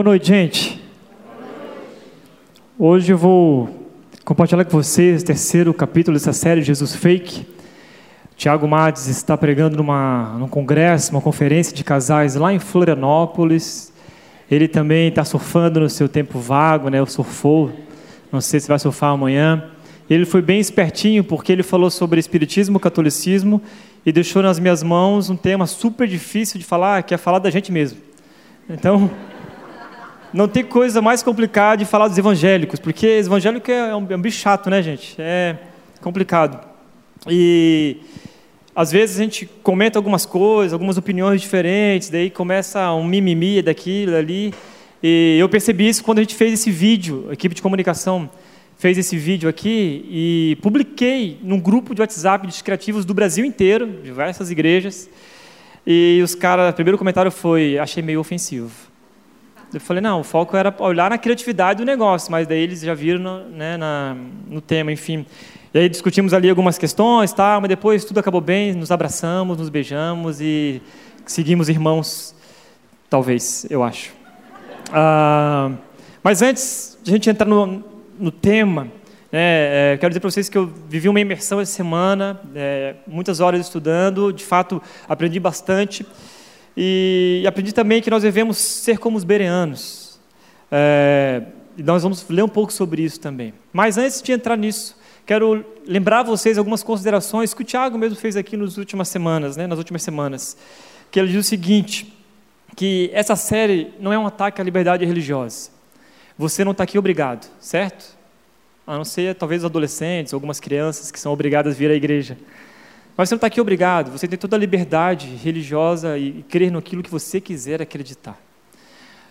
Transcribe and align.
Boa 0.00 0.12
noite, 0.12 0.28
gente. 0.28 0.80
Hoje 2.78 3.12
eu 3.12 3.18
vou 3.18 3.68
compartilhar 4.24 4.64
com 4.64 4.70
vocês 4.70 5.20
o 5.20 5.26
terceiro 5.26 5.74
capítulo 5.74 6.16
dessa 6.16 6.32
série 6.32 6.62
Jesus 6.62 6.94
Fake. 6.94 7.46
Tiago 8.34 8.66
Matos 8.66 9.08
está 9.08 9.36
pregando 9.36 9.76
numa, 9.76 10.38
num 10.38 10.48
congresso, 10.48 11.10
uma 11.10 11.20
conferência 11.20 11.76
de 11.76 11.84
casais 11.84 12.34
lá 12.34 12.50
em 12.50 12.58
Florianópolis. 12.58 13.92
Ele 14.50 14.66
também 14.66 15.08
está 15.08 15.22
surfando 15.22 15.80
no 15.80 15.90
seu 15.90 16.08
tempo 16.08 16.38
vago, 16.38 16.88
né? 16.88 17.02
O 17.02 17.06
surfou. 17.06 17.70
Não 18.32 18.40
sei 18.40 18.58
se 18.58 18.68
vai 18.68 18.78
surfar 18.78 19.10
amanhã. 19.10 19.62
Ele 20.08 20.24
foi 20.24 20.40
bem 20.40 20.60
espertinho 20.60 21.22
porque 21.22 21.52
ele 21.52 21.62
falou 21.62 21.90
sobre 21.90 22.18
espiritismo, 22.18 22.80
catolicismo 22.80 23.60
e 24.06 24.10
deixou 24.10 24.42
nas 24.42 24.58
minhas 24.58 24.82
mãos 24.82 25.28
um 25.28 25.36
tema 25.36 25.66
super 25.66 26.08
difícil 26.08 26.58
de 26.58 26.64
falar, 26.64 27.02
que 27.02 27.12
é 27.12 27.18
falar 27.18 27.38
da 27.38 27.50
gente 27.50 27.70
mesmo. 27.70 27.98
Então, 28.66 29.10
não 30.32 30.48
tem 30.48 30.64
coisa 30.64 31.02
mais 31.02 31.22
complicada 31.22 31.78
de 31.78 31.84
falar 31.84 32.08
dos 32.08 32.16
evangélicos, 32.18 32.78
porque 32.78 33.06
evangélico 33.06 33.70
é 33.70 33.94
um, 33.94 34.06
é 34.08 34.16
um 34.16 34.20
bicho 34.20 34.38
chato, 34.38 34.70
né, 34.70 34.82
gente? 34.82 35.14
É 35.18 35.56
complicado. 36.00 36.66
E 37.28 37.98
às 38.74 38.90
vezes 38.90 39.18
a 39.18 39.22
gente 39.22 39.46
comenta 39.62 39.98
algumas 39.98 40.24
coisas, 40.24 40.72
algumas 40.72 40.96
opiniões 40.96 41.40
diferentes, 41.40 42.08
daí 42.08 42.30
começa 42.30 42.92
um 42.92 43.04
mimimi 43.04 43.60
daquilo 43.60 44.16
ali. 44.16 44.54
E 45.02 45.36
eu 45.38 45.48
percebi 45.48 45.88
isso 45.88 46.04
quando 46.04 46.18
a 46.18 46.22
gente 46.22 46.34
fez 46.34 46.52
esse 46.52 46.70
vídeo, 46.70 47.26
a 47.30 47.32
equipe 47.32 47.54
de 47.54 47.62
comunicação 47.62 48.30
fez 48.78 48.96
esse 48.96 49.16
vídeo 49.18 49.48
aqui 49.48 50.06
e 50.10 50.58
publiquei 50.62 51.38
num 51.42 51.60
grupo 51.60 51.94
de 51.94 52.00
WhatsApp 52.00 52.46
de 52.46 52.64
criativos 52.64 53.04
do 53.04 53.12
Brasil 53.12 53.44
inteiro, 53.44 53.86
diversas 54.02 54.50
igrejas. 54.50 55.10
E 55.86 56.20
os 56.24 56.34
caras, 56.34 56.70
o 56.72 56.74
primeiro 56.74 56.96
comentário 56.96 57.30
foi: 57.30 57.78
achei 57.78 58.02
meio 58.02 58.20
ofensivo. 58.20 58.89
Eu 59.72 59.80
falei, 59.80 60.00
não, 60.00 60.20
o 60.20 60.24
foco 60.24 60.56
era 60.56 60.74
olhar 60.80 61.10
na 61.10 61.18
criatividade 61.18 61.78
do 61.78 61.84
negócio, 61.84 62.30
mas 62.32 62.46
daí 62.46 62.60
eles 62.60 62.80
já 62.80 62.92
viram 62.92 63.20
no, 63.20 63.48
né, 63.50 63.76
na, 63.76 64.16
no 64.48 64.60
tema, 64.60 64.90
enfim. 64.90 65.24
E 65.72 65.78
aí 65.78 65.88
discutimos 65.88 66.34
ali 66.34 66.50
algumas 66.50 66.76
questões, 66.76 67.32
tá, 67.32 67.58
mas 67.60 67.68
depois 67.68 68.04
tudo 68.04 68.18
acabou 68.18 68.40
bem, 68.40 68.74
nos 68.74 68.90
abraçamos, 68.90 69.56
nos 69.56 69.68
beijamos 69.68 70.40
e 70.40 70.82
seguimos 71.24 71.68
irmãos, 71.68 72.34
talvez, 73.08 73.64
eu 73.70 73.84
acho. 73.84 74.12
Ah, 74.92 75.70
mas 76.22 76.42
antes 76.42 76.98
de 77.04 77.12
a 77.12 77.14
gente 77.14 77.30
entrar 77.30 77.46
no, 77.46 77.84
no 78.18 78.32
tema, 78.32 78.88
né, 79.30 79.92
é, 79.92 79.98
quero 80.00 80.10
dizer 80.10 80.18
para 80.18 80.30
vocês 80.30 80.48
que 80.48 80.58
eu 80.58 80.66
vivi 80.88 81.08
uma 81.08 81.20
imersão 81.20 81.60
essa 81.60 81.72
semana, 81.72 82.40
é, 82.56 82.96
muitas 83.06 83.38
horas 83.38 83.60
estudando, 83.60 84.32
de 84.32 84.44
fato 84.44 84.82
aprendi 85.08 85.38
bastante. 85.38 86.04
E 86.82 87.44
aprendi 87.46 87.74
também 87.74 88.00
que 88.00 88.08
nós 88.08 88.22
devemos 88.22 88.56
ser 88.56 88.96
como 88.96 89.18
os 89.18 89.22
bereanos. 89.22 90.18
É, 90.72 91.42
nós 91.76 92.02
vamos 92.02 92.26
ler 92.26 92.42
um 92.42 92.48
pouco 92.48 92.72
sobre 92.72 93.02
isso 93.02 93.20
também. 93.20 93.52
Mas 93.70 93.98
antes 93.98 94.22
de 94.22 94.32
entrar 94.32 94.56
nisso, 94.56 94.96
quero 95.26 95.62
lembrar 95.86 96.20
a 96.20 96.22
vocês 96.22 96.56
algumas 96.56 96.82
considerações 96.82 97.52
que 97.52 97.60
o 97.60 97.64
Tiago 97.66 97.98
mesmo 97.98 98.16
fez 98.16 98.34
aqui 98.34 98.56
nas 98.56 98.78
últimas 98.78 99.08
semanas, 99.08 99.58
né, 99.58 99.66
nas 99.66 99.76
últimas 99.76 100.02
semanas. 100.02 100.56
Que 101.10 101.20
ele 101.20 101.28
diz 101.28 101.44
o 101.44 101.46
seguinte, 101.46 102.16
que 102.74 103.10
essa 103.12 103.36
série 103.36 103.92
não 104.00 104.10
é 104.10 104.18
um 104.18 104.26
ataque 104.26 104.58
à 104.58 104.64
liberdade 104.64 105.04
religiosa. 105.04 105.68
Você 106.38 106.64
não 106.64 106.72
está 106.72 106.84
aqui 106.84 106.98
obrigado, 106.98 107.46
certo? 107.60 108.16
A 108.86 108.96
não 108.96 109.04
ser 109.04 109.34
talvez 109.34 109.60
os 109.60 109.66
adolescentes, 109.66 110.32
algumas 110.32 110.58
crianças 110.58 111.10
que 111.10 111.20
são 111.20 111.30
obrigadas 111.30 111.74
a 111.74 111.78
vir 111.78 111.90
à 111.90 111.94
igreja. 111.94 112.38
Mas 113.20 113.28
você 113.28 113.34
não 113.34 113.36
está 113.36 113.48
aqui 113.48 113.60
obrigado, 113.60 114.10
você 114.10 114.26
tem 114.26 114.38
toda 114.38 114.56
a 114.56 114.58
liberdade 114.58 115.26
religiosa 115.44 116.16
e 116.16 116.42
crer 116.48 116.72
naquilo 116.72 117.02
que 117.02 117.10
você 117.10 117.38
quiser 117.38 117.82
acreditar. 117.82 118.40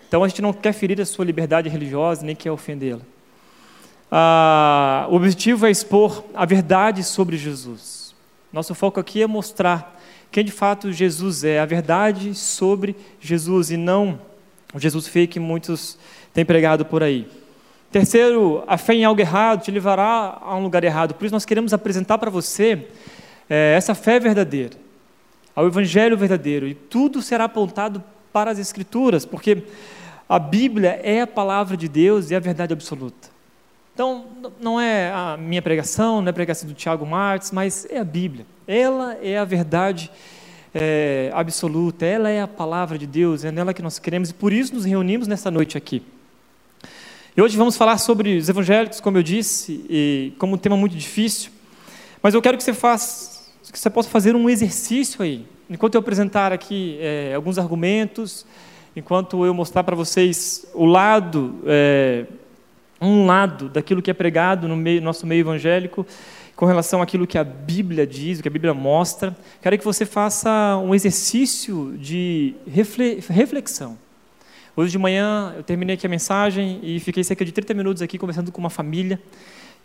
Então 0.08 0.24
a 0.24 0.28
gente 0.28 0.44
não 0.44 0.54
quer 0.54 0.74
ferir 0.74 1.02
a 1.02 1.06
sua 1.08 1.26
liberdade 1.26 1.70
religiosa, 1.70 2.24
nem 2.24 2.36
quer 2.36 2.52
ofendê-la. 2.52 3.02
Ah, 4.12 5.08
o 5.10 5.16
objetivo 5.16 5.66
é 5.66 5.72
expor 5.72 6.24
a 6.36 6.46
verdade 6.46 7.04
sobre 7.04 7.36
Jesus. 7.36 8.14
Nosso 8.54 8.76
foco 8.76 9.00
aqui 9.00 9.24
é 9.24 9.26
mostrar 9.26 10.00
quem 10.30 10.46
de 10.46 10.52
fato 10.52 10.92
Jesus 10.94 11.44
é, 11.44 11.60
a 11.60 11.66
verdade 11.66 12.36
sobre 12.36 12.96
Jesus 13.20 13.72
e 13.72 13.78
não 13.78 14.20
o 14.72 14.80
Jesus 14.80 15.08
fake 15.08 15.34
que 15.34 15.40
muitos 15.40 15.98
têm 16.32 16.46
pregado 16.46 16.86
por 16.86 17.02
aí. 17.02 17.28
Terceiro, 17.92 18.64
a 18.68 18.78
fé 18.78 18.94
em 18.94 19.04
algo 19.04 19.20
errado 19.20 19.64
te 19.64 19.72
levará 19.72 20.38
a 20.40 20.56
um 20.56 20.62
lugar 20.62 20.84
errado. 20.84 21.16
Por 21.16 21.26
isso 21.26 21.34
nós 21.34 21.44
queremos 21.44 21.74
apresentar 21.74 22.20
para 22.20 22.30
você 22.30 22.88
é, 23.50 23.74
essa 23.76 23.96
fé 23.96 24.20
verdadeira, 24.20 24.78
ao 25.56 25.66
Evangelho 25.66 26.18
verdadeiro, 26.18 26.68
e 26.68 26.74
tudo 26.74 27.22
será 27.22 27.46
apontado 27.46 28.04
para 28.32 28.52
as 28.52 28.60
Escrituras, 28.60 29.26
porque 29.26 29.64
a 30.28 30.38
Bíblia 30.38 31.00
é 31.04 31.22
a 31.22 31.28
palavra 31.28 31.76
de 31.76 31.88
Deus 31.88 32.30
e 32.30 32.34
é 32.36 32.38
a 32.38 32.40
verdade 32.40 32.72
absoluta. 32.72 33.30
Então, 33.94 34.26
não 34.62 34.80
é 34.80 35.12
a 35.12 35.36
minha 35.38 35.62
pregação, 35.62 36.22
não 36.22 36.28
é 36.28 36.30
a 36.30 36.34
pregação 36.34 36.70
do 36.70 36.74
Tiago 36.74 37.06
Martins, 37.06 37.52
mas 37.52 37.86
é 37.90 37.98
a 37.98 38.04
Bíblia. 38.04 38.46
Ela 38.66 39.18
é 39.22 39.38
a 39.38 39.44
verdade 39.44 40.10
é, 40.74 41.32
absoluta, 41.34 42.06
ela 42.06 42.30
é 42.30 42.42
a 42.42 42.48
palavra 42.48 42.98
de 42.98 43.06
Deus, 43.06 43.44
é 43.44 43.52
nela 43.52 43.74
que 43.74 43.82
nós 43.82 44.00
queremos 44.00 44.30
e 44.30 44.34
por 44.34 44.54
isso 44.54 44.74
nos 44.74 44.86
reunimos 44.86 45.28
nessa 45.28 45.52
noite 45.52 45.78
aqui. 45.78 46.02
E 47.36 47.42
hoje 47.42 47.58
vamos 47.58 47.76
falar 47.76 47.98
sobre 47.98 48.38
os 48.38 48.48
evangélicos, 48.48 49.02
como 49.02 49.18
eu 49.18 49.24
disse, 49.24 49.86
e 49.90 50.34
como 50.38 50.56
um 50.56 50.58
tema 50.58 50.78
muito 50.78 50.96
difícil, 50.96 51.52
mas 52.22 52.34
eu 52.34 52.42
quero 52.42 52.58
que 52.58 52.64
você 52.64 52.74
faça 52.74 53.29
que 53.72 53.80
você 53.80 53.90
possa 53.90 54.10
fazer 54.10 54.36
um 54.36 54.50
exercício 54.50 55.22
aí. 55.22 55.46
Enquanto 55.70 55.96
eu 55.96 56.00
apresentar 56.00 56.52
aqui 56.52 56.98
é, 57.00 57.34
alguns 57.36 57.58
argumentos, 57.58 58.46
enquanto 58.96 59.46
eu 59.46 59.54
mostrar 59.54 59.84
para 59.84 59.96
vocês 59.96 60.66
o 60.74 60.86
lado, 60.86 61.60
é, 61.66 62.26
um 63.00 63.26
lado 63.26 63.70
daquilo 63.70 64.02
que 64.02 64.10
é 64.10 64.14
pregado 64.14 64.68
no 64.68 64.76
meio, 64.76 65.02
nosso 65.02 65.28
meio 65.28 65.42
evangélico, 65.42 66.06
com 66.56 66.66
relação 66.66 67.02
àquilo 67.02 67.26
que 67.26 67.38
a 67.38 67.44
Bíblia 67.44 68.06
diz, 68.06 68.40
o 68.40 68.42
que 68.42 68.48
a 68.48 68.52
Bíblia 68.52 68.74
mostra, 68.74 69.36
quero 69.62 69.78
que 69.78 69.86
você 69.86 70.06
faça 70.06 70.78
um 70.84 70.94
exercício 70.94 71.96
de 71.98 72.56
reflexão. 72.68 73.98
Hoje 74.76 74.92
de 74.92 74.98
manhã 74.98 75.54
eu 75.56 75.64
terminei 75.64 75.96
aqui 75.96 76.06
a 76.06 76.10
mensagem 76.10 76.80
e 76.84 77.00
fiquei 77.00 77.24
cerca 77.24 77.46
de 77.46 77.52
30 77.52 77.74
minutos 77.74 78.02
aqui 78.02 78.18
conversando 78.18 78.52
com 78.52 78.60
uma 78.60 78.70
família 78.70 79.20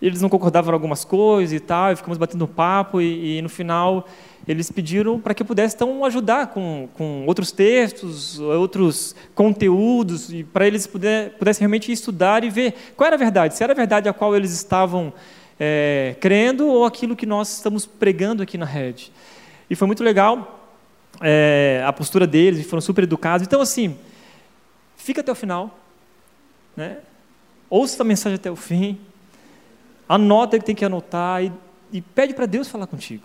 eles 0.01 0.21
não 0.21 0.29
concordavam 0.29 0.71
em 0.71 0.75
algumas 0.75 1.05
coisas 1.05 1.53
e 1.53 1.61
tal, 1.61 1.93
e 1.93 1.97
ficamos 1.97 2.19
batendo 2.19 2.47
papo, 2.47 3.01
e, 3.01 3.39
e 3.39 3.43
no 3.43 3.49
final 3.49 4.07
eles 4.47 4.71
pediram 4.71 5.19
para 5.19 5.33
que 5.33 5.43
eu 5.43 5.47
pudesse 5.47 5.75
então 5.75 6.05
ajudar 6.05 6.49
com, 6.49 6.89
com 6.95 7.25
outros 7.27 7.51
textos, 7.51 8.39
outros 8.39 9.17
conteúdos, 9.35 10.33
e 10.33 10.45
para 10.45 10.67
eles 10.67 10.87
puder, 10.87 11.31
pudessem 11.39 11.61
realmente 11.61 11.91
estudar 11.91 12.45
e 12.45 12.51
ver 12.51 12.75
qual 12.97 13.07
era 13.07 13.17
a 13.17 13.19
verdade, 13.19 13.57
se 13.57 13.63
era 13.63 13.73
a 13.73 13.77
verdade 13.77 14.09
a 14.09 14.13
qual 14.13 14.37
eles 14.37 14.53
estavam 14.53 15.13
é, 15.59 16.15
crendo 16.21 16.67
ou 16.67 16.85
aquilo 16.85 17.17
que 17.17 17.25
nós 17.25 17.57
estamos 17.57 17.87
pregando 17.87 18.43
aqui 18.43 18.59
na 18.59 18.67
rede. 18.67 19.11
E 19.71 19.75
foi 19.75 19.87
muito 19.87 20.05
legal 20.05 20.69
é, 21.21 21.83
a 21.87 21.93
postura 21.93 22.27
deles, 22.27 22.61
e 22.61 22.65
foram 22.65 22.81
super 22.81 23.05
educados. 23.05 23.47
Então, 23.47 23.61
assim, 23.61 23.97
fica 24.97 25.21
até 25.21 25.33
o 25.33 25.35
final, 25.35 25.79
né? 26.77 26.99
ouça 27.71 28.03
a 28.03 28.07
mensagem 28.07 28.37
até 28.37 28.51
o 28.51 28.57
fim, 28.57 28.99
anota 30.09 30.57
o 30.57 30.61
que 30.61 30.67
tem 30.67 30.75
que 30.75 30.85
anotar 30.85 31.43
e, 31.45 31.53
e 31.93 32.01
pede 32.01 32.35
para 32.35 32.47
Deus 32.47 32.69
falar 32.69 32.87
contigo. 32.87 33.25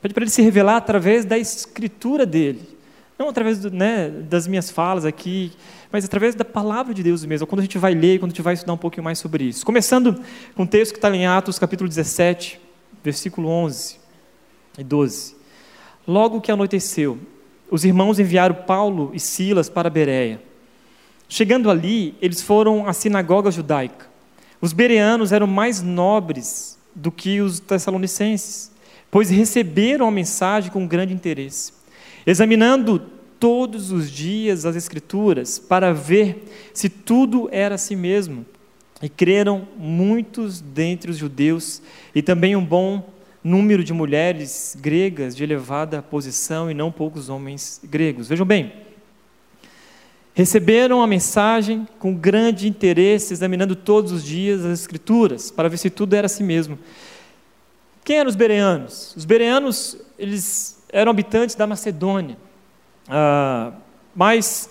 Pede 0.00 0.12
para 0.12 0.24
Ele 0.24 0.30
se 0.30 0.42
revelar 0.42 0.76
através 0.76 1.24
da 1.24 1.38
escritura 1.38 2.26
dele. 2.26 2.74
Não 3.18 3.28
através 3.28 3.60
do, 3.60 3.70
né, 3.70 4.08
das 4.08 4.46
minhas 4.46 4.70
falas 4.70 5.04
aqui, 5.04 5.52
mas 5.90 6.04
através 6.04 6.34
da 6.34 6.44
palavra 6.44 6.92
de 6.92 7.02
Deus 7.02 7.24
mesmo. 7.24 7.46
Quando 7.46 7.60
a 7.60 7.62
gente 7.62 7.78
vai 7.78 7.94
ler, 7.94 8.18
quando 8.18 8.32
a 8.32 8.34
gente 8.34 8.42
vai 8.42 8.54
estudar 8.54 8.72
um 8.72 8.78
pouquinho 8.78 9.04
mais 9.04 9.18
sobre 9.18 9.44
isso. 9.44 9.64
Começando 9.64 10.20
com 10.54 10.64
o 10.64 10.66
texto 10.66 10.92
que 10.92 10.98
está 10.98 11.14
em 11.14 11.26
Atos, 11.26 11.58
capítulo 11.58 11.88
17, 11.88 12.60
versículo 13.02 13.48
11 13.48 13.98
e 14.78 14.84
12. 14.84 15.36
Logo 16.06 16.40
que 16.40 16.50
anoiteceu, 16.50 17.18
os 17.70 17.84
irmãos 17.84 18.18
enviaram 18.18 18.54
Paulo 18.54 19.10
e 19.14 19.20
Silas 19.20 19.68
para 19.68 19.88
Bereia. 19.88 20.42
Chegando 21.28 21.70
ali, 21.70 22.14
eles 22.20 22.42
foram 22.42 22.86
à 22.86 22.92
sinagoga 22.92 23.50
judaica. 23.50 24.13
Os 24.64 24.72
bereanos 24.72 25.30
eram 25.30 25.46
mais 25.46 25.82
nobres 25.82 26.78
do 26.94 27.12
que 27.12 27.38
os 27.42 27.60
tessalonicenses, 27.60 28.72
pois 29.10 29.28
receberam 29.28 30.08
a 30.08 30.10
mensagem 30.10 30.70
com 30.70 30.86
grande 30.86 31.12
interesse. 31.12 31.70
Examinando 32.26 32.98
todos 33.38 33.92
os 33.92 34.10
dias 34.10 34.64
as 34.64 34.74
Escrituras 34.74 35.58
para 35.58 35.92
ver 35.92 36.50
se 36.72 36.88
tudo 36.88 37.46
era 37.52 37.74
assim 37.74 37.94
mesmo, 37.94 38.46
E 39.02 39.08
creram 39.10 39.68
muitos 39.76 40.62
dentre 40.62 41.10
os 41.10 41.18
judeus, 41.18 41.82
e 42.14 42.22
também 42.22 42.56
um 42.56 42.64
bom 42.64 43.06
número 43.42 43.84
de 43.84 43.92
mulheres 43.92 44.74
gregas 44.80 45.36
de 45.36 45.44
elevada 45.44 46.00
posição, 46.00 46.70
e 46.70 46.74
não 46.74 46.90
poucos 46.90 47.28
homens 47.28 47.82
gregos. 47.84 48.28
Vejam 48.28 48.46
bem, 48.46 48.72
receberam 50.34 51.00
a 51.00 51.06
mensagem 51.06 51.86
com 51.98 52.12
grande 52.12 52.68
interesse, 52.68 53.32
examinando 53.32 53.76
todos 53.76 54.10
os 54.10 54.24
dias 54.24 54.64
as 54.64 54.80
Escrituras, 54.80 55.50
para 55.50 55.68
ver 55.68 55.78
se 55.78 55.88
tudo 55.88 56.14
era 56.14 56.26
assim 56.26 56.42
mesmo. 56.42 56.78
Quem 58.04 58.18
eram 58.18 58.28
os 58.28 58.36
bereanos? 58.36 59.14
Os 59.16 59.24
bereanos, 59.24 59.96
eles 60.18 60.82
eram 60.92 61.10
habitantes 61.10 61.54
da 61.54 61.66
Macedônia, 61.66 62.36
ah, 63.08 63.72
mais 64.14 64.68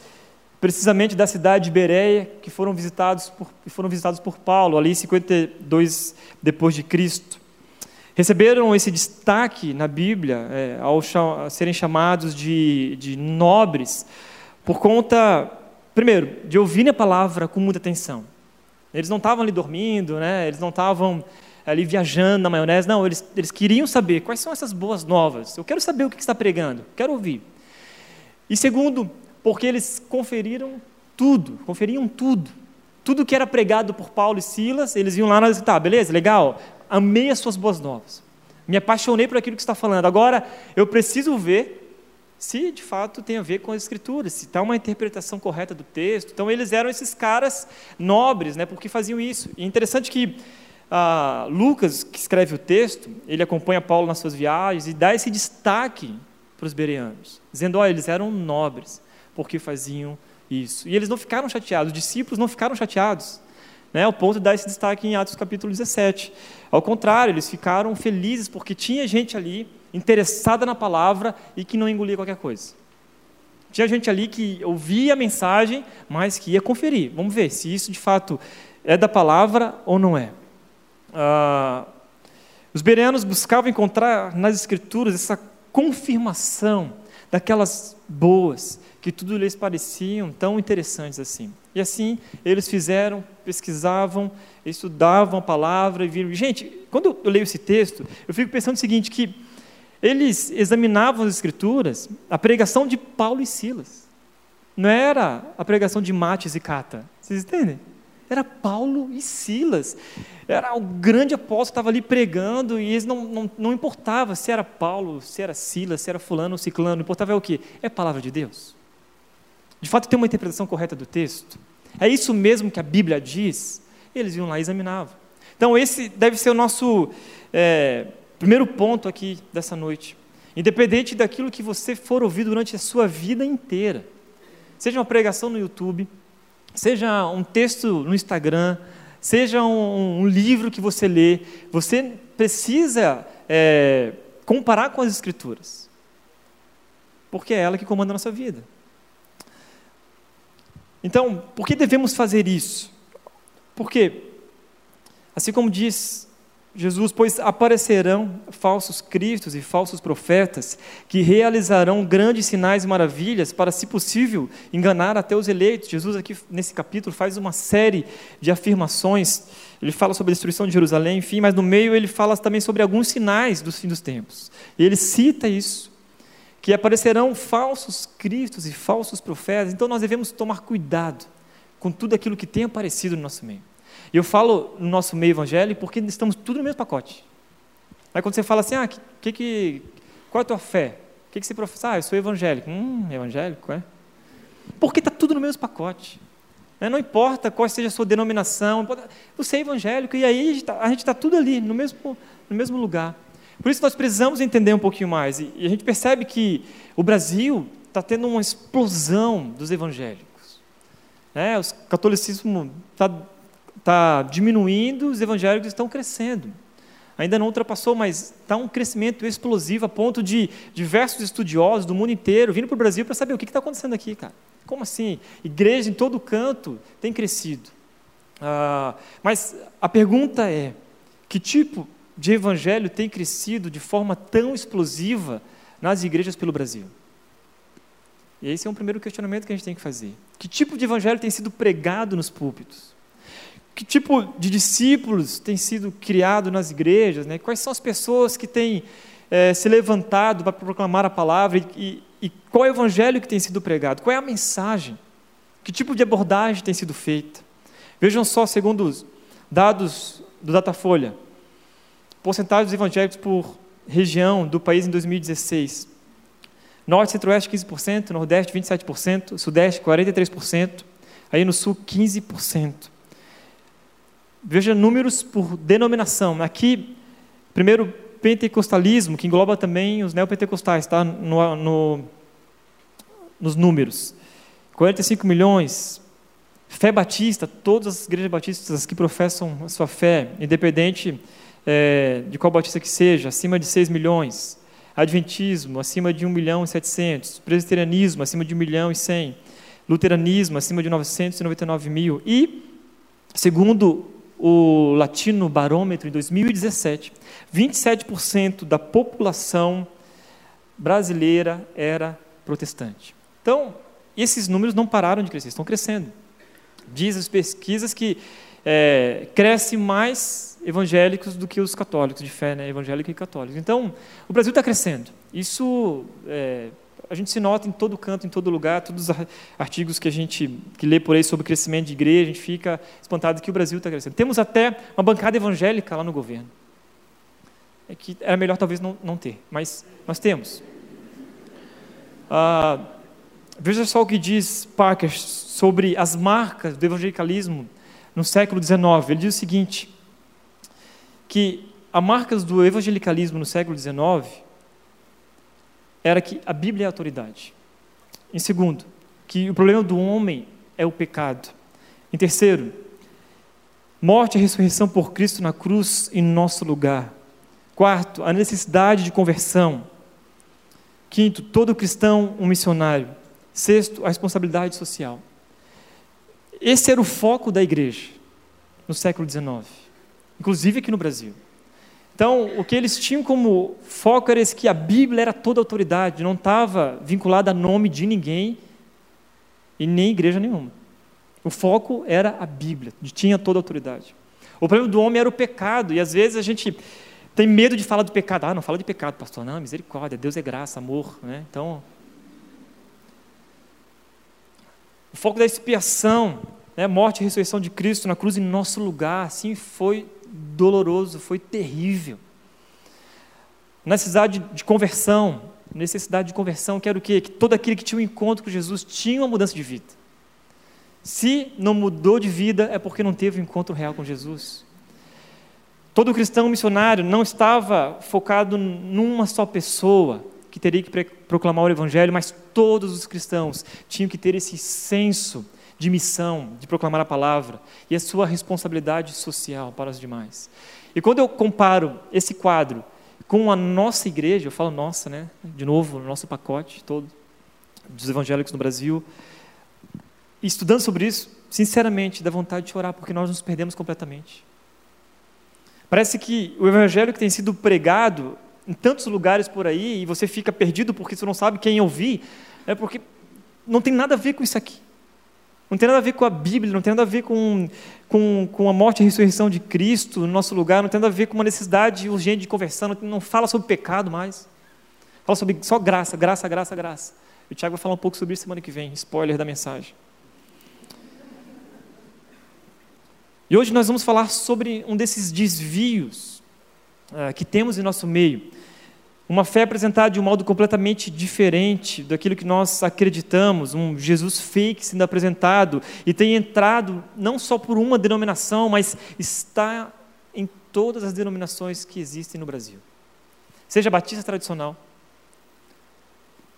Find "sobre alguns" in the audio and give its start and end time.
172.60-173.08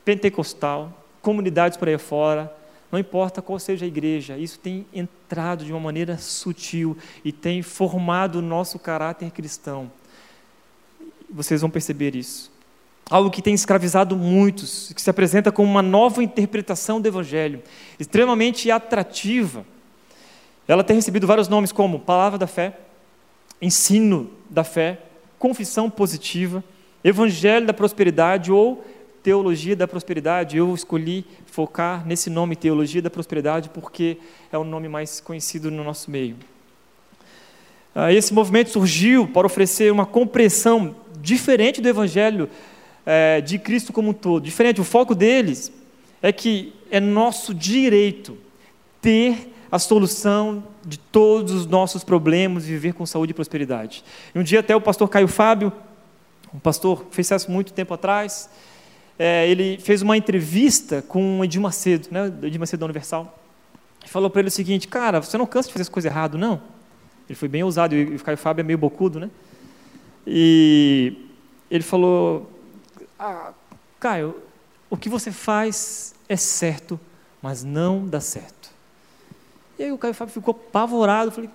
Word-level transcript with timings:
pentecostal, 0.03 0.91
comunidades 1.21 1.77
por 1.77 1.87
aí 1.87 1.97
fora, 1.99 2.51
não 2.91 2.99
importa 2.99 3.41
qual 3.41 3.59
seja 3.59 3.85
a 3.85 3.87
igreja, 3.87 4.37
isso 4.37 4.59
tem 4.59 4.87
entrado 4.91 5.63
de 5.63 5.71
uma 5.71 5.79
maneira 5.79 6.17
sutil 6.17 6.97
e 7.23 7.31
tem 7.31 7.61
formado 7.61 8.39
o 8.39 8.41
nosso 8.41 8.79
caráter 8.79 9.29
cristão 9.31 9.91
vocês 11.29 11.61
vão 11.61 11.69
perceber 11.69 12.15
isso. 12.15 12.51
Algo 13.09 13.29
que 13.29 13.41
tem 13.41 13.53
escravizado 13.53 14.15
muitos, 14.15 14.91
que 14.93 15.01
se 15.01 15.09
apresenta 15.09 15.51
como 15.51 15.69
uma 15.69 15.83
nova 15.83 16.23
interpretação 16.23 16.99
do 16.99 17.07
Evangelho, 17.07 17.61
extremamente 17.99 18.71
atrativa. 18.71 19.63
Ela 20.67 20.83
tem 20.83 20.95
recebido 20.95 21.27
vários 21.27 21.47
nomes 21.47 21.71
como 21.71 21.99
Palavra 21.99 22.39
da 22.39 22.47
Fé, 22.47 22.79
Ensino 23.61 24.31
da 24.49 24.63
Fé, 24.63 24.99
Confissão 25.37 25.89
Positiva, 25.89 26.63
Evangelho 27.03 27.67
da 27.67 27.73
Prosperidade 27.73 28.51
ou 28.51 28.83
Teologia 29.21 29.75
da 29.75 29.87
Prosperidade. 29.87 30.57
Eu 30.57 30.73
escolhi 30.73 31.25
focar 31.45 32.05
nesse 32.07 32.31
nome, 32.31 32.55
Teologia 32.55 33.03
da 33.03 33.11
Prosperidade, 33.11 33.69
porque 33.69 34.17
é 34.51 34.57
o 34.57 34.63
nome 34.63 34.89
mais 34.89 35.19
conhecido 35.19 35.69
no 35.69 35.83
nosso 35.83 36.09
meio. 36.09 36.35
Ah, 37.93 38.11
esse 38.11 38.33
movimento 38.33 38.71
surgiu 38.71 39.27
para 39.27 39.45
oferecer 39.45 39.91
uma 39.91 40.05
compreensão 40.05 40.95
diferente 41.21 41.79
do 41.79 41.87
evangelho 41.87 42.49
é, 43.05 43.41
de 43.41 43.59
Cristo 43.59 43.93
como 43.93 44.09
um 44.09 44.13
todo. 44.13 44.43
Diferente, 44.43 44.81
o 44.81 44.83
foco 44.83 45.13
deles 45.13 45.71
é 46.21 46.31
que 46.31 46.73
é 46.89 46.99
nosso 46.99 47.53
direito 47.53 48.37
ter 49.01 49.53
a 49.71 49.77
solução 49.77 50.63
de 50.85 50.97
todos 50.97 51.53
os 51.53 51.65
nossos 51.65 52.03
problemas 52.03 52.63
e 52.65 52.67
viver 52.67 52.93
com 52.93 53.05
saúde 53.05 53.31
e 53.31 53.33
prosperidade. 53.33 54.03
E 54.33 54.39
um 54.39 54.43
dia 54.43 54.61
até 54.61 54.75
o 54.75 54.81
pastor 54.81 55.09
Caio 55.09 55.27
Fábio, 55.27 55.71
um 56.53 56.59
pastor 56.59 57.05
que 57.05 57.15
fez 57.15 57.29
isso 57.29 57.51
muito 57.51 57.73
tempo 57.73 57.93
atrás, 57.93 58.49
é, 59.19 59.47
ele 59.47 59.77
fez 59.77 60.01
uma 60.01 60.17
entrevista 60.17 61.01
com 61.01 61.39
o 61.39 61.43
Edir 61.43 61.61
Macedo, 61.61 62.07
né, 62.11 62.31
Edir 62.43 62.59
Macedo 62.59 62.79
da 62.79 62.85
Universal, 62.85 63.39
e 64.05 64.09
falou 64.09 64.29
para 64.29 64.41
ele 64.41 64.49
o 64.49 64.51
seguinte, 64.51 64.87
cara, 64.87 65.21
você 65.21 65.37
não 65.37 65.45
cansa 65.45 65.67
de 65.67 65.73
fazer 65.73 65.83
as 65.83 65.89
coisas 65.89 66.11
erradas, 66.11 66.39
não? 66.39 66.61
Ele 67.27 67.35
foi 67.35 67.47
bem 67.47 67.63
ousado, 67.63 67.95
e 67.95 68.15
o 68.15 68.23
Caio 68.23 68.37
Fábio 68.37 68.61
é 68.61 68.63
meio 68.63 68.77
bocudo, 68.77 69.19
né? 69.19 69.29
E 70.27 71.13
ele 71.69 71.83
falou: 71.83 72.49
ah, 73.19 73.53
Caio, 73.99 74.35
o 74.89 74.97
que 74.97 75.09
você 75.09 75.31
faz 75.31 76.13
é 76.27 76.35
certo, 76.35 76.99
mas 77.41 77.63
não 77.63 78.07
dá 78.07 78.19
certo. 78.19 78.69
E 79.77 79.83
aí 79.83 79.91
o 79.91 79.97
Caio 79.97 80.13
Fábio 80.13 80.33
ficou 80.33 80.51
apavorado. 80.51 81.31
Falei, 81.31 81.49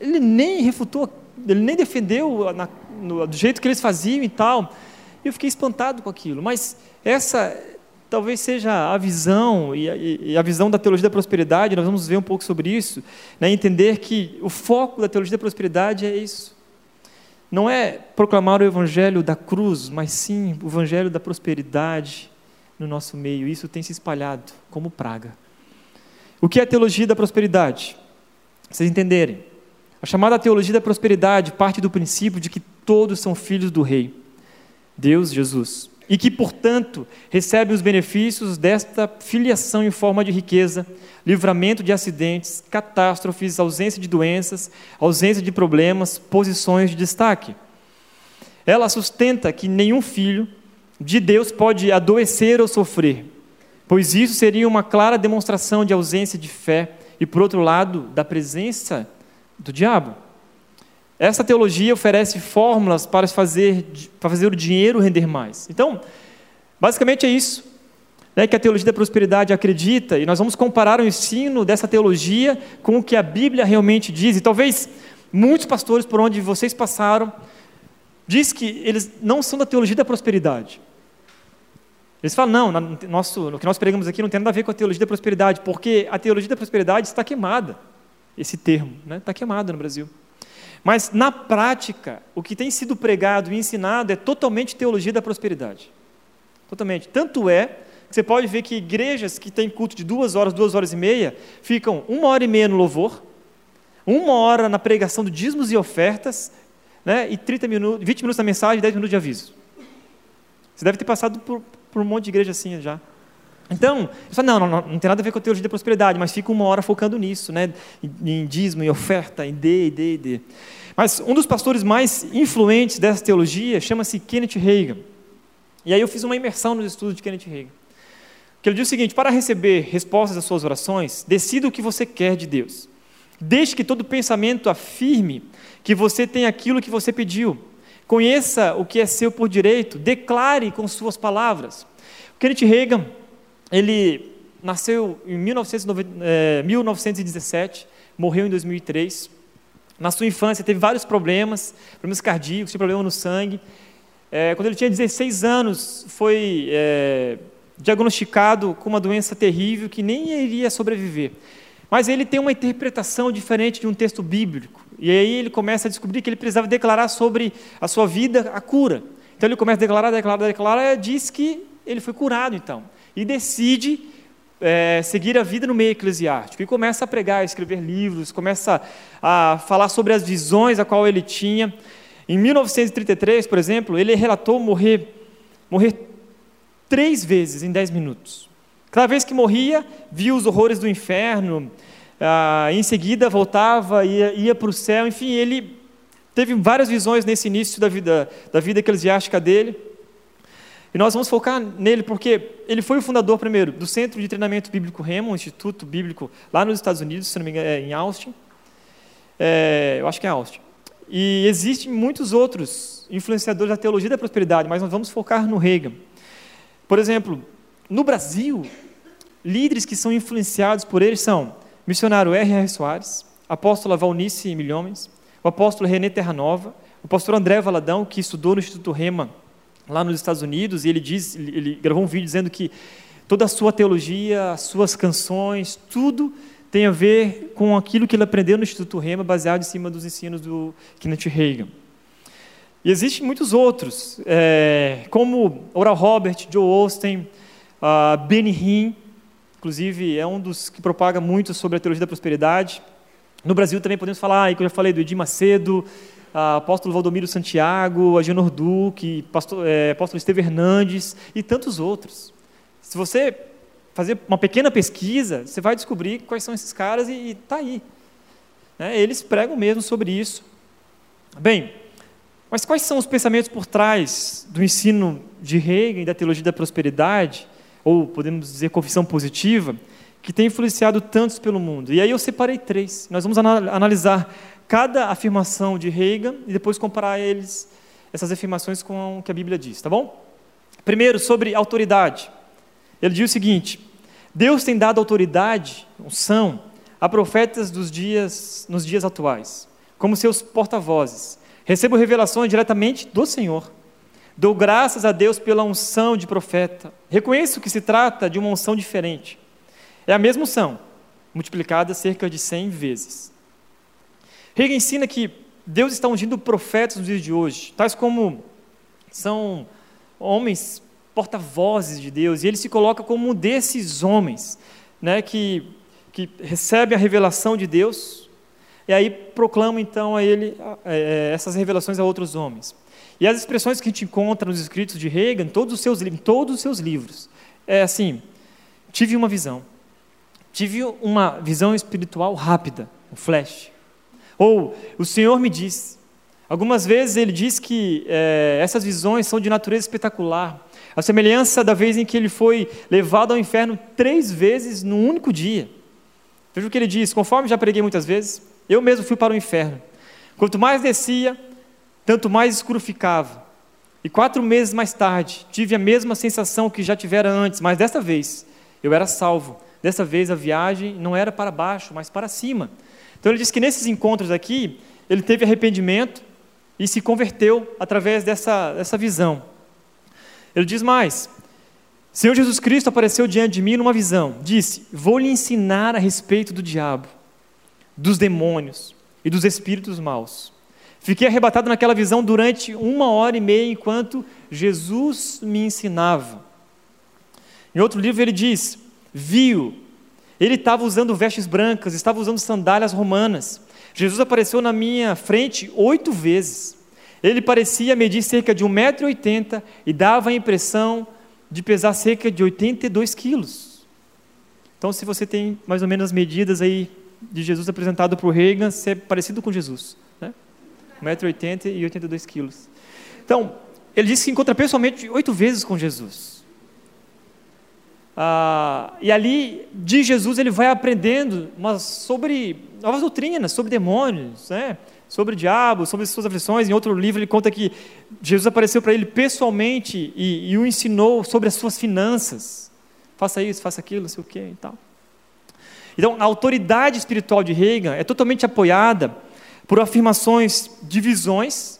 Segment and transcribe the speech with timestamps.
[0.00, 1.08] ele nem refutou,
[1.46, 2.68] ele nem defendeu na,
[3.00, 4.72] no, do jeito que eles faziam e tal.
[5.24, 6.42] Eu fiquei espantado com aquilo.
[6.42, 7.56] Mas essa
[8.10, 11.76] talvez seja a visão e a, e a, visão da teologia da prosperidade.
[11.76, 13.02] Nós vamos ver um pouco sobre isso,
[13.38, 13.50] né?
[13.50, 16.56] entender que o foco da teologia da prosperidade é isso.
[17.50, 22.30] Não é proclamar o evangelho da cruz, mas sim o evangelho da prosperidade
[22.78, 23.48] no nosso meio.
[23.48, 25.32] Isso tem se espalhado como praga.
[26.40, 27.96] O que é a teologia da prosperidade?
[28.70, 29.44] Vocês entenderem.
[30.00, 34.14] A chamada teologia da prosperidade parte do princípio de que todos são filhos do Rei,
[34.96, 40.86] Deus, Jesus, e que, portanto, recebem os benefícios desta filiação em forma de riqueza,
[41.26, 47.54] livramento de acidentes, catástrofes, ausência de doenças, ausência de problemas, posições de destaque.
[48.64, 50.48] Ela sustenta que nenhum filho
[51.00, 53.24] de Deus pode adoecer ou sofrer,
[53.86, 58.24] pois isso seria uma clara demonstração de ausência de fé e, por outro lado, da
[58.24, 59.08] presença
[59.58, 60.27] do diabo.
[61.18, 63.84] Essa teologia oferece fórmulas para fazer,
[64.20, 65.68] para fazer o dinheiro render mais.
[65.68, 66.00] Então,
[66.80, 67.64] basicamente é isso
[68.38, 72.56] né, que a teologia da prosperidade acredita, e nós vamos comparar o ensino dessa teologia
[72.84, 74.36] com o que a Bíblia realmente diz.
[74.36, 74.88] E talvez
[75.32, 77.32] muitos pastores por onde vocês passaram
[78.28, 80.80] diz que eles não são da teologia da prosperidade.
[82.22, 84.70] Eles falam, não, nosso, o que nós pregamos aqui não tem nada a ver com
[84.70, 87.76] a teologia da prosperidade, porque a teologia da prosperidade está queimada,
[88.36, 89.16] esse termo, né?
[89.16, 90.08] está queimado no Brasil.
[90.84, 95.90] Mas, na prática, o que tem sido pregado e ensinado é totalmente teologia da prosperidade.
[96.68, 97.08] Totalmente.
[97.08, 97.66] Tanto é
[98.08, 100.96] que você pode ver que igrejas que têm culto de duas horas, duas horas e
[100.96, 103.22] meia, ficam uma hora e meia no louvor,
[104.06, 106.50] uma hora na pregação de dízimos e ofertas,
[107.04, 109.54] né, e 30 minutos, 20 minutos na mensagem e 10 minutos de aviso.
[110.74, 113.00] Você deve ter passado por, por um monte de igreja assim já.
[113.70, 116.32] Então, falo, não, não, não, tem nada a ver com a teologia da prosperidade, mas
[116.32, 117.72] fica uma hora focando nisso, né?
[118.02, 120.40] em dízimo, em oferta, em D, D, D.
[120.96, 124.96] Mas um dos pastores mais influentes dessa teologia chama-se Kenneth Reagan.
[125.84, 127.70] E aí eu fiz uma imersão nos estudos de Kenneth Reagan.
[128.62, 132.04] Que ele diz o seguinte: para receber respostas às suas orações, decida o que você
[132.04, 132.88] quer de Deus.
[133.40, 135.44] Deixe que todo pensamento afirme
[135.84, 137.56] que você tem aquilo que você pediu.
[138.06, 141.86] Conheça o que é seu por direito, declare com suas palavras.
[142.38, 143.06] Kenneth Reagan,
[143.70, 149.30] ele nasceu em 1917, eh, morreu em 2003.
[149.98, 153.60] Na sua infância teve vários problemas, problemas cardíacos, tinha problema no sangue.
[154.30, 157.38] É, quando ele tinha 16 anos, foi é,
[157.78, 161.32] diagnosticado com uma doença terrível que nem iria sobreviver.
[161.90, 164.84] Mas ele tem uma interpretação diferente de um texto bíblico.
[164.98, 168.60] E aí ele começa a descobrir que ele precisava declarar sobre a sua vida a
[168.60, 169.02] cura.
[169.36, 172.82] Então ele começa a declarar, declarar, declarar, e diz que ele foi curado então.
[173.18, 173.98] E decide
[174.60, 176.62] é, seguir a vida no meio eclesiástico.
[176.62, 178.80] E começa a pregar, a escrever livros, começa
[179.20, 181.74] a falar sobre as visões a qual ele tinha.
[182.28, 185.12] Em 1933, por exemplo, ele relatou morrer,
[185.68, 185.94] morrer
[186.88, 188.48] três vezes em dez minutos.
[188.88, 191.72] Cada vez que morria, via os horrores do inferno,
[192.20, 195.76] ah, em seguida voltava, ia, ia para o céu, enfim, ele
[196.36, 199.87] teve várias visões nesse início da vida, da vida eclesiástica dele.
[200.92, 204.70] E nós vamos focar nele porque ele foi o fundador, primeiro, do Centro de Treinamento
[204.70, 207.92] Bíblico Remo, um instituto bíblico lá nos Estados Unidos, se não me engano, é em
[207.92, 208.34] Austin.
[209.38, 210.60] É, eu acho que é Austin.
[211.08, 215.92] E existem muitos outros influenciadores da teologia da prosperidade, mas nós vamos focar no Reagan.
[216.86, 217.42] Por exemplo,
[217.88, 218.62] no Brasil,
[219.44, 222.68] líderes que são influenciados por ele são missionário R.R.
[222.68, 225.08] Soares, apóstola Valnice Milhomens,
[225.42, 229.30] o apóstolo René Terranova, o pastor André Valadão, que estudou no Instituto Rema
[229.88, 232.70] lá nos Estados Unidos, e ele, diz, ele gravou um vídeo dizendo que
[233.26, 236.32] toda a sua teologia, as suas canções, tudo
[236.70, 240.04] tem a ver com aquilo que ele aprendeu no Instituto Rema, baseado em cima dos
[240.04, 241.68] ensinos do Kenneth Reagan.
[242.84, 247.26] E existem muitos outros, é, como Oral Robert, Joe Osteen,
[247.82, 248.94] uh, Benny Hinn,
[249.58, 252.80] inclusive é um dos que propaga muito sobre a teologia da prosperidade.
[253.44, 255.84] No Brasil também podemos falar, que eu já falei, do Edir Macedo,
[256.32, 262.32] apóstolo Valdomiro Santiago, Agenor Duque, pastor, é, apóstolo Esteve Hernandes e tantos outros.
[262.80, 263.36] Se você
[263.94, 267.82] fazer uma pequena pesquisa, você vai descobrir quais são esses caras e está aí.
[268.78, 268.98] Né?
[268.98, 270.44] Eles pregam mesmo sobre isso.
[271.38, 271.72] Bem,
[272.50, 276.52] mas quais são os pensamentos por trás do ensino de Hegel e da teologia da
[276.52, 277.46] prosperidade,
[277.84, 279.74] ou podemos dizer confissão positiva,
[280.22, 281.92] que tem influenciado tantos pelo mundo.
[281.92, 283.08] E aí eu separei três.
[283.10, 284.32] Nós vamos analisar
[284.68, 287.68] cada afirmação de Reagan e depois comparar eles,
[288.12, 290.24] essas afirmações com o que a Bíblia diz, tá bom?
[290.84, 292.30] Primeiro, sobre autoridade.
[293.00, 293.80] Ele diz o seguinte:
[294.34, 296.62] Deus tem dado autoridade, unção,
[297.00, 299.66] a profetas dos dias, nos dias atuais,
[299.98, 301.38] como seus porta-vozes.
[301.64, 303.70] Recebo revelações diretamente do Senhor.
[304.36, 306.92] Dou graças a Deus pela unção de profeta.
[307.10, 309.38] Reconheço que se trata de uma unção diferente.
[310.06, 310.78] É a mesma unção,
[311.34, 313.37] multiplicada cerca de 100 vezes.
[314.58, 315.30] Hegel ensina que
[315.64, 318.42] Deus está ungindo profetas nos dias de hoje, tais como
[319.10, 319.66] são
[320.18, 320.82] homens
[321.14, 324.58] porta-vozes de Deus, e ele se coloca como um desses homens,
[325.00, 325.64] né, que,
[326.12, 328.28] que recebe a revelação de Deus,
[328.88, 332.74] e aí proclama então a ele é, essas revelações a outros homens.
[333.20, 336.56] E as expressões que a gente encontra nos escritos de Reagan, todos os seus, todos
[336.56, 337.28] os seus livros,
[337.66, 338.22] é assim:
[338.90, 339.62] tive uma visão,
[340.52, 343.70] tive uma visão espiritual rápida, um flash.
[344.38, 345.98] Ou o Senhor me disse.
[346.48, 350.66] Algumas vezes ele diz que é, essas visões são de natureza espetacular.
[350.96, 355.32] A semelhança da vez em que ele foi levado ao inferno três vezes num único
[355.32, 355.68] dia.
[356.54, 359.36] Veja o que ele diz, conforme já preguei muitas vezes, eu mesmo fui para o
[359.36, 359.80] inferno.
[360.36, 361.38] Quanto mais descia,
[362.06, 363.46] tanto mais escuro ficava.
[364.02, 368.00] E quatro meses mais tarde, tive a mesma sensação que já tivera antes, mas desta
[368.00, 368.46] vez
[368.82, 369.58] eu era salvo.
[369.82, 372.70] Dessa vez a viagem não era para baixo, mas para cima.
[373.18, 374.78] Então ele diz que nesses encontros aqui,
[375.08, 376.22] ele teve arrependimento
[376.78, 379.42] e se converteu através dessa, dessa visão.
[380.54, 381.28] Ele diz mais:
[382.12, 384.36] Senhor Jesus Cristo apareceu diante de mim numa visão.
[384.42, 387.08] Disse: Vou lhe ensinar a respeito do diabo,
[387.96, 390.52] dos demônios e dos espíritos maus.
[391.00, 396.44] Fiquei arrebatado naquela visão durante uma hora e meia enquanto Jesus me ensinava.
[397.74, 398.78] Em outro livro ele diz:
[399.12, 399.74] Viu
[400.40, 403.60] ele estava usando vestes brancas, estava usando sandálias romanas.
[403.94, 406.76] Jesus apareceu na minha frente oito vezes.
[407.22, 411.06] Ele parecia medir cerca de 1,80m e dava a impressão
[411.50, 413.86] de pesar cerca de 82 quilos.
[414.78, 416.88] Então, se você tem mais ou menos as medidas aí
[417.20, 419.96] de Jesus apresentado por Reagan, você é parecido com Jesus.
[420.20, 420.32] Né?
[421.02, 422.68] 1,80m e 82 quilos.
[423.24, 423.56] Então,
[423.96, 426.37] ele disse que encontra pessoalmente oito vezes com Jesus.
[428.20, 434.76] Ah, e ali, de Jesus, ele vai aprendendo sobre novas doutrinas, sobre demônios, né?
[435.08, 436.68] sobre o diabo, sobre as suas aflições.
[436.68, 437.70] Em outro livro, ele conta que
[438.20, 442.72] Jesus apareceu para ele pessoalmente e, e, o ensinou sobre as suas finanças.
[443.16, 444.74] Faça isso, faça aquilo, não sei o quê e tal.
[445.96, 449.16] Então, a autoridade espiritual de Reagan é totalmente apoiada
[449.64, 451.78] por afirmações de visões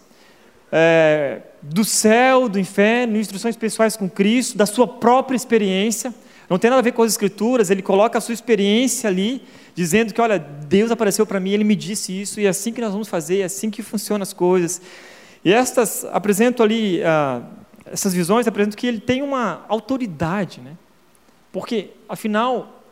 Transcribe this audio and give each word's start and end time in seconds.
é, 0.71 1.41
do 1.61 1.85
céu, 1.85 2.49
do 2.49 2.61
inferno, 2.61 3.17
instruções 3.17 3.57
pessoais 3.57 3.97
com 3.97 4.09
Cristo, 4.09 4.57
da 4.57 4.67
sua 4.67 4.87
própria 4.87 5.35
experiência. 5.35 6.15
Não 6.49 6.59
tem 6.59 6.71
nada 6.71 6.81
a 6.81 6.83
ver 6.83 6.93
com 6.93 7.03
as 7.03 7.13
escrituras, 7.13 7.71
ele 7.71 7.83
coloca 7.83 8.17
a 8.17 8.21
sua 8.21 8.33
experiência 8.33 9.09
ali, 9.09 9.43
dizendo 9.75 10.15
que, 10.15 10.21
olha, 10.21 10.39
Deus 10.39 10.91
apareceu 10.91 11.27
para 11.27 11.39
mim, 11.39 11.51
ele 11.51 11.65
me 11.65 11.77
disse 11.77 12.19
isso, 12.19 12.41
e 12.41 12.47
é 12.47 12.49
assim 12.49 12.73
que 12.73 12.81
nós 12.81 12.93
vamos 12.93 13.09
fazer, 13.09 13.41
é 13.41 13.45
assim 13.45 13.71
que 13.71 13.83
funcionam 13.83 14.23
as 14.23 14.33
coisas. 14.33 14.81
E 15.45 15.53
estas, 15.53 16.07
apresento 16.07 16.63
ali, 16.63 17.03
ah, 17.03 17.43
essas 17.87 18.15
visões, 18.15 18.47
apresento 18.47 18.77
que 18.77 18.87
ele 18.87 19.01
tem 19.01 19.23
uma 19.23 19.65
autoridade, 19.69 20.61
né? 20.61 20.73
Porque, 21.53 21.91
afinal, 22.09 22.83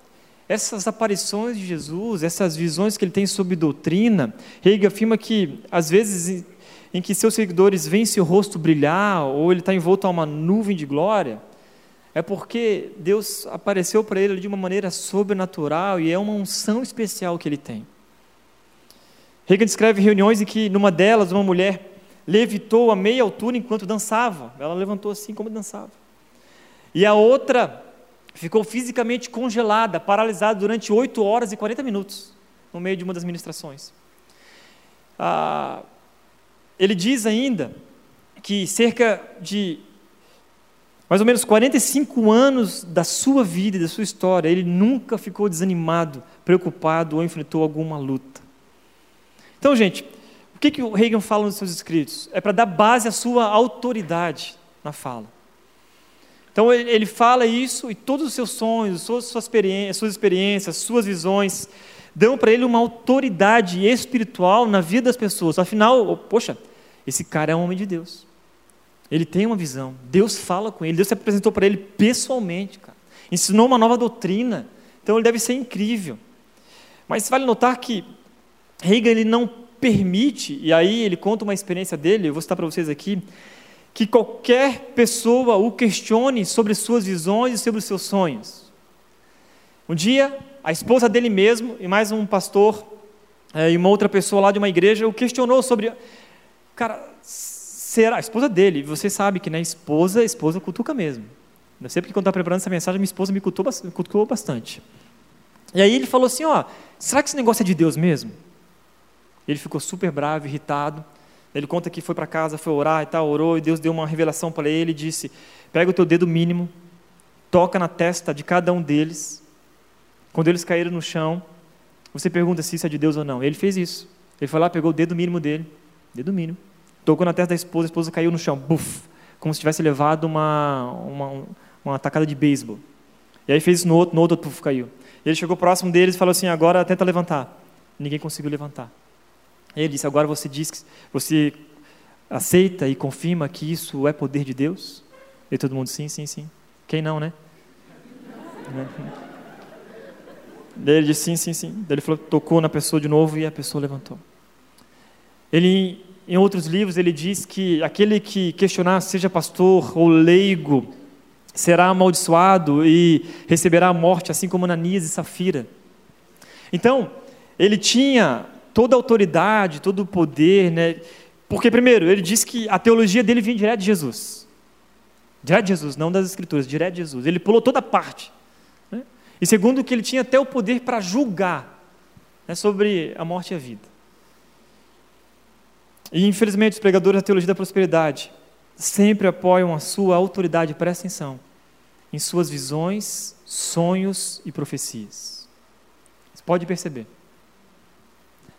essas 0.48 0.86
aparições 0.86 1.56
de 1.56 1.66
Jesus, 1.66 2.22
essas 2.22 2.56
visões 2.56 2.96
que 2.96 3.04
ele 3.04 3.12
tem 3.12 3.26
sobre 3.26 3.56
doutrina, 3.56 4.34
Hegel 4.64 4.88
afirma 4.88 5.16
que, 5.16 5.60
às 5.70 5.90
vezes, 5.90 6.44
em 6.92 7.02
que 7.02 7.14
seus 7.14 7.34
seguidores 7.34 7.86
veem 7.86 8.04
seu 8.04 8.24
rosto 8.24 8.58
brilhar, 8.58 9.24
ou 9.24 9.50
ele 9.50 9.60
está 9.60 9.74
envolto 9.74 10.06
a 10.06 10.10
uma 10.10 10.24
nuvem 10.24 10.76
de 10.76 10.86
glória, 10.86 11.40
é 12.16 12.22
porque 12.22 12.92
Deus 12.96 13.46
apareceu 13.48 14.02
para 14.02 14.18
ele 14.18 14.40
de 14.40 14.48
uma 14.48 14.56
maneira 14.56 14.90
sobrenatural 14.90 16.00
e 16.00 16.10
é 16.10 16.18
uma 16.18 16.32
unção 16.32 16.82
especial 16.82 17.38
que 17.38 17.46
ele 17.46 17.58
tem. 17.58 17.86
Reagan 19.44 19.66
descreve 19.66 20.00
reuniões 20.00 20.40
em 20.40 20.46
que, 20.46 20.70
numa 20.70 20.90
delas, 20.90 21.30
uma 21.30 21.42
mulher 21.42 21.98
levitou 22.26 22.90
a 22.90 22.96
meia 22.96 23.22
altura 23.22 23.58
enquanto 23.58 23.84
dançava. 23.84 24.54
Ela 24.58 24.72
levantou 24.72 25.12
assim 25.12 25.34
como 25.34 25.50
dançava. 25.50 25.90
E 26.94 27.04
a 27.04 27.12
outra 27.12 27.84
ficou 28.32 28.64
fisicamente 28.64 29.28
congelada, 29.28 30.00
paralisada 30.00 30.58
durante 30.58 30.90
8 30.90 31.22
horas 31.22 31.52
e 31.52 31.56
40 31.58 31.82
minutos, 31.82 32.32
no 32.72 32.80
meio 32.80 32.96
de 32.96 33.04
uma 33.04 33.12
das 33.12 33.24
ministrações. 33.24 33.92
Ah, 35.18 35.82
ele 36.78 36.94
diz 36.94 37.26
ainda 37.26 37.76
que 38.42 38.66
cerca 38.66 39.22
de 39.38 39.80
mais 41.08 41.20
ou 41.20 41.26
menos 41.26 41.44
45 41.44 42.30
anos 42.30 42.82
da 42.82 43.04
sua 43.04 43.44
vida 43.44 43.76
e 43.76 43.80
da 43.80 43.88
sua 43.88 44.02
história, 44.02 44.48
ele 44.48 44.64
nunca 44.64 45.16
ficou 45.16 45.48
desanimado, 45.48 46.22
preocupado 46.44 47.16
ou 47.16 47.22
enfrentou 47.22 47.62
alguma 47.62 47.96
luta. 47.96 48.40
Então, 49.58 49.74
gente, 49.76 50.04
o 50.54 50.58
que, 50.58 50.70
que 50.70 50.82
o 50.82 50.92
Reagan 50.92 51.20
fala 51.20 51.44
nos 51.44 51.56
seus 51.56 51.70
escritos? 51.70 52.28
É 52.32 52.40
para 52.40 52.52
dar 52.52 52.66
base 52.66 53.06
à 53.06 53.12
sua 53.12 53.44
autoridade 53.44 54.56
na 54.82 54.90
fala. 54.90 55.26
Então, 56.50 56.72
ele 56.72 57.04
fala 57.04 57.44
isso 57.44 57.90
e 57.90 57.94
todos 57.94 58.28
os 58.28 58.32
seus 58.32 58.50
sonhos, 58.50 59.02
suas, 59.02 59.26
suas 59.26 59.44
experiências, 59.44 60.76
suas, 60.76 61.04
visões, 61.04 61.68
dão 62.14 62.38
para 62.38 62.50
ele 62.50 62.64
uma 62.64 62.78
autoridade 62.78 63.86
espiritual 63.86 64.66
na 64.66 64.80
vida 64.80 65.10
das 65.10 65.16
pessoas. 65.18 65.58
Afinal, 65.58 66.16
poxa, 66.16 66.56
esse 67.06 67.22
cara 67.22 67.52
é 67.52 67.54
um 67.54 67.62
homem 67.62 67.76
de 67.76 67.84
Deus. 67.84 68.26
Ele 69.10 69.24
tem 69.24 69.46
uma 69.46 69.56
visão. 69.56 69.94
Deus 70.04 70.36
fala 70.36 70.72
com 70.72 70.84
ele. 70.84 70.96
Deus 70.96 71.08
se 71.08 71.14
apresentou 71.14 71.52
para 71.52 71.66
ele 71.66 71.76
pessoalmente, 71.76 72.78
cara. 72.78 72.96
Ensinou 73.30 73.66
uma 73.66 73.78
nova 73.78 73.96
doutrina. 73.96 74.66
Então 75.02 75.16
ele 75.16 75.24
deve 75.24 75.38
ser 75.38 75.54
incrível. 75.54 76.18
Mas 77.08 77.28
vale 77.28 77.44
notar 77.44 77.76
que 77.78 78.04
Reagan 78.82 79.10
ele 79.10 79.24
não 79.24 79.48
permite, 79.80 80.58
e 80.60 80.72
aí 80.72 81.02
ele 81.02 81.16
conta 81.16 81.44
uma 81.44 81.54
experiência 81.54 81.96
dele, 81.96 82.28
eu 82.28 82.32
vou 82.32 82.42
citar 82.42 82.56
para 82.56 82.66
vocês 82.66 82.88
aqui, 82.88 83.22
que 83.94 84.06
qualquer 84.06 84.92
pessoa 84.94 85.56
o 85.56 85.70
questione 85.70 86.44
sobre 86.44 86.74
suas 86.74 87.04
visões 87.04 87.54
e 87.54 87.58
sobre 87.58 87.78
os 87.78 87.84
seus 87.84 88.02
sonhos. 88.02 88.72
Um 89.88 89.94
dia, 89.94 90.36
a 90.62 90.72
esposa 90.72 91.08
dele 91.08 91.30
mesmo 91.30 91.76
e 91.78 91.86
mais 91.86 92.10
um 92.10 92.26
pastor 92.26 92.84
é, 93.54 93.70
e 93.70 93.76
uma 93.76 93.88
outra 93.88 94.08
pessoa 94.08 94.42
lá 94.42 94.52
de 94.52 94.58
uma 94.58 94.68
igreja 94.68 95.06
o 95.06 95.12
questionou 95.12 95.62
sobre, 95.62 95.92
cara, 96.74 97.08
será 97.96 98.16
a 98.16 98.20
esposa 98.20 98.46
dele. 98.46 98.82
Você 98.82 99.08
sabe 99.08 99.40
que 99.40 99.48
na 99.48 99.56
né, 99.56 99.62
esposa, 99.62 100.22
esposa 100.22 100.60
cutuca 100.60 100.92
mesmo. 100.92 101.24
Não 101.80 101.88
sei 101.88 102.02
porque 102.02 102.12
quando 102.12 102.24
estava 102.24 102.34
preparando 102.34 102.60
essa 102.60 102.68
mensagem, 102.68 102.98
minha 102.98 103.06
esposa 103.06 103.32
me 103.32 103.40
cutucou, 103.40 103.72
cutucou 103.90 104.26
bastante. 104.26 104.82
E 105.74 105.80
aí 105.80 105.94
ele 105.94 106.06
falou 106.06 106.26
assim: 106.26 106.44
Ó, 106.44 106.64
será 106.98 107.22
que 107.22 107.30
esse 107.30 107.36
negócio 107.36 107.62
é 107.62 107.64
de 107.64 107.74
Deus 107.74 107.96
mesmo? 107.96 108.30
Ele 109.48 109.58
ficou 109.58 109.80
super 109.80 110.10
bravo, 110.10 110.46
irritado. 110.46 111.02
Ele 111.54 111.66
conta 111.66 111.88
que 111.88 112.02
foi 112.02 112.14
para 112.14 112.26
casa, 112.26 112.58
foi 112.58 112.72
orar 112.72 113.02
e 113.02 113.06
tal, 113.06 113.26
orou, 113.28 113.56
e 113.56 113.62
Deus 113.62 113.80
deu 113.80 113.92
uma 113.92 114.06
revelação 114.06 114.52
para 114.52 114.68
ele 114.68 114.90
e 114.90 114.94
disse: 114.94 115.30
Pega 115.72 115.90
o 115.90 115.94
teu 115.94 116.04
dedo 116.04 116.26
mínimo, 116.26 116.68
toca 117.50 117.78
na 117.78 117.88
testa 117.88 118.34
de 118.34 118.44
cada 118.44 118.72
um 118.74 118.82
deles. 118.82 119.42
Quando 120.34 120.48
eles 120.48 120.64
caíram 120.64 120.90
no 120.90 121.00
chão, 121.00 121.42
você 122.12 122.28
pergunta 122.28 122.62
se 122.62 122.76
isso 122.76 122.84
é 122.86 122.90
de 122.90 122.98
Deus 122.98 123.16
ou 123.16 123.24
não. 123.24 123.42
Ele 123.42 123.54
fez 123.54 123.76
isso. 123.78 124.06
Ele 124.38 124.48
foi 124.48 124.60
lá, 124.60 124.68
pegou 124.68 124.90
o 124.90 124.94
dedo 124.94 125.16
mínimo 125.16 125.40
dele, 125.40 125.64
dedo 126.12 126.30
mínimo, 126.30 126.58
tocou 127.06 127.24
na 127.24 127.32
testa 127.32 127.50
da 127.50 127.54
esposa, 127.54 127.86
a 127.86 127.88
esposa 127.88 128.10
caiu 128.10 128.30
no 128.30 128.38
chão, 128.38 128.56
buf, 128.56 129.02
como 129.38 129.54
se 129.54 129.60
tivesse 129.60 129.80
levado 129.80 130.24
uma, 130.24 130.90
uma, 131.06 131.44
uma 131.84 131.98
tacada 131.98 132.26
de 132.26 132.34
beisebol. 132.34 132.78
E 133.46 133.52
aí 133.52 133.60
fez 133.60 133.78
isso 133.78 133.88
no 133.88 133.94
outro, 133.94 134.14
no 134.14 134.20
outro, 134.20 134.36
puf, 134.36 134.60
caiu. 134.60 134.88
Ele 135.24 135.36
chegou 135.36 135.56
próximo 135.56 135.92
deles 135.92 136.16
e 136.16 136.18
falou 136.18 136.32
assim: 136.32 136.48
agora 136.48 136.84
tenta 136.84 137.04
levantar. 137.04 137.62
Ninguém 137.98 138.18
conseguiu 138.18 138.50
levantar. 138.50 138.90
Ele 139.74 139.88
disse: 139.88 140.06
agora 140.06 140.26
você 140.26 140.48
diz 140.48 140.70
que 140.70 140.78
você 141.12 141.52
aceita 142.28 142.88
e 142.88 142.96
confirma 142.96 143.48
que 143.48 143.70
isso 143.70 144.08
é 144.08 144.12
poder 144.12 144.44
de 144.44 144.52
Deus? 144.52 145.04
E 145.50 145.56
todo 145.56 145.74
mundo: 145.74 145.86
sim, 145.86 146.08
sim, 146.08 146.26
sim. 146.26 146.50
Quem 146.88 147.00
não, 147.00 147.20
né? 147.20 147.32
Ele 150.84 151.06
disse: 151.06 151.22
sim, 151.22 151.36
sim, 151.36 151.52
sim. 151.52 151.86
Ele 151.88 152.00
falou, 152.00 152.18
tocou 152.18 152.60
na 152.60 152.68
pessoa 152.68 153.00
de 153.00 153.08
novo 153.08 153.38
e 153.38 153.46
a 153.46 153.50
pessoa 153.50 153.80
levantou. 153.80 154.18
Ele, 155.52 156.04
em 156.28 156.36
outros 156.36 156.66
livros, 156.66 156.96
ele 156.96 157.12
diz 157.12 157.44
que 157.44 157.82
aquele 157.82 158.18
que 158.18 158.52
questionar, 158.52 159.00
seja 159.00 159.30
pastor 159.30 159.96
ou 159.96 160.08
leigo, 160.08 160.92
será 161.54 161.86
amaldiçoado 161.86 162.84
e 162.84 163.24
receberá 163.46 163.88
a 163.88 163.94
morte, 163.94 164.30
assim 164.30 164.48
como 164.48 164.64
Ananias 164.64 165.04
e 165.04 165.08
Safira. 165.08 165.66
Então, 166.72 167.10
ele 167.58 167.78
tinha 167.78 168.44
toda 168.74 168.94
a 168.94 168.98
autoridade, 168.98 169.80
todo 169.80 170.00
o 170.00 170.06
poder, 170.06 170.70
né? 170.70 170.96
Porque, 171.48 171.70
primeiro, 171.70 172.10
ele 172.10 172.20
diz 172.20 172.44
que 172.44 172.68
a 172.68 172.78
teologia 172.78 173.22
dele 173.22 173.40
vinha 173.40 173.56
direto 173.56 173.80
de 173.80 173.86
Jesus. 173.86 174.46
Direto 175.42 175.66
de 175.66 175.68
Jesus, 175.68 175.96
não 175.96 176.10
das 176.10 176.26
Escrituras, 176.26 176.66
direto 176.66 176.94
de 176.94 177.02
Jesus. 177.02 177.24
Ele 177.24 177.38
pulou 177.38 177.62
toda 177.62 177.80
parte. 177.80 178.32
Né? 178.90 179.02
E 179.40 179.46
segundo, 179.46 179.84
que 179.84 179.94
ele 179.94 180.02
tinha 180.02 180.22
até 180.22 180.40
o 180.40 180.44
poder 180.44 180.80
para 180.80 181.00
julgar 181.00 181.80
né, 182.48 182.54
sobre 182.56 183.14
a 183.16 183.24
morte 183.24 183.52
e 183.52 183.54
a 183.54 183.58
vida. 183.58 183.95
E, 186.12 186.26
infelizmente, 186.26 186.74
os 186.74 186.78
pregadores 186.78 187.20
da 187.20 187.26
teologia 187.26 187.48
da 187.48 187.54
prosperidade 187.54 188.32
sempre 188.76 189.26
apoiam 189.26 189.74
a 189.74 189.80
sua 189.80 190.16
autoridade, 190.16 190.74
presta 190.74 191.02
atenção, 191.02 191.40
em 192.12 192.18
suas 192.18 192.48
visões, 192.48 193.34
sonhos 193.44 194.40
e 194.44 194.52
profecias. 194.52 195.48
Você 196.34 196.42
pode 196.44 196.66
perceber. 196.66 197.06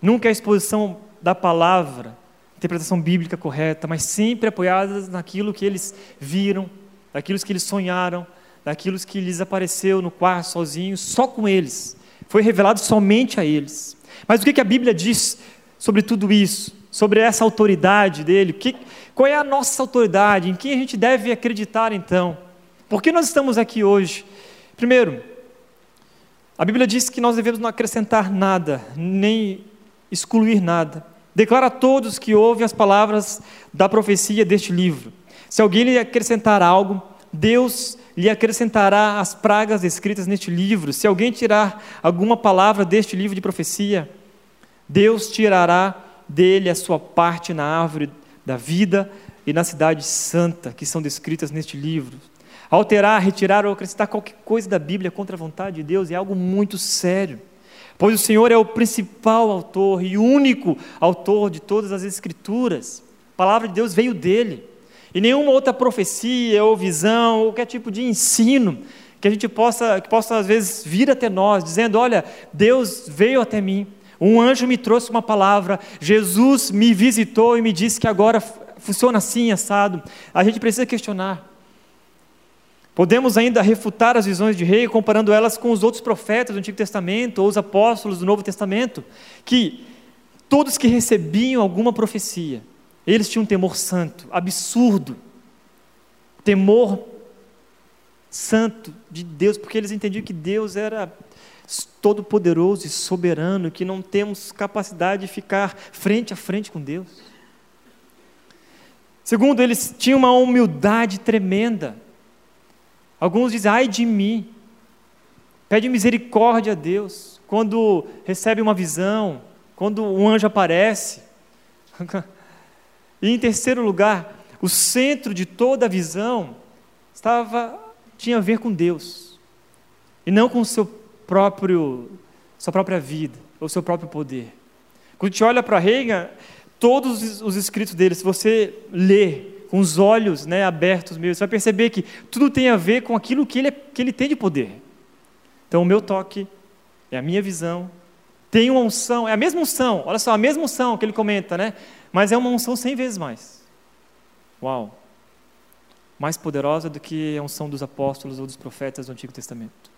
Nunca 0.02 0.30
a 0.30 0.32
exposição 0.32 0.98
da 1.22 1.34
palavra, 1.34 2.18
interpretação 2.58 3.02
bíblica 3.02 3.38
correta, 3.38 3.88
mas 3.88 4.04
sempre 4.04 4.50
apoiadas 4.50 5.08
naquilo 5.08 5.54
que 5.54 5.66
eles 5.66 5.94
viram, 6.20 6.70
daquilo 7.14 7.40
que 7.40 7.52
eles 7.52 7.64
sonharam, 7.64 8.26
daquilo 8.66 9.00
que 9.00 9.20
lhes 9.20 9.40
apareceu 9.40 10.02
no 10.02 10.12
quarto 10.12 10.48
sozinhos, 10.48 11.00
só 11.00 11.28
com 11.28 11.48
eles. 11.48 11.96
Foi 12.28 12.42
revelado 12.42 12.80
somente 12.80 13.40
a 13.40 13.46
eles. 13.46 13.96
Mas 14.28 14.42
o 14.42 14.46
que 14.46 14.60
a 14.60 14.64
Bíblia 14.64 14.94
diz 14.94 15.38
sobre 15.80 16.02
tudo 16.02 16.32
isso? 16.32 16.76
Sobre 16.98 17.20
essa 17.20 17.44
autoridade 17.44 18.24
dele? 18.24 18.52
Que, 18.52 18.76
qual 19.14 19.28
é 19.28 19.36
a 19.36 19.44
nossa 19.44 19.84
autoridade? 19.84 20.50
Em 20.50 20.56
quem 20.56 20.74
a 20.74 20.78
gente 20.78 20.98
deve 20.98 21.32
acreditar 21.32 21.94
então? 21.94 22.36
Por 22.90 23.04
que 23.04 23.12
nós 23.12 23.28
estamos 23.28 23.56
aqui 23.56 23.84
hoje? 23.84 24.26
Primeiro, 24.76 25.22
a 26.58 26.66
Bíblia 26.66 26.88
diz 26.88 27.08
que 27.08 27.22
nós 27.22 27.36
devemos 27.36 27.60
não 27.60 27.70
acrescentar 27.70 28.34
nada, 28.34 28.82
nem 28.96 29.64
excluir 30.12 30.60
nada. 30.60 31.06
Declara 31.36 31.68
a 31.68 31.70
todos 31.70 32.18
que 32.18 32.34
ouvem 32.34 32.66
as 32.66 32.74
palavras 32.74 33.44
da 33.72 33.88
profecia 33.88 34.44
deste 34.44 34.72
livro. 34.72 35.14
Se 35.48 35.62
alguém 35.62 35.84
lhe 35.84 36.00
acrescentar 36.00 36.64
algo, 36.64 37.00
Deus 37.32 37.96
lhe 38.18 38.28
acrescentará 38.28 39.20
as 39.20 39.36
pragas 39.36 39.84
escritas 39.84 40.26
neste 40.26 40.50
livro. 40.50 40.92
Se 40.92 41.06
alguém 41.06 41.32
tirar 41.32 41.80
alguma 42.02 42.36
palavra 42.36 42.84
deste 42.84 43.16
livro 43.16 43.36
de 43.36 43.42
profecia, 43.42 44.10
Deus 44.90 45.30
tirará 45.30 46.07
dele 46.28 46.70
a 46.70 46.76
sua 46.76 47.00
parte 47.00 47.54
na 47.54 47.64
árvore 47.64 48.10
da 48.46 48.58
vida 48.58 49.12
e 49.46 49.54
na 49.54 49.64
cidade 49.64 50.04
santa, 50.04 50.72
que 50.72 50.86
são 50.86 51.02
descritas 51.02 51.52
neste 51.52 51.78
livro. 51.78 52.18
Alterar, 52.70 53.22
retirar 53.22 53.66
ou 53.66 53.72
acrescentar 53.72 54.08
qualquer 54.08 54.36
coisa 54.44 54.70
da 54.70 54.80
Bíblia 54.80 55.10
contra 55.10 55.36
a 55.36 55.40
vontade 55.40 55.78
de 55.78 55.84
Deus 55.84 56.12
é 56.12 56.16
algo 56.16 56.36
muito 56.36 56.78
sério 56.78 57.40
pois 57.98 58.16
o 58.16 58.24
Senhor 58.24 58.52
é 58.52 58.58
o 58.58 58.66
principal 58.66 59.50
autor 59.50 60.04
e 60.04 60.18
único 60.18 60.78
autor 61.00 61.50
de 61.50 61.60
todas 61.60 61.92
as 61.92 62.04
Escrituras. 62.04 63.04
A 63.34 63.38
palavra 63.38 63.68
de 63.68 63.74
Deus 63.74 63.94
veio 63.94 64.14
dele. 64.14 64.64
E 65.14 65.22
nenhuma 65.22 65.52
outra 65.52 65.74
profecia 65.74 66.64
ou 66.64 66.78
visão, 66.78 67.40
ou 67.40 67.46
qualquer 67.48 67.66
tipo 67.66 67.90
de 67.90 68.04
ensino 68.04 68.80
que 69.20 69.28
a 69.28 69.32
gente 69.32 69.48
possa, 69.48 70.00
que 70.00 70.10
possa 70.10 70.38
às 70.38 70.46
vezes 70.46 70.84
vir 70.86 71.10
até 71.10 71.30
nós, 71.30 71.64
dizendo: 71.64 71.98
Olha, 71.98 72.24
Deus 72.54 73.06
veio 73.08 73.42
até 73.42 73.60
mim, 73.60 73.88
um 74.20 74.42
anjo 74.42 74.66
me 74.66 74.78
trouxe 74.78 75.10
uma 75.10 75.22
palavra, 75.22 75.80
Jesus 76.00 76.72
me 76.72 76.94
visitou 76.94 77.58
e 77.58 77.62
me 77.62 77.72
disse 77.72 78.00
que 78.00 78.08
agora 78.08 78.42
funciona 78.78 79.18
assim, 79.18 79.52
assado. 79.52 80.02
A 80.34 80.44
gente 80.44 80.60
precisa 80.60 80.86
questionar. 80.86 81.48
Podemos 82.96 83.38
ainda 83.38 83.62
refutar 83.62 84.18
as 84.18 84.26
visões 84.26 84.56
de 84.56 84.64
rei 84.64 84.88
comparando 84.88 85.32
elas 85.32 85.56
com 85.56 85.70
os 85.70 85.84
outros 85.84 86.02
profetas 86.02 86.56
do 86.56 86.60
Antigo 86.60 86.76
Testamento 86.76 87.40
ou 87.40 87.48
os 87.48 87.56
apóstolos 87.56 88.18
do 88.18 88.26
Novo 88.26 88.42
Testamento, 88.42 89.04
que 89.46 89.86
todos 90.50 90.80
que 90.80 90.88
recebiam 90.88 91.62
alguma 91.62 91.94
profecia, 91.94 92.64
eles 93.06 93.30
tinham 93.30 93.44
um 93.44 93.46
temor 93.46 93.76
santo, 93.76 94.28
absurdo, 94.32 95.16
temor 96.44 97.04
santo 98.32 98.92
de 99.12 99.24
Deus, 99.24 99.58
porque 99.58 99.78
eles 99.78 99.92
entendiam 99.92 100.24
que 100.24 100.34
Deus 100.34 100.76
era 100.76 101.14
todo-poderoso 102.02 102.86
e 102.86 102.90
soberano, 102.90 103.70
que 103.70 103.84
não 103.84 104.02
temos 104.02 104.52
capacidade 104.52 105.28
de 105.28 105.32
ficar 105.32 105.76
frente 105.92 106.34
a 106.34 106.36
frente 106.36 106.72
com 106.72 106.82
Deus. 106.82 107.08
Segundo, 109.24 109.62
eles 109.62 109.94
tinham 109.98 110.20
uma 110.20 110.32
humildade 110.32 111.20
tremenda. 111.20 111.98
Alguns 113.20 113.52
dizem, 113.52 113.70
ai 113.70 113.88
de 113.88 114.06
mim. 114.06 114.50
Pede 115.68 115.90
misericórdia 115.90 116.72
a 116.72 116.76
Deus 116.76 117.42
quando 117.46 118.08
recebe 118.24 118.62
uma 118.62 118.74
visão, 118.74 119.42
quando 119.76 120.04
um 120.04 120.30
anjo 120.30 120.48
aparece. 120.48 121.22
e 123.22 123.30
em 123.30 123.38
terceiro 123.38 123.82
lugar, 123.84 124.34
o 124.62 124.70
centro 124.70 125.34
de 125.34 125.46
toda 125.46 125.88
a 125.88 125.90
visão 125.90 126.56
estava 127.14 127.78
tinha 128.18 128.38
a 128.38 128.42
ver 128.42 128.60
com 128.60 128.72
Deus 128.72 129.38
e 130.26 130.32
não 130.32 130.50
com 130.50 130.60
o 130.60 130.66
seu 130.66 130.86
próprio 131.28 132.10
sua 132.58 132.74
própria 132.74 133.00
vida 133.00 133.38
ou 133.60 133.70
seu 133.70 133.84
próprio 133.84 134.10
poder. 134.10 134.54
Quando 135.18 135.32
a 135.32 135.34
gente 135.34 135.44
olha 135.44 135.62
para 135.62 135.78
Reagan, 135.78 136.30
todos 136.80 137.42
os 137.42 137.56
escritos 137.56 137.94
dele, 137.94 138.16
se 138.16 138.24
você 138.24 138.74
ler 138.92 139.68
com 139.70 139.80
os 139.80 139.98
olhos 139.98 140.46
né, 140.46 140.64
abertos 140.64 141.18
mesmo, 141.18 141.36
você 141.36 141.40
vai 141.40 141.48
perceber 141.50 141.90
que 141.90 142.04
tudo 142.32 142.50
tem 142.50 142.70
a 142.70 142.76
ver 142.76 143.02
com 143.02 143.16
aquilo 143.16 143.46
que 143.46 143.60
ele, 143.60 143.72
que 143.72 144.02
ele 144.02 144.14
tem 144.14 144.30
de 144.30 144.36
poder. 144.36 144.82
Então, 145.68 145.82
o 145.82 145.86
meu 145.86 146.02
toque 146.02 146.48
é 147.12 147.18
a 147.18 147.22
minha 147.22 147.42
visão, 147.42 147.92
tem 148.50 148.72
uma 148.72 148.80
unção, 148.80 149.28
é 149.28 149.34
a 149.34 149.38
mesma 149.38 149.62
unção, 149.62 150.04
olha 150.06 150.20
só, 150.20 150.32
a 150.32 150.38
mesma 150.38 150.64
unção 150.64 150.98
que 150.98 151.04
ele 151.04 151.14
comenta, 151.14 151.58
né? 151.58 151.74
Mas 152.12 152.32
é 152.32 152.38
uma 152.38 152.50
unção 152.50 152.76
cem 152.76 152.96
vezes 152.96 153.18
mais. 153.18 153.66
Uau! 154.64 154.98
Mais 156.18 156.38
poderosa 156.38 156.90
do 156.90 157.00
que 157.00 157.38
a 157.38 157.44
unção 157.44 157.70
dos 157.70 157.84
apóstolos 157.84 158.40
ou 158.40 158.46
dos 158.46 158.56
profetas 158.56 159.08
do 159.08 159.12
Antigo 159.12 159.34
Testamento. 159.34 159.97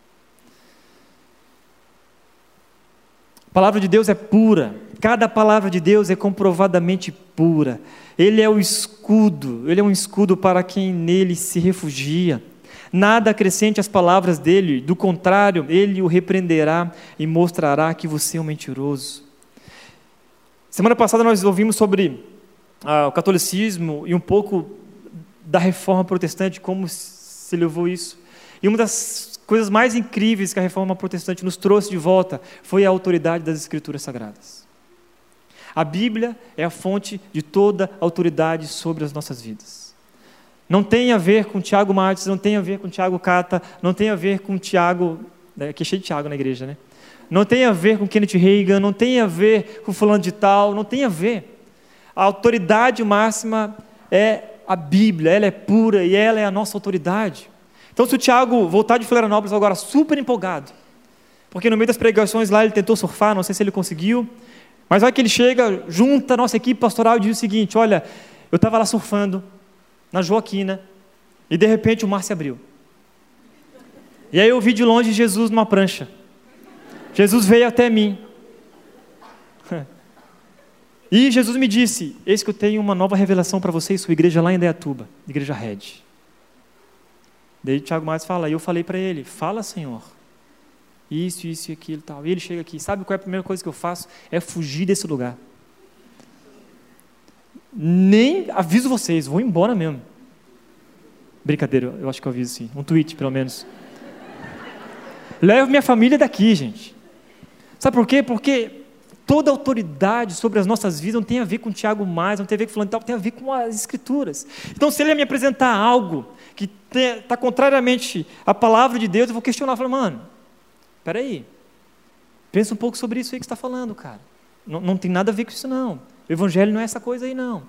A 3.50 3.54
palavra 3.54 3.80
de 3.80 3.88
Deus 3.88 4.08
é 4.08 4.14
pura, 4.14 4.76
cada 5.02 5.28
palavra 5.28 5.70
de 5.70 5.80
Deus 5.80 6.10
é 6.10 6.16
comprovadamente 6.16 7.12
pura. 7.12 7.82
Ele 8.18 8.42
é 8.42 8.50
o 8.50 8.60
escudo, 8.60 9.64
ele 9.70 9.82
é 9.82 9.84
um 9.84 9.90
escudo 9.90 10.38
para 10.38 10.62
quem 10.62 10.94
nele 10.94 11.36
se 11.36 11.60
refugia. 11.60 12.44
Nada 12.94 13.32
acrescente 13.32 13.80
às 13.80 13.88
palavras 13.88 14.38
dele, 14.38 14.82
do 14.82 14.96
contrário, 14.96 15.66
ele 15.68 16.02
o 16.02 16.08
repreenderá 16.08 16.92
e 17.18 17.26
mostrará 17.26 17.94
que 17.94 18.08
você 18.08 18.38
é 18.38 18.42
um 18.42 18.44
mentiroso. 18.44 19.24
Semana 20.70 20.96
passada 20.96 21.24
nós 21.24 21.44
ouvimos 21.44 21.76
sobre 21.76 22.24
ah, 22.84 23.08
o 23.08 23.12
catolicismo 23.12 24.04
e 24.06 24.14
um 24.14 24.20
pouco 24.20 24.70
da 25.44 25.58
reforma 25.58 26.04
protestante, 26.04 26.62
como 26.62 26.88
se 26.88 27.56
levou 27.56 27.88
isso. 27.88 28.20
E 28.62 28.68
uma 28.68 28.78
das 28.78 29.29
coisas 29.50 29.68
mais 29.68 29.96
incríveis 29.96 30.54
que 30.54 30.60
a 30.60 30.62
reforma 30.62 30.96
protestante 30.96 31.44
nos 31.44 31.58
trouxe 31.58 31.90
de 31.90 31.98
volta 31.98 32.40
foi 32.62 32.86
a 32.86 32.90
autoridade 32.90 33.44
das 33.44 33.58
Escrituras 33.58 34.04
Sagradas. 34.04 34.64
A 35.74 35.84
Bíblia 35.84 36.38
é 36.56 36.64
a 36.64 36.70
fonte 36.70 37.20
de 37.34 37.42
toda 37.42 37.90
autoridade 38.00 38.68
sobre 38.68 39.04
as 39.04 39.12
nossas 39.12 39.42
vidas. 39.42 39.96
Não 40.70 40.84
tem 40.84 41.12
a 41.14 41.18
ver 41.18 41.46
com 41.46 41.60
Tiago 41.60 41.92
Martins, 41.92 42.28
não 42.28 42.38
tem 42.38 42.58
a 42.58 42.62
ver 42.62 42.78
com 42.78 42.88
Tiago 42.88 43.18
Cata, 43.18 43.60
não 43.82 43.92
tem 43.92 44.12
a 44.12 44.16
ver 44.16 44.38
com 44.42 44.56
Tiago 44.56 45.20
né, 45.58 45.70
aqui 45.70 45.82
é 45.82 45.86
cheio 45.86 46.00
de 46.00 46.06
Tiago 46.06 46.30
na 46.30 46.36
igreja, 46.36 46.68
né? 46.68 46.78
Não 47.28 47.44
tem 47.44 47.66
a 47.66 47.72
ver 47.72 47.98
com 47.98 48.08
Kenneth 48.08 48.38
Reagan, 48.38 48.80
não 48.80 48.94
tem 48.94 49.20
a 49.20 49.26
ver 49.26 49.82
com 49.84 49.92
fulano 49.92 50.22
de 50.22 50.32
tal, 50.32 50.76
não 50.76 50.84
tem 50.84 51.06
a 51.06 51.10
ver. 51.10 51.60
A 52.16 52.24
autoridade 52.24 53.04
máxima 53.04 53.76
é 54.12 54.44
a 54.68 54.76
Bíblia, 54.76 55.32
ela 55.32 55.48
é 55.48 55.52
pura 55.52 56.04
e 56.04 56.16
ela 56.16 56.40
é 56.40 56.46
a 56.46 56.52
nossa 56.52 56.78
autoridade. 56.78 57.50
Então, 58.00 58.08
se 58.08 58.16
o 58.16 58.18
Tiago 58.18 58.66
voltar 58.66 58.98
de 58.98 59.06
Florianópolis 59.06 59.52
agora 59.52 59.76
super 59.76 60.18
empolgado, 60.18 60.72
porque 61.50 61.70
no 61.70 61.76
meio 61.76 61.88
das 61.88 61.98
pregações 61.98 62.50
lá 62.50 62.64
ele 62.64 62.72
tentou 62.72 62.96
surfar, 62.96 63.36
não 63.36 63.44
sei 63.44 63.54
se 63.54 63.62
ele 63.62 63.72
conseguiu, 63.72 64.26
mas 64.88 65.02
vai 65.02 65.12
que 65.12 65.20
ele 65.20 65.28
chega, 65.28 65.84
junta 65.90 66.36
a 66.36 66.38
nossa 66.38 66.56
equipe 66.56 66.80
pastoral 66.80 67.18
e 67.18 67.20
diz 67.20 67.36
o 67.36 67.40
seguinte: 67.42 67.78
Olha, 67.78 68.02
eu 68.50 68.56
estava 68.56 68.78
lá 68.78 68.86
surfando, 68.86 69.44
na 70.14 70.22
Joaquina, 70.22 70.80
e 71.50 71.58
de 71.58 71.66
repente 71.66 72.06
o 72.06 72.08
mar 72.08 72.24
se 72.24 72.32
abriu. 72.32 72.58
E 74.32 74.40
aí 74.40 74.48
eu 74.48 74.62
vi 74.62 74.72
de 74.72 74.86
longe 74.86 75.12
Jesus 75.12 75.50
numa 75.50 75.66
prancha. 75.66 76.08
Jesus 77.14 77.46
veio 77.46 77.68
até 77.68 77.90
mim. 77.90 78.18
E 81.12 81.30
Jesus 81.30 81.58
me 81.58 81.68
disse: 81.68 82.16
Eis 82.26 82.44
que 82.44 82.50
eu 82.50 82.54
tenho 82.54 82.80
uma 82.80 82.96
nova 82.96 83.18
revelação 83.18 83.60
para 83.60 83.74
você 83.74 83.96
e 83.96 83.98
sua 83.98 84.14
igreja 84.14 84.42
lá 84.42 84.54
em 84.54 84.60
Deatuba, 84.60 85.10
igreja 85.28 85.54
Red. 85.54 86.08
Daí 87.63 87.80
Tiago 87.80 88.06
Mais 88.06 88.26
fala, 88.26 88.50
e 88.50 88.54
eu 88.54 88.60
falei 88.60 88.84
para 88.84 88.98
ele: 88.98 89.24
Fala, 89.24 89.63
Senhor. 89.63 90.02
Isso, 91.10 91.48
isso 91.48 91.72
e 91.72 91.74
aquilo 91.74 92.02
tal. 92.02 92.26
E 92.26 92.32
ele 92.32 92.39
chega 92.39 92.62
aqui, 92.62 92.80
sabe 92.80 93.04
qual 93.04 93.15
é 93.15 93.17
a 93.17 93.19
primeira 93.19 93.43
coisa 93.43 93.63
que 93.63 93.69
eu 93.69 93.74
faço? 93.74 94.08
É 94.32 94.39
fugir 94.39 94.86
desse 94.86 95.08
lugar. 95.08 95.36
Nem 97.74 98.50
aviso 98.52 98.88
vocês, 98.88 99.26
vou 99.26 99.41
embora 99.41 99.74
mesmo. 99.74 100.02
Brincadeira, 101.43 101.95
eu 102.00 102.10
acho 102.10 102.22
que 102.22 102.28
eu 102.28 102.32
aviso 102.32 102.54
sim. 102.54 102.69
Um 102.76 102.84
tweet, 102.84 103.15
pelo 103.15 103.32
menos. 103.32 103.65
Levo 105.41 105.69
minha 105.69 105.82
família 105.82 106.17
daqui, 106.17 106.54
gente. 106.54 106.95
Sabe 107.80 107.95
por 107.95 108.06
quê? 108.06 108.22
Porque 108.22 108.79
toda 109.30 109.52
autoridade 109.52 110.34
sobre 110.34 110.58
as 110.58 110.65
nossas 110.65 111.00
vidas 111.00 111.22
não 111.22 111.22
tem 111.22 111.39
a 111.39 111.44
ver 111.44 111.60
com 111.60 111.72
Tiago 111.72 112.04
mais, 112.04 112.39
não 112.39 112.48
tem 112.48 112.56
a 112.56 112.58
ver 112.58 112.65
com 112.65 112.74
fulano 112.74 112.89
tal, 112.89 113.00
tem 113.00 113.13
a 113.13 113.20
ver 113.20 113.30
com 113.30 113.54
as 113.54 113.76
escrituras. 113.76 114.48
Então, 114.72 114.89
se 114.89 115.04
ele 115.04 115.13
me 115.13 115.22
apresentar 115.22 115.72
algo 115.72 116.26
que 116.56 116.68
está 116.92 117.38
contrariamente 117.38 118.26
à 118.44 118.56
palavra 118.56 118.98
de 118.98 119.08
Deus, 119.08 119.30
eu 119.30 119.34
vou 119.34 119.42
questionar, 119.44 119.78
falar, 119.78 119.88
mano, 119.88 120.24
peraí, 121.04 121.46
pensa 122.52 122.74
um 122.74 122.78
pouco 122.78 122.98
sobre 122.98 123.20
isso 123.20 123.36
aí 123.36 123.39
que 123.39 123.46
está 123.46 123.56
falando, 123.56 123.94
cara. 123.94 124.20
Não, 124.65 124.82
não 124.82 124.98
tem 124.98 125.12
nada 125.12 125.32
a 125.32 125.34
ver 125.34 125.46
com 125.46 125.52
isso 125.52 125.68
não. 125.68 126.02
O 126.28 126.34
evangelho 126.34 126.74
não 126.74 126.82
é 126.82 126.84
essa 126.84 127.00
coisa 127.00 127.28
aí 127.28 127.36
não. 127.36 127.62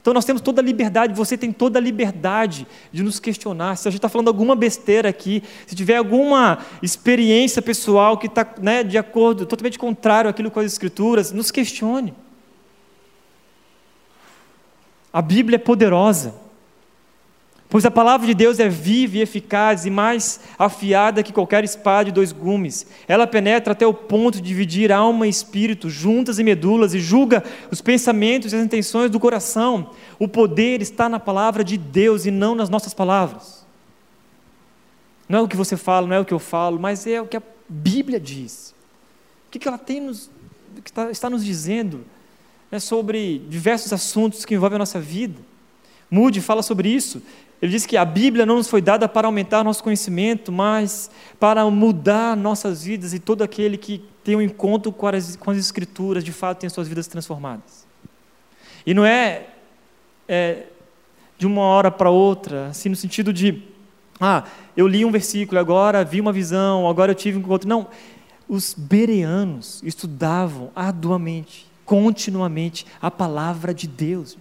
Então 0.00 0.14
nós 0.14 0.24
temos 0.24 0.40
toda 0.40 0.62
a 0.62 0.64
liberdade, 0.64 1.14
você 1.14 1.36
tem 1.36 1.52
toda 1.52 1.78
a 1.78 1.82
liberdade 1.82 2.66
de 2.90 3.02
nos 3.02 3.20
questionar. 3.20 3.76
Se 3.76 3.86
a 3.86 3.90
gente 3.90 3.98
está 3.98 4.08
falando 4.08 4.28
alguma 4.28 4.56
besteira 4.56 5.08
aqui, 5.08 5.42
se 5.66 5.74
tiver 5.74 5.96
alguma 5.96 6.58
experiência 6.82 7.60
pessoal 7.60 8.16
que 8.16 8.26
está 8.26 8.46
né, 8.60 8.82
de 8.82 8.96
acordo, 8.96 9.44
totalmente 9.44 9.78
contrário 9.78 10.30
àquilo 10.30 10.50
com 10.50 10.60
as 10.60 10.66
Escrituras, 10.66 11.32
nos 11.32 11.50
questione. 11.50 12.14
A 15.12 15.20
Bíblia 15.20 15.56
é 15.56 15.58
poderosa. 15.58 16.49
Pois 17.70 17.86
a 17.86 17.90
palavra 17.90 18.26
de 18.26 18.34
Deus 18.34 18.58
é 18.58 18.68
viva 18.68 19.18
e 19.18 19.20
eficaz 19.20 19.86
e 19.86 19.90
mais 19.90 20.40
afiada 20.58 21.22
que 21.22 21.32
qualquer 21.32 21.62
espada 21.62 22.06
de 22.06 22.10
dois 22.10 22.32
gumes. 22.32 22.84
Ela 23.06 23.28
penetra 23.28 23.72
até 23.72 23.86
o 23.86 23.94
ponto 23.94 24.38
de 24.38 24.42
dividir 24.42 24.90
alma 24.90 25.24
e 25.24 25.30
espírito, 25.30 25.88
juntas 25.88 26.40
e 26.40 26.44
medulas, 26.44 26.94
e 26.94 26.98
julga 26.98 27.44
os 27.70 27.80
pensamentos 27.80 28.52
e 28.52 28.56
as 28.56 28.64
intenções 28.64 29.08
do 29.08 29.20
coração. 29.20 29.90
O 30.18 30.26
poder 30.26 30.82
está 30.82 31.08
na 31.08 31.20
palavra 31.20 31.62
de 31.62 31.78
Deus 31.78 32.26
e 32.26 32.32
não 32.32 32.56
nas 32.56 32.68
nossas 32.68 32.92
palavras. 32.92 33.64
Não 35.28 35.38
é 35.38 35.42
o 35.42 35.46
que 35.46 35.56
você 35.56 35.76
fala, 35.76 36.08
não 36.08 36.16
é 36.16 36.18
o 36.18 36.24
que 36.24 36.34
eu 36.34 36.40
falo, 36.40 36.80
mas 36.80 37.06
é 37.06 37.22
o 37.22 37.26
que 37.26 37.36
a 37.36 37.42
Bíblia 37.68 38.18
diz. 38.18 38.74
O 39.46 39.56
que 39.56 39.68
ela 39.68 39.78
tem 39.78 40.00
nos, 40.00 40.28
que 40.82 40.90
está, 40.90 41.08
está 41.08 41.30
nos 41.30 41.44
dizendo 41.44 42.04
né, 42.68 42.80
sobre 42.80 43.38
diversos 43.48 43.92
assuntos 43.92 44.44
que 44.44 44.56
envolvem 44.56 44.74
a 44.74 44.80
nossa 44.80 44.98
vida. 44.98 45.40
Mude 46.10 46.40
fala 46.40 46.64
sobre 46.64 46.88
isso. 46.88 47.22
Ele 47.60 47.72
diz 47.72 47.84
que 47.84 47.96
a 47.96 48.04
Bíblia 48.04 48.46
não 48.46 48.56
nos 48.56 48.68
foi 48.68 48.80
dada 48.80 49.06
para 49.08 49.28
aumentar 49.28 49.62
nosso 49.62 49.82
conhecimento, 49.82 50.50
mas 50.50 51.10
para 51.38 51.68
mudar 51.70 52.36
nossas 52.36 52.84
vidas 52.84 53.12
e 53.12 53.18
todo 53.18 53.42
aquele 53.42 53.76
que 53.76 54.02
tem 54.24 54.34
um 54.34 54.40
encontro 54.40 54.90
com 54.92 55.06
as, 55.06 55.36
com 55.36 55.50
as 55.50 55.58
Escrituras, 55.58 56.24
de 56.24 56.32
fato, 56.32 56.60
tem 56.60 56.70
suas 56.70 56.88
vidas 56.88 57.06
transformadas. 57.06 57.86
E 58.86 58.94
não 58.94 59.04
é, 59.04 59.46
é 60.26 60.64
de 61.36 61.46
uma 61.46 61.62
hora 61.62 61.90
para 61.90 62.10
outra, 62.10 62.68
assim, 62.68 62.88
no 62.88 62.96
sentido 62.96 63.32
de, 63.32 63.62
ah, 64.18 64.44
eu 64.76 64.86
li 64.86 65.04
um 65.04 65.10
versículo, 65.10 65.60
agora 65.60 66.04
vi 66.04 66.20
uma 66.20 66.32
visão, 66.32 66.88
agora 66.88 67.12
eu 67.12 67.14
tive 67.14 67.38
um 67.38 67.40
encontro. 67.40 67.68
Não, 67.68 67.88
os 68.48 68.74
bereanos 68.74 69.82
estudavam 69.82 70.70
arduamente, 70.74 71.66
continuamente, 71.84 72.86
a 73.00 73.10
palavra 73.10 73.74
de 73.74 73.86
Deus. 73.86 74.36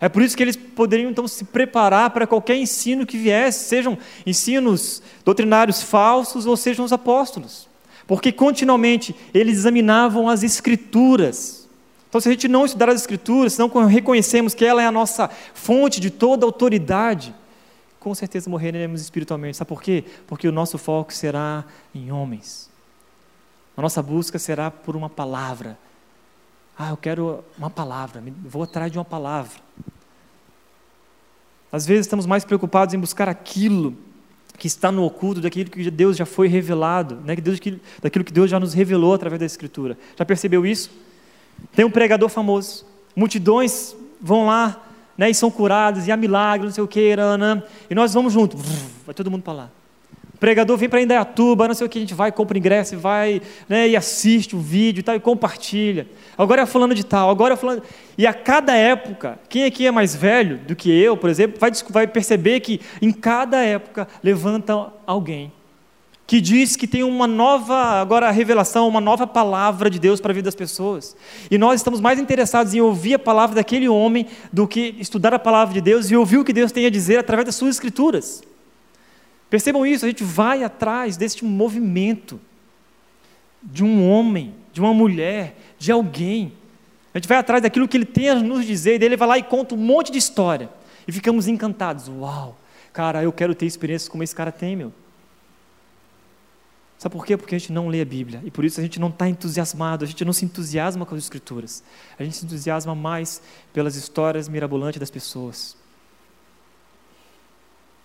É 0.00 0.08
por 0.08 0.22
isso 0.22 0.36
que 0.36 0.42
eles 0.42 0.56
poderiam 0.56 1.10
então 1.10 1.26
se 1.26 1.44
preparar 1.44 2.10
para 2.10 2.26
qualquer 2.26 2.56
ensino 2.56 3.04
que 3.04 3.18
viesse, 3.18 3.68
sejam 3.68 3.98
ensinos 4.24 5.02
doutrinários 5.24 5.82
falsos 5.82 6.46
ou 6.46 6.56
sejam 6.56 6.84
os 6.84 6.92
apóstolos, 6.92 7.68
porque 8.06 8.30
continuamente 8.30 9.14
eles 9.34 9.58
examinavam 9.58 10.28
as 10.28 10.42
Escrituras. 10.42 11.68
Então, 12.08 12.20
se 12.20 12.28
a 12.28 12.32
gente 12.32 12.48
não 12.48 12.64
estudar 12.64 12.88
as 12.88 13.00
Escrituras, 13.00 13.54
se 13.54 13.58
não 13.58 13.68
reconhecemos 13.86 14.54
que 14.54 14.64
ela 14.64 14.82
é 14.82 14.86
a 14.86 14.92
nossa 14.92 15.28
fonte 15.52 16.00
de 16.00 16.10
toda 16.10 16.46
autoridade, 16.46 17.34
com 17.98 18.14
certeza 18.14 18.48
morreremos 18.48 19.00
espiritualmente. 19.02 19.56
Sabe 19.56 19.68
por 19.68 19.82
quê? 19.82 20.04
Porque 20.26 20.46
o 20.46 20.52
nosso 20.52 20.78
foco 20.78 21.12
será 21.12 21.64
em 21.94 22.12
homens. 22.12 22.70
A 23.76 23.82
nossa 23.82 24.02
busca 24.02 24.38
será 24.38 24.70
por 24.70 24.96
uma 24.96 25.10
palavra, 25.10 25.78
ah, 26.76 26.90
eu 26.90 26.96
quero 26.96 27.44
uma 27.58 27.68
palavra, 27.68 28.22
vou 28.44 28.62
atrás 28.62 28.90
de 28.90 28.98
uma 28.98 29.04
palavra. 29.04 29.67
Às 31.70 31.86
vezes 31.86 32.06
estamos 32.06 32.26
mais 32.26 32.44
preocupados 32.44 32.94
em 32.94 32.98
buscar 32.98 33.28
aquilo 33.28 33.96
que 34.58 34.66
está 34.66 34.90
no 34.90 35.04
oculto 35.04 35.40
daquilo 35.40 35.70
que 35.70 35.90
Deus 35.90 36.16
já 36.16 36.26
foi 36.26 36.48
revelado, 36.48 37.16
né? 37.24 37.36
daquilo 38.02 38.24
que 38.24 38.32
Deus 38.32 38.50
já 38.50 38.58
nos 38.58 38.74
revelou 38.74 39.14
através 39.14 39.38
da 39.38 39.46
Escritura. 39.46 39.96
Já 40.16 40.24
percebeu 40.24 40.66
isso? 40.66 40.90
Tem 41.74 41.84
um 41.84 41.90
pregador 41.90 42.28
famoso, 42.28 42.84
multidões 43.14 43.94
vão 44.20 44.46
lá 44.46 44.84
né, 45.16 45.30
e 45.30 45.34
são 45.34 45.50
curados, 45.50 46.06
e 46.06 46.12
há 46.12 46.16
milagres, 46.16 46.66
não 46.66 46.74
sei 46.74 46.84
o 46.84 46.88
que, 46.88 47.14
e 47.90 47.94
nós 47.94 48.14
vamos 48.14 48.32
junto, 48.32 48.56
vai 49.04 49.14
todo 49.14 49.30
mundo 49.30 49.42
para 49.42 49.52
lá. 49.52 49.70
Pregador 50.40 50.76
vem 50.76 50.88
para 50.88 51.02
Indaiatuba, 51.02 51.66
não 51.66 51.74
sei 51.74 51.86
o 51.86 51.90
que, 51.90 51.98
a 51.98 52.00
gente 52.00 52.14
vai, 52.14 52.30
compra 52.30 52.56
ingresso, 52.56 52.96
vai 52.96 53.42
né, 53.68 53.88
e 53.88 53.96
assiste 53.96 54.54
o 54.54 54.60
vídeo 54.60 55.00
e 55.00 55.02
tal, 55.02 55.16
e 55.16 55.20
compartilha. 55.20 56.06
Agora 56.36 56.62
é 56.62 56.66
falando 56.66 56.94
de 56.94 57.04
tal, 57.04 57.28
agora 57.30 57.54
é 57.54 57.56
falando. 57.56 57.82
E 58.16 58.26
a 58.26 58.32
cada 58.32 58.74
época, 58.74 59.38
quem 59.48 59.64
aqui 59.64 59.86
é 59.86 59.90
mais 59.90 60.14
velho 60.14 60.58
do 60.58 60.76
que 60.76 60.90
eu, 60.90 61.16
por 61.16 61.28
exemplo, 61.28 61.58
vai, 61.58 61.72
vai 61.90 62.06
perceber 62.06 62.60
que 62.60 62.80
em 63.02 63.12
cada 63.12 63.62
época 63.62 64.06
levanta 64.22 64.92
alguém 65.06 65.52
que 66.28 66.42
diz 66.42 66.76
que 66.76 66.86
tem 66.86 67.02
uma 67.02 67.26
nova, 67.26 67.74
agora 67.74 68.30
revelação, 68.30 68.86
uma 68.86 69.00
nova 69.00 69.26
palavra 69.26 69.88
de 69.88 69.98
Deus 69.98 70.20
para 70.20 70.30
a 70.30 70.34
vida 70.34 70.44
das 70.44 70.54
pessoas. 70.54 71.16
E 71.50 71.56
nós 71.56 71.80
estamos 71.80 72.02
mais 72.02 72.18
interessados 72.18 72.74
em 72.74 72.82
ouvir 72.82 73.14
a 73.14 73.18
palavra 73.18 73.56
daquele 73.56 73.88
homem 73.88 74.26
do 74.52 74.68
que 74.68 74.94
estudar 74.98 75.32
a 75.32 75.38
palavra 75.38 75.72
de 75.72 75.80
Deus 75.80 76.10
e 76.10 76.16
ouvir 76.16 76.36
o 76.36 76.44
que 76.44 76.52
Deus 76.52 76.70
tem 76.70 76.84
a 76.84 76.90
dizer 76.90 77.18
através 77.18 77.46
das 77.46 77.54
suas 77.54 77.76
escrituras. 77.76 78.42
Percebam 79.50 79.86
isso, 79.86 80.04
a 80.04 80.08
gente 80.08 80.24
vai 80.24 80.62
atrás 80.62 81.16
deste 81.16 81.44
movimento 81.44 82.40
de 83.62 83.82
um 83.82 84.08
homem, 84.08 84.54
de 84.72 84.80
uma 84.80 84.92
mulher, 84.92 85.56
de 85.78 85.90
alguém. 85.90 86.52
A 87.14 87.18
gente 87.18 87.28
vai 87.28 87.38
atrás 87.38 87.62
daquilo 87.62 87.88
que 87.88 87.96
ele 87.96 88.04
tem 88.04 88.28
a 88.28 88.34
nos 88.34 88.64
dizer, 88.64 88.94
e 88.94 88.98
daí 88.98 89.08
ele 89.08 89.16
vai 89.16 89.28
lá 89.28 89.38
e 89.38 89.42
conta 89.42 89.74
um 89.74 89.78
monte 89.78 90.12
de 90.12 90.18
história. 90.18 90.68
E 91.06 91.12
ficamos 91.12 91.48
encantados. 91.48 92.08
Uau, 92.08 92.56
cara, 92.92 93.22
eu 93.22 93.32
quero 93.32 93.54
ter 93.54 93.66
experiências 93.66 94.08
como 94.08 94.22
esse 94.22 94.34
cara 94.34 94.52
tem, 94.52 94.76
meu. 94.76 94.92
Sabe 96.98 97.14
por 97.14 97.24
quê? 97.24 97.36
Porque 97.36 97.54
a 97.54 97.58
gente 97.58 97.72
não 97.72 97.88
lê 97.88 98.00
a 98.00 98.04
Bíblia. 98.04 98.42
E 98.44 98.50
por 98.50 98.64
isso 98.64 98.80
a 98.80 98.82
gente 98.82 98.98
não 98.98 99.08
está 99.08 99.28
entusiasmado, 99.28 100.04
a 100.04 100.08
gente 100.08 100.24
não 100.24 100.32
se 100.32 100.44
entusiasma 100.44 101.06
com 101.06 101.14
as 101.14 101.22
Escrituras. 101.22 101.82
A 102.18 102.24
gente 102.24 102.36
se 102.36 102.44
entusiasma 102.44 102.94
mais 102.94 103.40
pelas 103.72 103.94
histórias 103.94 104.48
mirabolantes 104.48 104.98
das 104.98 105.10
pessoas. 105.10 105.76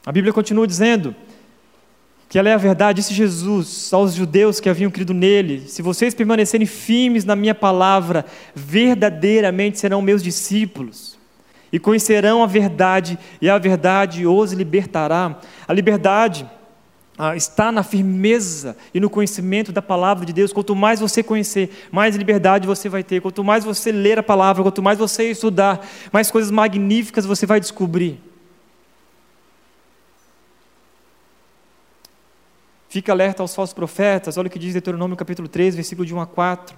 A 0.05 0.11
Bíblia 0.11 0.33
continua 0.33 0.67
dizendo 0.67 1.15
que 2.27 2.37
ela 2.37 2.49
é 2.49 2.53
a 2.53 2.57
verdade, 2.57 2.97
disse 2.97 3.13
Jesus 3.13 3.93
aos 3.93 4.13
judeus 4.13 4.59
que 4.59 4.67
haviam 4.67 4.91
crido 4.91 5.13
nele: 5.13 5.63
Se 5.67 5.81
vocês 5.81 6.13
permanecerem 6.13 6.67
firmes 6.67 7.23
na 7.23 7.35
minha 7.35 7.55
palavra, 7.55 8.25
verdadeiramente 8.53 9.79
serão 9.79 10.01
meus 10.01 10.21
discípulos 10.21 11.17
e 11.71 11.79
conhecerão 11.79 12.43
a 12.43 12.47
verdade, 12.47 13.17
e 13.41 13.49
a 13.49 13.57
verdade 13.57 14.27
os 14.27 14.51
libertará. 14.51 15.39
A 15.67 15.73
liberdade 15.73 16.45
ah, 17.17 17.35
está 17.35 17.71
na 17.71 17.81
firmeza 17.81 18.75
e 18.93 18.99
no 18.99 19.09
conhecimento 19.09 19.71
da 19.71 19.81
palavra 19.81 20.25
de 20.25 20.33
Deus. 20.33 20.51
Quanto 20.51 20.75
mais 20.75 20.99
você 20.99 21.23
conhecer, 21.23 21.87
mais 21.91 22.15
liberdade 22.15 22.67
você 22.67 22.89
vai 22.89 23.03
ter. 23.03 23.21
Quanto 23.21 23.43
mais 23.43 23.63
você 23.63 23.91
ler 23.91 24.19
a 24.19 24.23
palavra, 24.23 24.63
quanto 24.63 24.83
mais 24.83 24.99
você 24.99 25.31
estudar, 25.31 25.83
mais 26.11 26.29
coisas 26.29 26.51
magníficas 26.51 27.25
você 27.25 27.45
vai 27.45 27.59
descobrir. 27.59 28.32
Fica 32.93 33.11
alerta 33.11 33.41
aos 33.41 33.55
falsos 33.55 33.73
profetas, 33.73 34.37
olha 34.37 34.45
o 34.45 34.49
que 34.51 34.59
diz 34.59 34.73
Deuteronômio 34.73 35.17
capítulo 35.17 35.47
3, 35.47 35.73
versículo 35.73 36.05
de 36.05 36.13
1 36.13 36.19
a 36.21 36.27
4. 36.27 36.77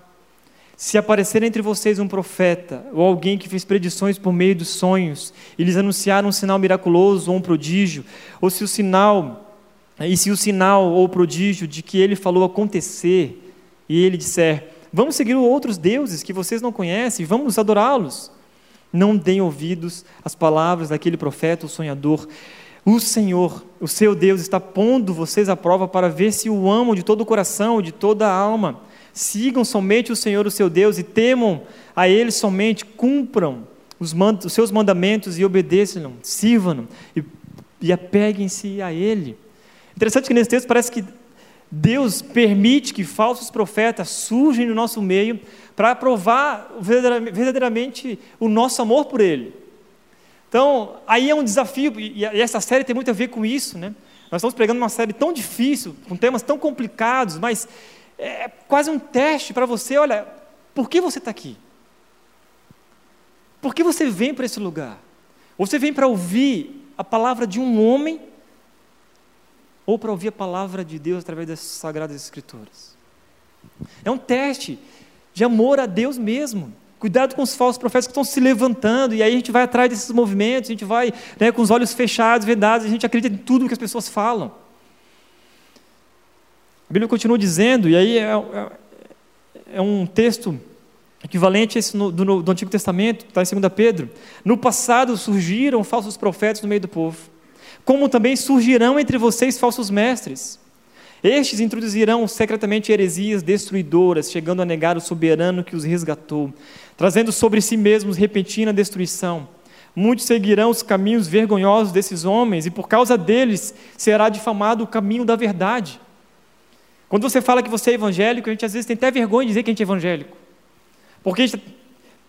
Se 0.77 0.97
aparecer 0.97 1.43
entre 1.43 1.61
vocês 1.61 1.99
um 1.99 2.07
profeta 2.07 2.85
ou 2.93 3.01
alguém 3.01 3.37
que 3.37 3.49
fez 3.49 3.65
predições 3.65 4.17
por 4.17 4.31
meio 4.31 4.55
dos 4.55 4.69
sonhos 4.69 5.33
e 5.59 5.63
lhes 5.65 5.75
anunciar 5.75 6.23
um 6.23 6.31
sinal 6.31 6.57
miraculoso 6.57 7.29
ou 7.29 7.35
um 7.35 7.41
prodígio, 7.41 8.05
ou 8.39 8.49
se 8.49 8.63
o 8.63 8.67
sinal 8.67 9.57
e 9.99 10.15
se 10.15 10.31
o 10.31 10.37
sinal 10.37 10.85
ou 10.85 11.03
o 11.03 11.09
prodígio 11.09 11.67
de 11.67 11.81
que 11.81 11.97
ele 11.97 12.15
falou 12.15 12.45
acontecer 12.45 13.53
e 13.89 14.01
ele 14.01 14.15
disser: 14.15 14.69
"Vamos 14.93 15.17
seguir 15.17 15.35
outros 15.35 15.77
deuses 15.77 16.23
que 16.23 16.31
vocês 16.31 16.61
não 16.61 16.71
conhecem, 16.71 17.25
vamos 17.25 17.59
adorá-los", 17.59 18.31
não 18.93 19.17
deem 19.17 19.41
ouvidos 19.41 20.05
às 20.23 20.33
palavras 20.33 20.87
daquele 20.87 21.17
profeta 21.17 21.65
ou 21.65 21.69
sonhador. 21.69 22.25
O 22.85 22.99
Senhor, 22.99 23.65
o 23.81 23.87
seu 23.87 24.13
Deus, 24.13 24.39
está 24.41 24.59
pondo 24.59 25.11
vocês 25.11 25.49
à 25.49 25.55
prova 25.55 25.87
para 25.87 26.07
ver 26.07 26.31
se 26.31 26.51
o 26.51 26.69
amam 26.69 26.93
de 26.93 27.01
todo 27.01 27.21
o 27.21 27.25
coração, 27.25 27.81
de 27.81 27.91
toda 27.91 28.27
a 28.27 28.31
alma. 28.31 28.79
Sigam 29.11 29.65
somente 29.65 30.11
o 30.11 30.15
Senhor, 30.15 30.45
o 30.45 30.51
seu 30.51 30.69
Deus, 30.69 30.99
e 30.99 31.03
temam 31.03 31.63
a 31.95 32.07
Ele 32.07 32.29
somente, 32.29 32.85
cumpram 32.85 33.67
os, 33.99 34.13
os 34.45 34.53
seus 34.53 34.69
mandamentos 34.69 35.39
e 35.39 35.43
obedeçam, 35.43 36.13
sirvam 36.21 36.87
e, 37.15 37.23
e 37.81 37.91
apeguem-se 37.91 38.79
a 38.83 38.93
Ele. 38.93 39.35
Interessante 39.95 40.27
que 40.27 40.33
nesse 40.35 40.51
texto 40.51 40.67
parece 40.67 40.91
que 40.91 41.03
Deus 41.71 42.21
permite 42.21 42.93
que 42.93 43.03
falsos 43.03 43.49
profetas 43.49 44.09
surjam 44.09 44.67
no 44.67 44.75
nosso 44.75 45.01
meio 45.01 45.39
para 45.75 45.95
provar 45.95 46.71
verdadeiramente 46.79 48.19
o 48.39 48.47
nosso 48.47 48.79
amor 48.79 49.05
por 49.05 49.21
Ele. 49.21 49.64
Então, 50.55 51.01
aí 51.05 51.29
é 51.29 51.35
um 51.35 51.43
desafio, 51.43 51.99
e 51.99 52.23
essa 52.23 52.61
série 52.61 52.85
tem 52.85 52.95
muito 52.95 53.11
a 53.11 53.13
ver 53.13 53.27
com 53.27 53.45
isso, 53.45 53.77
né? 53.77 53.93
Nós 54.31 54.39
estamos 54.39 54.53
pregando 54.53 54.77
uma 54.77 54.87
série 54.87 55.11
tão 55.11 55.33
difícil, 55.33 55.93
com 56.07 56.15
temas 56.15 56.41
tão 56.41 56.57
complicados, 56.57 57.37
mas 57.37 57.67
é 58.17 58.47
quase 58.65 58.89
um 58.89 58.97
teste 58.97 59.53
para 59.53 59.65
você, 59.65 59.97
olha, 59.97 60.25
por 60.73 60.89
que 60.89 61.01
você 61.01 61.17
está 61.17 61.29
aqui? 61.29 61.57
Por 63.61 63.75
que 63.75 63.83
você 63.83 64.09
vem 64.09 64.33
para 64.33 64.45
esse 64.45 64.57
lugar? 64.57 64.97
Você 65.57 65.77
vem 65.77 65.91
para 65.91 66.07
ouvir 66.07 66.89
a 66.97 67.03
palavra 67.03 67.45
de 67.45 67.59
um 67.59 67.85
homem 67.85 68.21
ou 69.85 69.99
para 69.99 70.09
ouvir 70.09 70.29
a 70.29 70.31
palavra 70.31 70.85
de 70.85 70.97
Deus 70.97 71.21
através 71.21 71.49
das 71.49 71.59
Sagradas 71.59 72.15
Escrituras? 72.15 72.95
É 74.05 74.09
um 74.09 74.17
teste 74.17 74.79
de 75.33 75.43
amor 75.43 75.81
a 75.81 75.85
Deus 75.85 76.17
mesmo. 76.17 76.73
Cuidado 77.05 77.35
com 77.35 77.43
os 77.43 77.53
falsos 77.53 77.77
profetas 77.77 78.07
que 78.07 78.11
estão 78.11 78.23
se 78.23 78.39
levantando, 78.39 79.13
e 79.13 79.21
aí 79.21 79.31
a 79.31 79.35
gente 79.35 79.51
vai 79.51 79.61
atrás 79.61 79.87
desses 79.87 80.09
movimentos, 80.09 80.71
a 80.71 80.73
gente 80.73 80.83
vai 80.83 81.13
né, 81.39 81.51
com 81.51 81.61
os 81.61 81.69
olhos 81.69 81.93
fechados, 81.93 82.47
vedados, 82.47 82.83
a 82.83 82.89
gente 82.89 83.05
acredita 83.05 83.35
em 83.35 83.37
tudo 83.37 83.67
que 83.67 83.73
as 83.73 83.77
pessoas 83.77 84.09
falam. 84.09 84.51
A 86.89 86.91
Bíblia 86.91 87.07
continua 87.07 87.37
dizendo, 87.37 87.87
e 87.87 87.95
aí 87.95 88.17
é, 88.17 88.23
é, 88.23 88.71
é 89.75 89.81
um 89.81 90.07
texto 90.07 90.59
equivalente 91.23 91.77
a 91.77 91.79
esse 91.79 91.95
no, 91.95 92.11
do, 92.11 92.41
do 92.41 92.51
Antigo 92.51 92.71
Testamento, 92.71 93.23
está 93.23 93.43
em 93.43 93.59
2 93.59 93.71
Pedro. 93.75 94.09
No 94.43 94.57
passado 94.57 95.15
surgiram 95.15 95.83
falsos 95.83 96.17
profetas 96.17 96.63
no 96.63 96.67
meio 96.67 96.81
do 96.81 96.87
povo, 96.87 97.19
como 97.85 98.09
também 98.09 98.35
surgirão 98.35 98.99
entre 98.99 99.19
vocês 99.19 99.59
falsos 99.59 99.91
mestres 99.91 100.59
estes 101.25 101.59
introduzirão 101.59 102.27
secretamente 102.27 102.91
heresias 102.91 103.41
destruidoras, 103.41 104.31
chegando 104.31 104.61
a 104.61 104.65
negar 104.65 104.95
o 104.95 105.01
soberano 105.01 105.63
que 105.63 105.75
os 105.75 105.83
resgatou, 105.83 106.53
trazendo 106.95 107.31
sobre 107.31 107.61
si 107.61 107.75
mesmos 107.75 108.15
repentina 108.15 108.71
destruição. 108.71 109.47
Muitos 109.95 110.25
seguirão 110.25 110.69
os 110.69 110.83
caminhos 110.83 111.27
vergonhosos 111.27 111.91
desses 111.91 112.25
homens, 112.25 112.65
e 112.65 112.71
por 112.71 112.87
causa 112.87 113.17
deles 113.17 113.73
será 113.97 114.29
difamado 114.29 114.83
o 114.83 114.87
caminho 114.87 115.25
da 115.25 115.35
verdade. 115.35 115.99
Quando 117.07 117.23
você 117.23 117.41
fala 117.41 117.63
que 117.63 117.69
você 117.69 117.91
é 117.91 117.93
evangélico, 117.93 118.49
a 118.49 118.53
gente 118.53 118.65
às 118.65 118.73
vezes 118.73 118.85
tem 118.85 118.95
até 118.95 119.09
vergonha 119.09 119.45
de 119.45 119.51
dizer 119.51 119.63
que 119.63 119.69
a 119.69 119.73
gente 119.73 119.81
é 119.81 119.83
evangélico. 119.83 120.35
Porque 121.23 121.47
gente, 121.47 121.63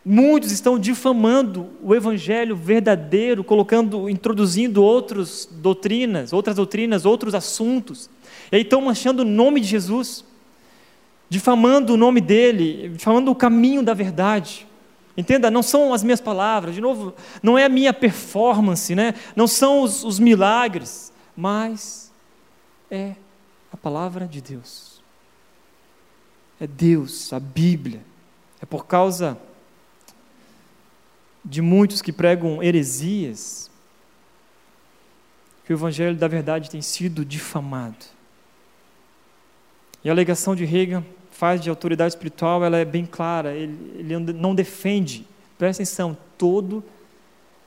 muitos 0.05 0.53
estão 0.53 0.79
difamando 0.79 1.69
o 1.83 1.95
evangelho 1.95 2.55
verdadeiro, 2.55 3.43
colocando, 3.43 4.09
introduzindo 4.09 4.83
outras 4.83 5.49
doutrinas, 5.51 6.33
outras 6.33 6.55
doutrinas, 6.55 7.05
outros 7.05 7.35
assuntos. 7.35 8.09
E 8.51 8.57
aí 8.57 8.63
estão 8.63 8.81
manchando 8.81 9.23
o 9.23 9.25
nome 9.25 9.61
de 9.61 9.67
Jesus, 9.67 10.25
difamando 11.29 11.95
o 11.95 11.97
nome 11.97 12.21
dele, 12.21 12.91
difamando 12.91 13.31
o 13.31 13.35
caminho 13.35 13.83
da 13.83 13.95
verdade. 13.95 14.67
Entenda, 15.17 15.51
não 15.51 15.63
são 15.63 15.95
as 15.95 16.03
minhas 16.03 16.21
palavras, 16.21 16.75
de 16.75 16.81
novo, 16.81 17.15
não 17.43 17.57
é 17.57 17.65
a 17.65 17.69
minha 17.69 17.93
performance, 17.93 18.95
né? 18.95 19.15
não 19.35 19.47
são 19.47 19.83
os, 19.83 20.05
os 20.05 20.19
milagres, 20.19 21.13
mas 21.35 22.13
é 22.91 23.15
a 23.73 23.77
palavra 23.77 24.27
de 24.27 24.41
Deus. 24.41 25.03
É 26.61 26.67
Deus, 26.67 27.33
a 27.33 27.41
Bíblia. 27.41 28.03
É 28.61 28.67
por 28.67 28.87
causa 28.87 29.39
de 31.45 31.63
muitos 31.63 32.03
que 32.03 32.13
pregam 32.13 32.63
heresias 32.63 33.71
que 35.65 35.73
o 35.73 35.77
Evangelho 35.77 36.17
da 36.17 36.29
verdade 36.29 36.71
tem 36.71 36.81
sido 36.81 37.25
difamado. 37.25 38.16
E 40.07 40.09
a 40.09 40.13
alegação 40.13 40.55
de 40.55 40.65
Reagan 40.65 41.03
faz 41.33 41.61
de 41.61 41.69
autoridade 41.69 42.13
espiritual, 42.13 42.63
ela 42.63 42.79
é 42.79 42.85
bem 42.85 43.05
clara, 43.05 43.57
ele, 43.57 43.77
ele 43.99 44.17
não 44.35 44.55
defende, 44.55 45.27
presta 45.59 45.83
atenção, 45.83 46.17
todo, 46.39 46.85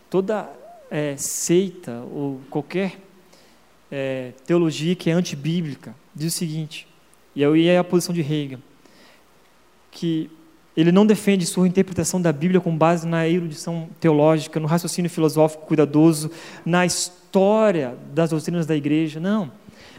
toda 0.09 0.49
é, 0.89 1.17
seita 1.17 2.01
ou 2.13 2.39
qualquer 2.49 2.97
é, 3.91 4.31
teologia 4.45 4.95
que 4.95 5.09
é 5.09 5.13
antibíblica 5.13 5.93
diz 6.15 6.33
o 6.33 6.37
seguinte, 6.37 6.87
e 7.35 7.43
aí 7.43 7.67
é 7.67 7.77
a 7.77 7.83
posição 7.83 8.15
de 8.15 8.21
Reagan, 8.21 8.61
que 9.91 10.31
ele 10.77 10.93
não 10.93 11.05
defende 11.05 11.45
sua 11.45 11.67
interpretação 11.67 12.21
da 12.21 12.31
Bíblia 12.31 12.61
com 12.61 12.73
base 12.73 13.05
na 13.05 13.27
erudição 13.27 13.89
teológica, 13.99 14.61
no 14.61 14.65
raciocínio 14.65 15.11
filosófico 15.11 15.65
cuidadoso, 15.65 16.31
na 16.65 16.85
história 16.85 17.97
das 18.13 18.29
doutrinas 18.29 18.65
da 18.65 18.77
igreja, 18.77 19.19
não. 19.19 19.51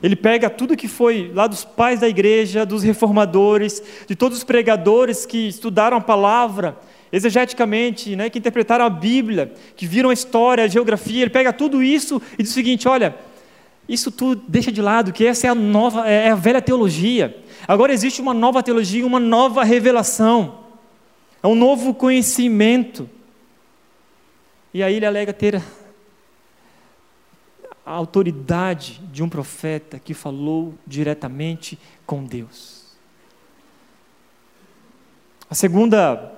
Ele 0.03 0.16
pega 0.16 0.48
tudo 0.48 0.76
que 0.76 0.88
foi 0.88 1.30
lá 1.34 1.46
dos 1.46 1.64
pais 1.64 2.01
da 2.01 2.09
igreja, 2.09 2.64
dos 2.64 2.82
reformadores, 2.82 3.82
de 4.07 4.14
todos 4.14 4.38
os 4.38 4.44
pregadores 4.44 5.26
que 5.26 5.48
estudaram 5.48 5.96
a 5.96 6.01
palavra 6.01 6.78
exegeticamente, 7.12 8.14
né, 8.14 8.30
que 8.30 8.38
interpretaram 8.38 8.84
a 8.84 8.90
Bíblia, 8.90 9.53
que 9.76 9.86
viram 9.86 10.11
a 10.11 10.14
história, 10.14 10.64
a 10.64 10.68
geografia. 10.68 11.22
Ele 11.22 11.30
pega 11.30 11.53
tudo 11.53 11.82
isso 11.82 12.22
e 12.38 12.42
diz 12.42 12.53
o 12.53 12.55
seguinte: 12.55 12.88
olha, 12.88 13.14
isso 13.88 14.11
tudo 14.11 14.42
deixa 14.46 14.70
de 14.70 14.80
lado, 14.80 15.12
que 15.12 15.26
essa 15.26 15.46
é 15.46 15.51
a 15.51 15.55
nova, 15.55 16.09
é 16.09 16.30
a 16.30 16.34
velha 16.34 16.62
teologia. 16.62 17.36
Agora 17.66 17.92
existe 17.92 18.20
uma 18.20 18.32
nova 18.32 18.62
teologia, 18.62 19.05
uma 19.05 19.20
nova 19.20 19.64
revelação, 19.64 20.61
é 21.42 21.46
um 21.46 21.55
novo 21.55 21.92
conhecimento. 21.92 23.09
E 24.72 24.82
aí 24.82 24.94
ele 24.94 25.07
alega 25.07 25.32
ter 25.32 25.61
a 27.91 27.93
autoridade 27.93 29.01
de 29.12 29.20
um 29.20 29.28
profeta 29.28 29.99
que 29.99 30.14
falou 30.14 30.74
diretamente 30.86 31.76
com 32.07 32.24
Deus. 32.24 32.84
A 35.51 35.57
segunda, 35.57 36.32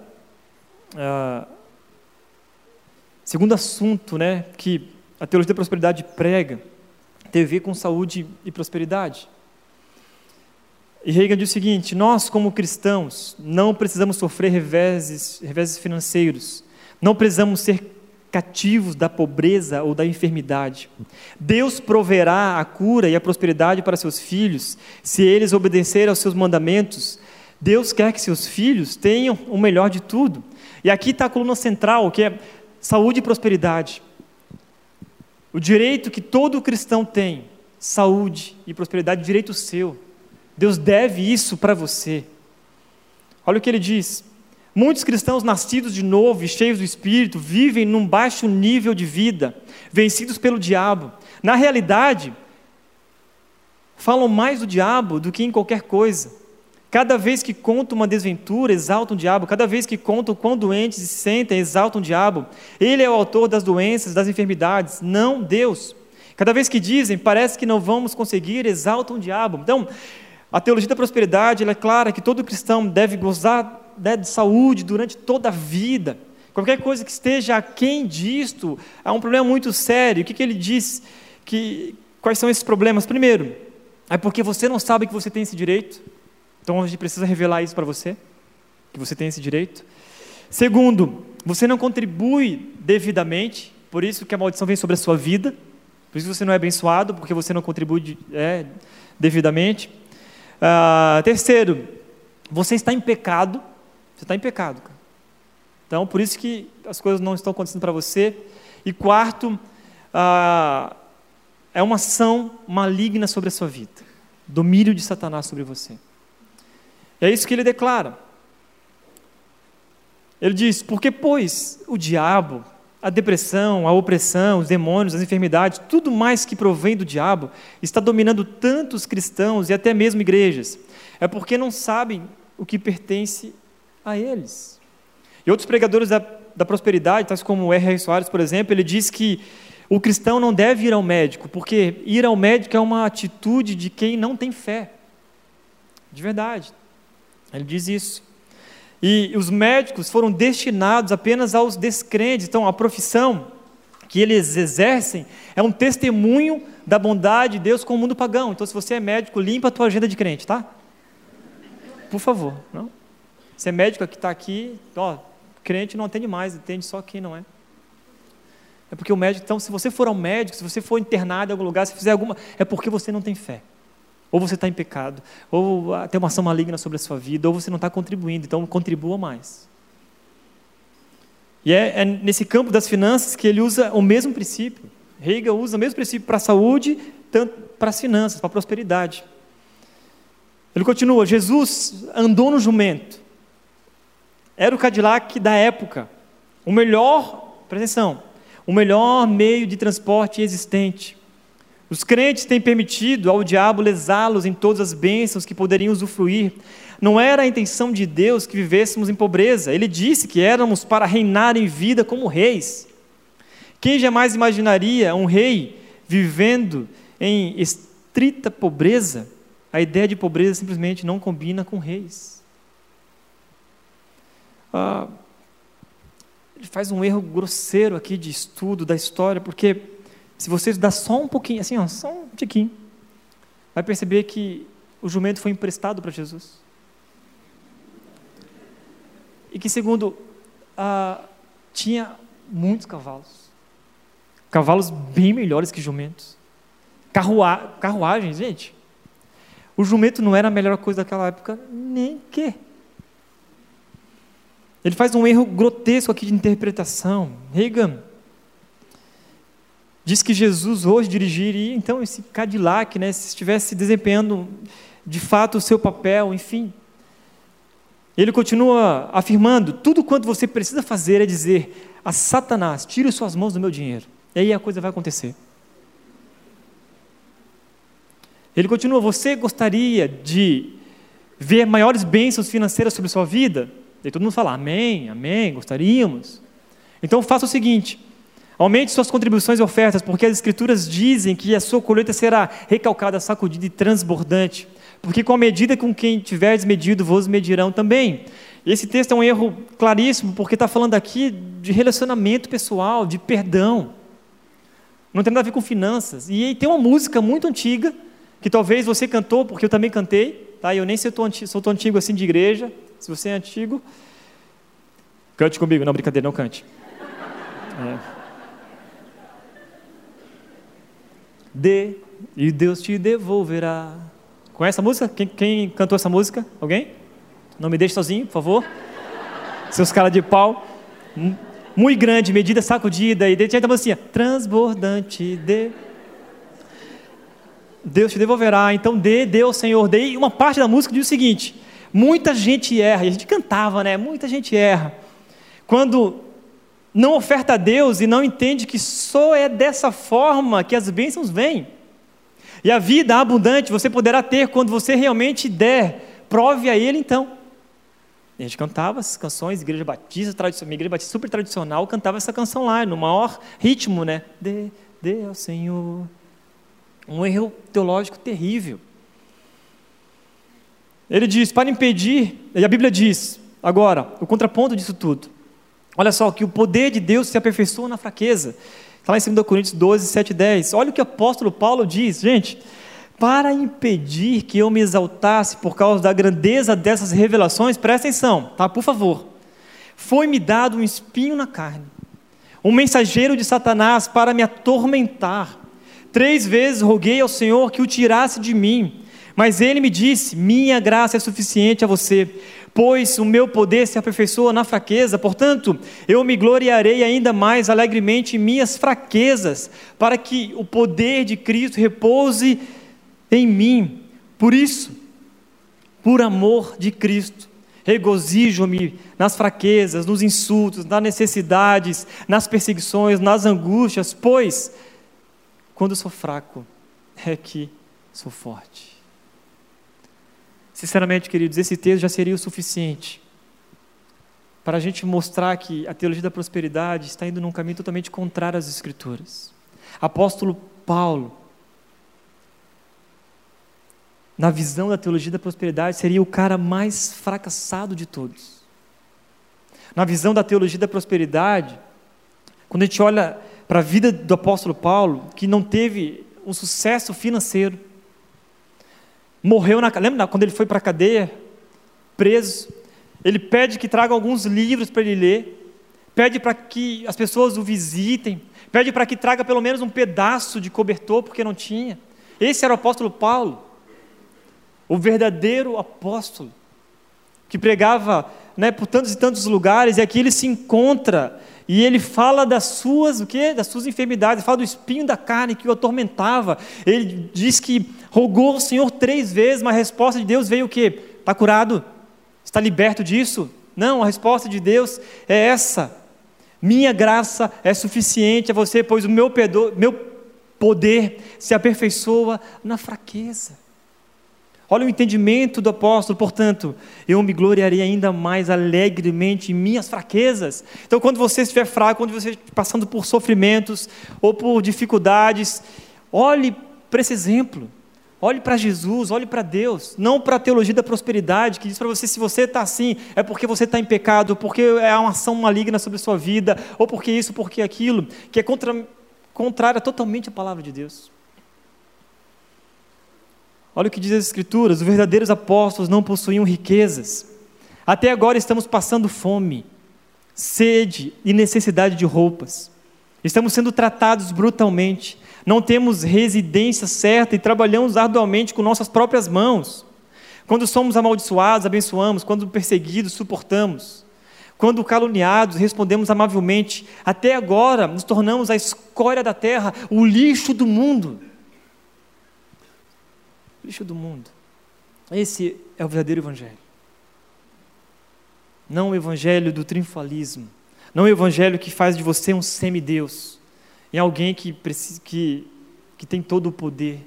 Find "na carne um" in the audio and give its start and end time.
391.36-392.72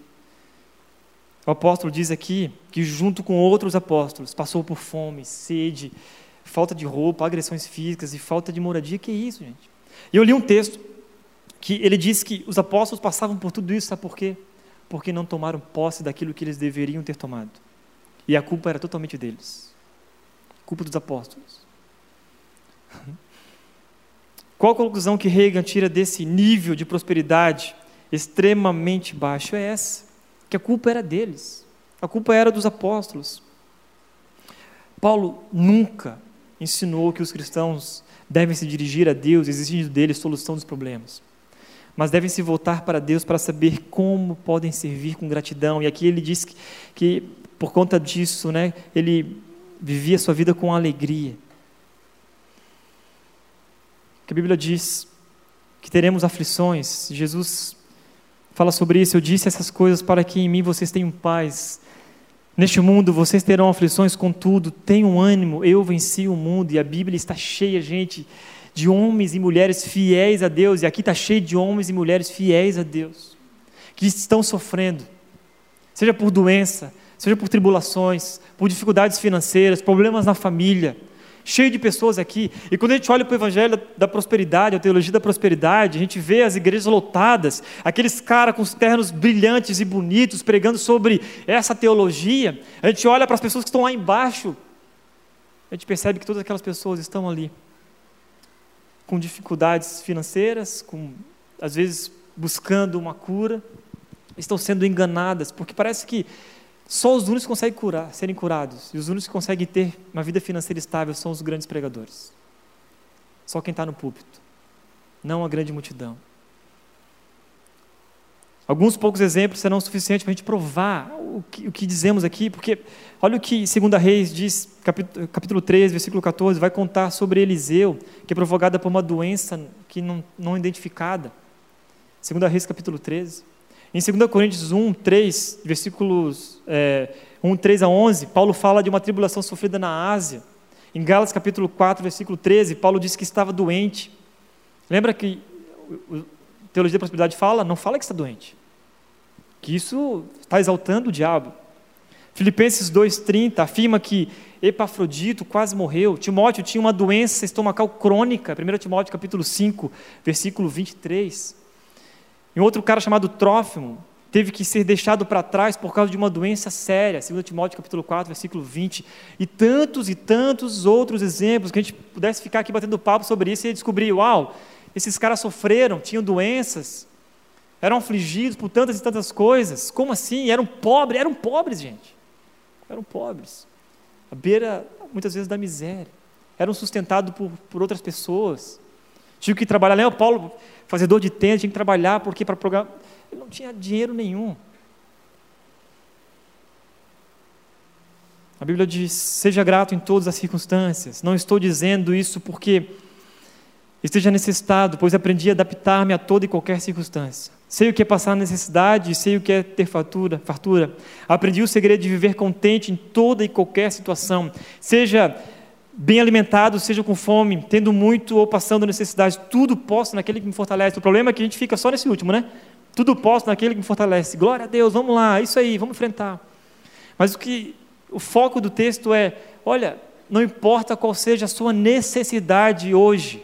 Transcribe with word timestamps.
O 1.46 1.52
apóstolo 1.52 1.92
diz 1.92 2.12
aqui 2.12 2.52
que, 2.72 2.84
junto 2.84 3.24
com 3.24 3.38
outros 3.38 3.76
apóstolos, 3.76 4.34
passou 4.34 4.64
por 4.64 4.78
fome, 4.78 5.26
sede, 5.26 5.92
falta 6.44 6.76
de 6.76 6.86
roupa, 6.86 7.26
agressões 7.26 7.66
físicas 7.68 8.14
e 8.14 8.20
falta 8.20 8.52
de 8.52 8.60
moradia. 8.60 8.98
Que 8.98 9.12
é 9.12 9.14
isso, 9.14 9.44
gente? 9.44 9.70
E 10.12 10.18
eu 10.18 10.24
li 10.24 10.34
um 10.34 10.42
texto 10.42 10.80
que 11.60 11.76
ele 11.82 11.98
diz 11.98 12.24
que 12.24 12.44
os 12.48 12.58
apóstolos 12.58 13.00
passavam 13.00 13.38
por 13.38 13.52
tudo 13.52 13.74
isso, 13.74 13.88
sabe 13.88 14.02
por 14.02 14.16
quê? 14.16 14.36
porque 14.88 15.12
não 15.12 15.26
tomaram 15.26 15.60
posse 15.60 16.04
daquilo 16.04 16.34
que 16.34 16.44
eles 16.44 16.58
deveriam 16.58 17.04
ter 17.04 17.16
tomado. 17.16 17.52
E 18.28 18.36
a 18.36 18.42
culpa 18.42 18.70
era 18.70 18.80
totalmente 18.80 19.18
deles. 19.18 19.74
Culpa 20.66 20.84
dos 20.84 20.96
apóstolos. 20.96 21.66
Qual 24.58 24.74
a 24.74 24.76
conclusão 24.76 25.18
que 25.18 25.28
Reagan 25.28 25.64
tira 25.64 25.90
desse 25.90 26.26
nível 26.26 26.76
de 26.76 26.86
prosperidade 26.86 27.76
extremamente 28.12 29.16
baixo? 29.16 29.56
É 29.56 29.62
essa: 29.62 30.06
que 30.50 30.58
a 30.58 30.60
culpa 30.60 30.90
era 30.90 31.04
deles, 31.04 31.66
a 32.02 32.08
culpa 32.08 32.34
era 32.34 32.52
dos 32.52 32.66
apóstolos. 32.66 33.44
Paulo 35.02 35.44
nunca 35.52 36.18
ensinou 36.60 37.12
que 37.12 37.22
os 37.22 37.32
cristãos 37.32 38.04
devem 38.30 38.56
se 38.56 38.66
dirigir 38.66 39.08
a 39.10 39.14
Deus, 39.14 39.48
exigindo 39.48 39.90
dele 39.90 40.14
solução 40.14 40.56
dos 40.56 40.64
problemas 40.64 41.22
mas 41.96 42.12
devem 42.12 42.30
se 42.30 42.42
voltar 42.42 42.82
para 42.82 43.00
Deus 43.00 43.24
para 43.24 43.38
saber 43.38 43.80
como 43.90 44.36
podem 44.36 44.72
servir 44.72 45.16
com 45.16 45.28
gratidão. 45.28 45.82
E 45.82 45.88
aqui 45.88 46.06
ele 46.06 46.20
diz 46.20 46.44
que, 46.44 46.56
que 46.94 47.24
por 47.58 47.72
conta 47.72 48.00
disso, 48.00 48.52
né, 48.52 48.74
ele 48.94 49.38
vivia 49.80 50.20
sua 50.20 50.34
vida 50.34 50.54
com 50.54 50.74
alegria. 50.74 51.36
Que 54.26 54.34
a 54.34 54.36
Bíblia 54.36 54.58
diz 54.58 55.08
que 55.82 55.92
teremos 55.92 56.24
aflições. 56.24 57.10
Jesus 57.12 57.76
fala 58.54 58.72
sobre 58.72 59.02
isso. 59.02 59.18
Eu 59.18 59.22
disse 59.22 59.48
essas 59.48 59.70
coisas 59.70 60.02
para 60.02 60.24
que 60.24 60.40
em 60.40 60.50
mim 60.50 60.64
vocês 60.64 60.92
tenham 60.92 61.12
paz. 61.12 61.80
Neste 62.58 62.80
mundo 62.80 63.12
vocês 63.12 63.44
terão 63.44 63.70
aflições, 63.70 64.16
contudo, 64.16 64.72
tenham 64.72 65.20
ânimo, 65.20 65.64
eu 65.64 65.84
venci 65.84 66.28
o 66.28 66.36
mundo. 66.36 66.72
E 66.72 66.80
a 66.80 66.84
Bíblia 66.84 67.18
está 67.18 67.36
cheia, 67.36 67.82
gente, 67.82 68.26
de 68.74 68.90
homens 68.90 69.36
e 69.36 69.40
mulheres 69.40 69.86
fiéis 69.86 70.42
a 70.42 70.48
Deus, 70.48 70.82
e 70.82 70.86
aqui 70.86 71.02
está 71.02 71.14
cheio 71.14 71.40
de 71.40 71.56
homens 71.56 71.90
e 71.90 71.94
mulheres 71.94 72.30
fiéis 72.30 72.78
a 72.78 72.84
Deus, 72.84 73.38
que 73.96 74.06
estão 74.06 74.44
sofrendo, 74.44 75.04
seja 75.94 76.14
por 76.14 76.30
doença, 76.30 76.94
seja 77.18 77.38
por 77.38 77.48
tribulações, 77.48 78.42
por 78.58 78.68
dificuldades 78.68 79.18
financeiras, 79.18 79.82
problemas 79.82 80.26
na 80.26 80.34
família, 80.34 80.98
cheio 81.46 81.70
de 81.70 81.78
pessoas 81.78 82.18
aqui. 82.18 82.52
E 82.72 82.78
quando 82.78 82.92
a 82.92 82.96
gente 82.96 83.10
olha 83.12 83.24
para 83.24 83.34
o 83.34 83.36
Evangelho 83.36 83.80
da 83.96 84.08
prosperidade, 84.08 84.76
a 84.76 84.80
teologia 84.80 85.12
da 85.12 85.20
prosperidade, 85.20 85.98
a 85.98 86.02
gente 86.02 86.20
vê 86.20 86.42
as 86.42 86.56
igrejas 86.56 86.88
lotadas, 86.88 87.62
aqueles 87.84 88.20
caras 88.20 88.56
com 88.56 88.64
os 88.64 88.74
ternos 88.74 89.12
brilhantes 89.12 89.80
e 89.80 89.86
bonitos 89.86 90.42
pregando 90.42 90.80
sobre 90.80 91.22
essa 91.46 91.76
teologia. 91.76 92.60
A 92.82 92.88
gente 92.88 93.08
olha 93.08 93.28
para 93.28 93.36
as 93.36 93.42
pessoas 93.42 93.64
que 93.64 93.70
estão 93.70 93.84
lá 93.84 93.92
embaixo, 93.92 94.58
a 95.70 95.76
gente 95.76 95.86
percebe 95.86 96.20
que 96.20 96.26
todas 96.26 96.42
aquelas 96.42 96.62
pessoas 96.62 97.00
estão 97.00 97.30
ali 97.30 97.52
com 99.06 99.20
dificuldades 99.20 100.02
financeiras, 100.02 100.82
com 100.82 101.14
às 101.62 101.76
vezes 101.76 102.12
buscando 102.36 102.98
uma 102.98 103.14
cura, 103.14 103.64
estão 104.36 104.58
sendo 104.58 104.86
enganadas, 104.86 105.52
porque 105.52 105.74
parece 105.74 106.06
que 106.08 106.26
só 106.88 107.16
os 107.16 107.24
únicos 107.24 107.44
que 107.44 107.50
conseguem 107.50 107.78
curar, 107.78 108.14
serem 108.14 108.36
curados, 108.36 108.92
e 108.94 108.98
os 108.98 109.10
únicos 109.10 109.28
que 109.28 109.34
conseguem 109.34 109.66
ter 109.66 109.98
uma 110.14 110.22
vida 110.22 110.40
financeira 110.40 110.78
estável 110.78 111.14
são 111.14 111.32
os 111.32 111.42
grandes 111.42 111.66
pregadores. 111.66 112.32
Só 113.46 113.60
quem 113.62 113.72
está 113.72 113.86
no 113.86 113.94
púlpito, 113.94 114.40
não 115.24 115.44
a 115.44 115.50
grande 115.50 115.74
multidão. 115.74 116.18
Alguns 118.68 118.98
poucos 118.98 119.22
exemplos 119.22 119.60
serão 119.60 119.80
suficientes 119.80 120.24
para 120.24 120.32
a 120.32 120.34
gente 120.34 120.44
provar 120.44 121.12
o 121.20 121.44
que, 121.52 121.68
o 121.68 121.72
que, 121.72 121.86
dizemos 121.86 122.24
aqui, 122.24 122.50
porque 122.50 122.80
olha 123.22 123.38
o 123.38 123.40
que 123.40 123.64
2 123.64 124.02
Reis 124.02 124.34
diz, 124.34 124.68
capítulo, 124.84 125.28
capítulo 125.28 125.62
3, 125.62 125.92
versículo 125.92 126.20
14, 126.20 126.60
vai 126.60 126.72
contar 126.72 127.12
sobre 127.12 127.42
Eliseu, 127.42 128.00
que 128.26 128.34
é 128.34 128.36
provocada 128.36 128.80
por 128.80 128.88
uma 128.88 129.04
doença 129.04 129.60
que 129.88 130.02
não, 130.02 130.24
não 130.38 130.58
identificada. 130.58 131.32
2 132.28 132.52
Reis, 132.52 132.66
capítulo 132.66 132.98
13. 132.98 133.44
Em 133.96 134.02
2 134.02 134.30
Coríntios 134.30 134.74
1, 134.74 134.92
3, 134.92 135.62
versículos 135.64 136.62
é, 136.68 137.14
1, 137.42 137.56
3 137.56 137.82
a 137.82 137.88
11, 137.88 138.26
Paulo 138.28 138.52
fala 138.52 138.84
de 138.84 138.90
uma 138.90 139.00
tribulação 139.00 139.42
sofrida 139.42 139.80
na 139.80 140.12
Ásia. 140.12 140.44
Em 140.94 141.02
Gálatas 141.02 141.32
capítulo 141.32 141.70
4, 141.70 142.04
versículo 142.04 142.36
13, 142.36 142.76
Paulo 142.76 143.00
diz 143.00 143.16
que 143.16 143.24
estava 143.24 143.54
doente. 143.54 144.12
Lembra 144.90 145.14
que 145.14 145.40
a 146.12 146.18
Teologia 146.74 146.98
da 146.98 147.00
Prosperidade 147.00 147.38
fala? 147.38 147.64
Não 147.64 147.78
fala 147.78 147.98
que 147.98 148.04
está 148.04 148.14
doente. 148.14 148.54
Que 149.62 149.74
isso 149.74 150.26
está 150.42 150.60
exaltando 150.60 151.08
o 151.08 151.12
diabo. 151.12 151.54
Filipenses 152.34 152.92
2,30 152.92 153.60
afirma 153.60 153.98
que 153.98 154.28
Epafrodito 154.62 155.46
quase 155.46 155.74
morreu. 155.74 156.18
Timóteo 156.18 156.66
tinha 156.66 156.82
uma 156.82 156.92
doença 156.92 157.46
estomacal 157.46 157.88
crônica. 157.88 158.58
1 158.60 158.78
Timóteo 158.78 159.14
capítulo 159.14 159.42
5, 159.42 159.90
versículo 160.22 160.68
23. 160.68 161.64
E 162.56 162.62
um 162.62 162.64
outro 162.64 162.82
cara 162.82 163.02
chamado 163.02 163.28
Trófimo 163.28 164.04
teve 164.32 164.52
que 164.52 164.64
ser 164.66 164.84
deixado 164.84 165.26
para 165.26 165.42
trás 165.42 165.78
por 165.78 165.94
causa 165.94 166.12
de 166.12 166.18
uma 166.18 166.30
doença 166.30 166.70
séria, 166.70 167.20
2 167.20 167.44
Timóteo 167.44 167.78
capítulo 167.78 168.04
4, 168.04 168.28
versículo 168.28 168.64
20. 168.64 169.06
E 169.40 169.46
tantos 169.46 170.10
e 170.10 170.16
tantos 170.16 170.86
outros 170.86 171.22
exemplos 171.22 171.72
que 171.72 171.80
a 171.80 171.82
gente 171.82 171.94
pudesse 171.94 172.42
ficar 172.42 172.60
aqui 172.60 172.72
batendo 172.72 173.00
papo 173.00 173.26
sobre 173.26 173.52
isso 173.52 173.68
e 173.68 173.74
descobrir, 173.74 174.12
uau, 174.14 174.56
esses 174.96 175.18
caras 175.18 175.40
sofreram, 175.40 176.00
tinham 176.00 176.24
doenças, 176.24 177.08
eram 177.82 177.98
afligidos 177.98 178.56
por 178.56 178.70
tantas 178.70 178.98
e 178.98 179.04
tantas 179.04 179.32
coisas. 179.32 179.92
Como 179.92 180.12
assim? 180.12 180.50
Eram 180.50 180.66
pobres, 180.66 181.20
eram 181.20 181.34
pobres, 181.34 181.80
gente. 181.82 182.16
Eram 182.90 183.04
pobres. 183.04 183.68
À 184.32 184.36
beira, 184.36 184.86
muitas 185.14 185.34
vezes, 185.34 185.48
da 185.48 185.58
miséria. 185.58 186.08
Eram 186.58 186.74
sustentados 186.74 187.34
por, 187.34 187.52
por 187.70 187.82
outras 187.82 188.02
pessoas. 188.02 188.80
Tinha 189.40 189.56
que 189.56 189.66
trabalhar. 189.66 189.96
Lembra 189.96 190.18
Paulo 190.18 190.52
fazedor 190.88 191.20
de 191.20 191.30
tenda, 191.30 191.60
tinha 191.60 191.70
que 191.70 191.74
trabalhar, 191.74 192.20
porque 192.20 192.46
para 192.46 192.56
programar. 192.56 192.92
Ele 193.32 193.42
não 193.42 193.50
tinha 193.50 193.74
dinheiro 193.74 194.14
nenhum. 194.14 194.56
A 198.60 198.66
Bíblia 198.66 198.88
diz: 198.88 199.12
seja 199.12 199.64
grato 199.64 199.94
em 199.94 200.00
todas 200.00 200.28
as 200.28 200.36
circunstâncias. 200.36 201.22
Não 201.22 201.36
estou 201.36 201.60
dizendo 201.60 202.16
isso 202.16 202.40
porque 202.40 202.90
esteja 204.04 204.30
necessitado, 204.30 204.98
pois 204.98 205.14
aprendi 205.14 205.50
a 205.50 205.54
adaptar-me 205.54 206.14
a 206.14 206.18
toda 206.18 206.46
e 206.46 206.48
qualquer 206.48 206.80
circunstância. 206.80 207.52
Sei 207.68 207.90
o 207.90 207.94
que 207.94 208.04
é 208.04 208.06
passar 208.06 208.36
necessidade, 208.36 209.16
sei 209.16 209.38
o 209.38 209.42
que 209.42 209.52
é 209.52 209.64
ter 209.64 209.86
fartura, 209.86 210.40
fartura. 210.46 210.96
Aprendi 211.28 211.62
o 211.62 211.68
segredo 211.68 212.02
de 212.02 212.10
viver 212.10 212.36
contente 212.36 212.92
em 212.92 212.96
toda 212.96 213.44
e 213.44 213.50
qualquer 213.50 213.92
situação, 213.92 214.52
seja 214.80 215.36
bem 215.98 216.20
alimentado, 216.20 216.80
seja 216.80 217.04
com 217.04 217.16
fome, 217.16 217.66
tendo 217.70 217.94
muito 217.94 218.38
ou 218.38 218.46
passando 218.46 218.86
necessidade, 218.86 219.40
tudo 219.50 219.78
posso 219.78 220.16
naquele 220.16 220.42
que 220.42 220.46
me 220.46 220.54
fortalece. 220.54 220.98
O 220.98 221.02
problema 221.02 221.30
é 221.30 221.34
que 221.34 221.42
a 221.42 221.46
gente 221.46 221.58
fica 221.58 221.78
só 221.78 221.90
nesse 221.90 222.10
último, 222.10 222.32
né? 222.32 222.46
Tudo 222.94 223.16
posso 223.16 223.48
naquele 223.48 223.74
que 223.74 223.80
me 223.80 223.86
fortalece. 223.86 224.38
Glória 224.38 224.66
a 224.66 224.68
Deus, 224.68 224.94
vamos 224.94 225.16
lá, 225.16 225.40
isso 225.42 225.58
aí, 225.58 225.78
vamos 225.78 225.96
enfrentar. 225.96 226.40
Mas 227.18 227.34
o 227.34 227.40
que 227.40 227.76
o 228.12 228.20
foco 228.20 228.60
do 228.60 228.70
texto 228.70 229.14
é, 229.14 229.36
olha, 229.66 229.98
não 230.30 230.42
importa 230.42 230.98
qual 230.98 231.14
seja 231.14 231.46
a 231.46 231.50
sua 231.50 231.72
necessidade 231.72 232.94
hoje, 232.94 233.44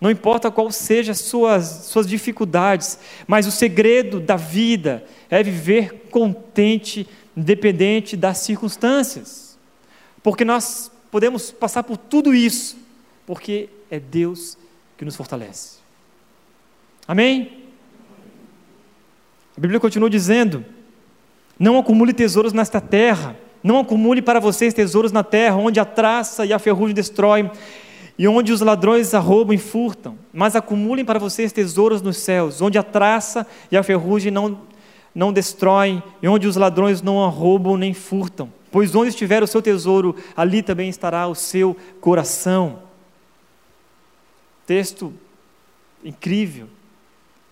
não 0.00 0.10
importa 0.10 0.50
qual 0.50 0.70
seja 0.70 1.12
as 1.12 1.20
suas, 1.20 1.64
suas 1.86 2.06
dificuldades, 2.06 2.98
mas 3.26 3.46
o 3.46 3.50
segredo 3.50 4.20
da 4.20 4.36
vida 4.36 5.04
é 5.30 5.42
viver 5.42 6.08
contente, 6.10 7.08
independente 7.36 8.16
das 8.16 8.38
circunstâncias. 8.38 9.58
Porque 10.22 10.44
nós 10.44 10.90
podemos 11.14 11.52
passar 11.52 11.84
por 11.84 11.96
tudo 11.96 12.34
isso, 12.34 12.76
porque 13.24 13.68
é 13.88 14.00
Deus 14.00 14.58
que 14.98 15.04
nos 15.04 15.14
fortalece. 15.14 15.76
Amém? 17.06 17.52
A 19.56 19.60
Bíblia 19.60 19.78
continua 19.78 20.10
dizendo: 20.10 20.64
Não 21.56 21.78
acumule 21.78 22.12
tesouros 22.12 22.52
nesta 22.52 22.80
terra, 22.80 23.36
não 23.62 23.78
acumule 23.78 24.20
para 24.22 24.40
vocês 24.40 24.74
tesouros 24.74 25.12
na 25.12 25.22
terra, 25.22 25.54
onde 25.54 25.78
a 25.78 25.84
traça 25.84 26.44
e 26.44 26.52
a 26.52 26.58
ferrugem 26.58 26.96
destroem, 26.96 27.48
e 28.18 28.26
onde 28.26 28.50
os 28.50 28.60
ladrões 28.60 29.14
arrombam 29.14 29.54
e 29.54 29.58
furtam, 29.58 30.18
mas 30.32 30.56
acumulem 30.56 31.04
para 31.04 31.20
vocês 31.20 31.52
tesouros 31.52 32.02
nos 32.02 32.16
céus, 32.16 32.60
onde 32.60 32.76
a 32.76 32.82
traça 32.82 33.46
e 33.70 33.76
a 33.76 33.84
ferrugem 33.84 34.32
não, 34.32 34.62
não 35.14 35.32
destroem, 35.32 36.02
e 36.20 36.26
onde 36.26 36.48
os 36.48 36.56
ladrões 36.56 37.00
não 37.00 37.24
arrombam 37.24 37.76
nem 37.76 37.94
furtam 37.94 38.50
pois 38.74 38.92
onde 38.92 39.10
estiver 39.10 39.40
o 39.40 39.46
seu 39.46 39.62
tesouro, 39.62 40.16
ali 40.36 40.60
também 40.60 40.88
estará 40.88 41.28
o 41.28 41.34
seu 41.36 41.76
coração. 42.00 42.80
Texto 44.66 45.14
incrível, 46.04 46.66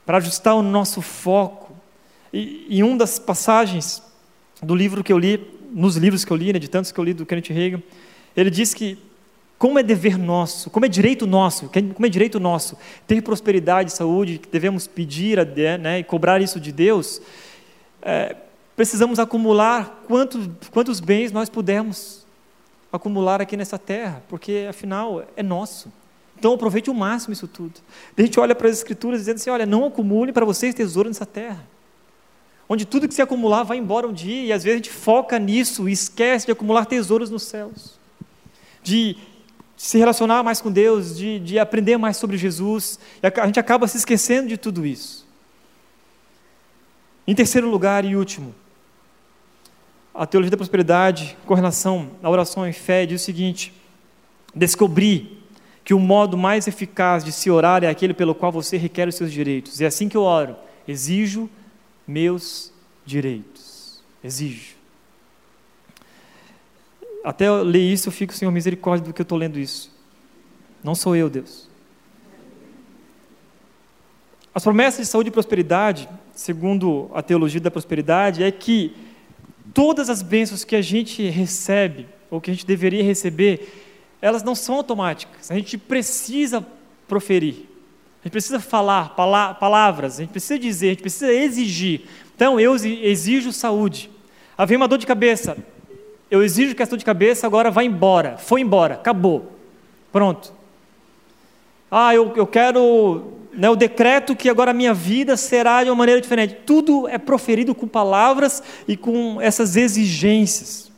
para 0.05 0.17
ajustar 0.17 0.57
o 0.57 0.63
nosso 0.63 1.01
foco. 1.01 1.77
E, 2.33 2.67
em 2.69 2.83
uma 2.83 2.97
das 2.97 3.21
passagens 3.21 4.03
do 4.61 4.75
livro 4.75 5.05
que 5.05 5.13
eu 5.13 5.19
li, 5.19 5.49
nos 5.71 5.95
livros 5.95 6.25
que 6.25 6.33
eu 6.33 6.37
li, 6.37 6.53
né, 6.53 6.59
de 6.59 6.67
tantos 6.67 6.91
que 6.91 6.99
eu 6.99 7.05
li 7.05 7.15
do 7.15 7.25
Kenneth 7.25 7.53
Reagan, 7.53 7.81
ele 8.37 8.51
diz 8.51 8.75
que 8.75 8.99
como 9.57 9.79
é 9.79 9.83
dever 9.85 10.19
nosso, 10.19 10.71
como 10.71 10.87
é 10.87 10.89
direito 10.89 11.25
nosso, 11.25 11.71
como 11.95 12.05
é 12.05 12.09
direito 12.09 12.41
nosso 12.41 12.77
ter 13.07 13.23
prosperidade 13.23 13.93
e 13.93 13.95
saúde, 13.95 14.39
que 14.39 14.49
devemos 14.49 14.89
pedir 14.89 15.39
a, 15.39 15.45
né, 15.79 16.01
e 16.01 16.03
cobrar 16.03 16.43
isso 16.43 16.59
de 16.59 16.73
Deus, 16.73 17.23
é, 18.03 18.35
precisamos 18.83 19.21
acumular 19.21 20.03
quantos, 20.09 20.51
quantos 20.73 20.99
bens 20.99 21.31
nós 21.31 21.49
pudermos 21.49 22.27
acumular 22.93 23.41
aqui 23.41 23.57
nessa 23.57 23.79
terra, 23.79 24.25
porque 24.29 24.67
afinal 24.69 25.25
é 25.37 25.43
nosso. 25.43 25.93
Então 26.37 26.55
aproveite 26.55 26.91
o 26.91 26.95
máximo 26.95 27.33
isso 27.33 27.47
tudo. 27.47 27.75
A 28.19 28.21
gente 28.21 28.41
olha 28.41 28.57
para 28.57 28.69
as 28.69 28.79
escrituras 28.79 29.21
dizendo 29.21 29.37
assim: 29.37 29.51
olha, 29.51 29.65
não 29.65 29.87
acumule 29.87 30.33
para 30.33 30.45
vocês 30.45 30.75
tesouro 30.75 31.09
nessa 31.09 31.25
terra. 31.25 31.65
Onde 32.69 32.85
tudo 32.85 33.07
que 33.07 33.15
se 33.15 33.23
acumular 33.23 33.63
vai 33.63 33.77
embora 33.77 34.09
um 34.09 34.13
dia, 34.13 34.47
e 34.47 34.53
às 34.53 34.65
vezes 34.65 34.75
a 34.75 34.83
gente 34.83 34.91
foca 34.91 35.39
nisso 35.39 35.89
e 35.89 35.93
esquece 35.93 36.47
de 36.47 36.51
acumular 36.51 36.85
tesouros 36.85 37.31
nos 37.31 37.45
céus. 37.45 38.01
De 38.83 39.17
se 39.77 39.97
relacionar 39.97 40.43
mais 40.43 40.61
com 40.61 40.73
Deus, 40.73 41.17
de, 41.17 41.39
de 41.39 41.57
aprender 41.57 41.99
mais 41.99 42.17
sobre 42.17 42.37
Jesus. 42.37 42.99
A 43.23 43.47
gente 43.47 43.61
acaba 43.61 43.87
se 43.87 43.99
esquecendo 43.99 44.49
de 44.49 44.57
tudo 44.57 44.85
isso. 44.85 45.25
Em 47.29 47.35
terceiro 47.37 47.71
lugar 47.71 48.05
e 48.05 48.17
último, 48.17 48.53
a 50.15 50.27
teologia 50.27 50.51
da 50.51 50.57
prosperidade, 50.57 51.37
com 51.47 51.55
relação 51.55 52.11
à 52.23 52.29
oração 52.29 52.67
em 52.67 52.73
fé, 52.73 53.07
diz 53.07 53.23
o 53.23 53.25
seguinte: 53.25 53.73
descobri 54.55 55.39
que 55.85 55.95
o 55.95 55.99
modo 55.99 56.37
mais 56.37 56.69
eficaz 56.69 57.25
de 57.25 57.33
se 57.33 57.51
orar 57.51 57.83
é 57.83 57.89
aquele 57.89 58.15
pelo 58.15 58.35
qual 58.35 58.53
você 58.53 58.77
requer 58.77 59.09
os 59.09 59.15
seus 59.15 59.33
direitos. 59.33 59.81
É 59.81 59.87
assim 59.87 60.09
que 60.09 60.17
eu 60.17 60.23
oro: 60.23 60.57
exijo 60.87 61.49
meus 62.07 62.73
direitos. 63.05 64.03
Exijo. 64.23 64.77
Até 67.25 67.47
eu 67.47 67.63
ler 67.63 67.81
isso, 67.81 68.09
eu 68.09 68.13
fico, 68.13 68.33
Senhor, 68.33 68.51
misericórdia 68.51 69.07
do 69.07 69.15
que 69.15 69.21
eu 69.21 69.25
estou 69.25 69.39
lendo 69.39 69.59
isso. 69.59 69.91
Não 70.83 70.95
sou 70.95 71.15
eu, 71.15 71.31
Deus. 71.31 71.69
As 74.55 74.63
promessas 74.63 75.07
de 75.07 75.11
saúde 75.11 75.29
e 75.29 75.33
prosperidade, 75.33 76.09
segundo 76.35 77.11
a 77.15 77.23
teologia 77.23 77.61
da 77.61 77.71
prosperidade, 77.71 78.43
é 78.43 78.51
que 78.51 78.95
todas 79.73 80.09
as 80.11 80.23
bênçãos 80.23 80.65
que 80.65 80.77
a 80.77 80.83
gente 80.83 81.29
recebe, 81.29 82.07
ou 82.31 82.41
que 82.41 82.51
a 82.51 82.55
gente 82.55 82.67
deveria 82.67 83.03
receber, 83.03 83.83
elas 84.21 84.43
não 84.43 84.55
são 84.55 84.77
automáticas. 84.77 85.51
A 85.51 85.55
gente 85.55 85.77
precisa 85.77 86.67
proferir. 87.09 87.67
A 88.21 88.29
gente 88.29 88.33
precisa 88.33 88.61
falar 88.61 89.17
palavras, 89.17 90.19
a 90.19 90.23
gente 90.23 90.31
precisa 90.31 90.59
dizer, 90.59 90.87
a 90.87 90.91
gente 90.91 91.03
precisa 91.03 91.33
exigir. 91.33 92.03
Então, 92.35 92.59
eu 92.61 92.75
exijo 92.77 93.53
saúde. 93.53 94.09
Havia 94.57 94.77
uma 94.77 94.87
dor 94.87 94.99
de 94.99 95.07
cabeça, 95.07 95.57
eu 96.31 96.43
exijo 96.43 96.75
que 96.75 96.83
essa 96.83 96.91
dor 96.91 96.99
de 96.99 97.05
cabeça 97.05 97.47
agora 97.47 97.71
vá 97.71 97.83
embora. 97.83 98.39
Foi 98.39 98.61
embora, 98.61 98.95
acabou. 98.95 99.53
Pronto. 100.13 100.53
Ah, 101.91 102.15
eu, 102.15 102.33
eu 102.37 102.47
quero 102.47 103.42
né, 103.53 103.69
o 103.69 103.77
decreto 103.77 104.35
que 104.35 104.49
agora 104.49 104.71
a 104.71 104.75
minha 104.75 104.95
vida 104.95 105.37
será 105.37 105.85
de 105.85 105.91
uma 105.91 105.97
maneira 105.97 106.21
diferente. 106.21 106.57
Tudo 106.67 107.07
é 107.09 107.19
proferido 107.19 107.75
com 107.75 107.87
palavras 107.87 108.63
e 108.89 108.97
com 108.97 109.41
essas 109.41 109.77
exigências. 109.77 110.91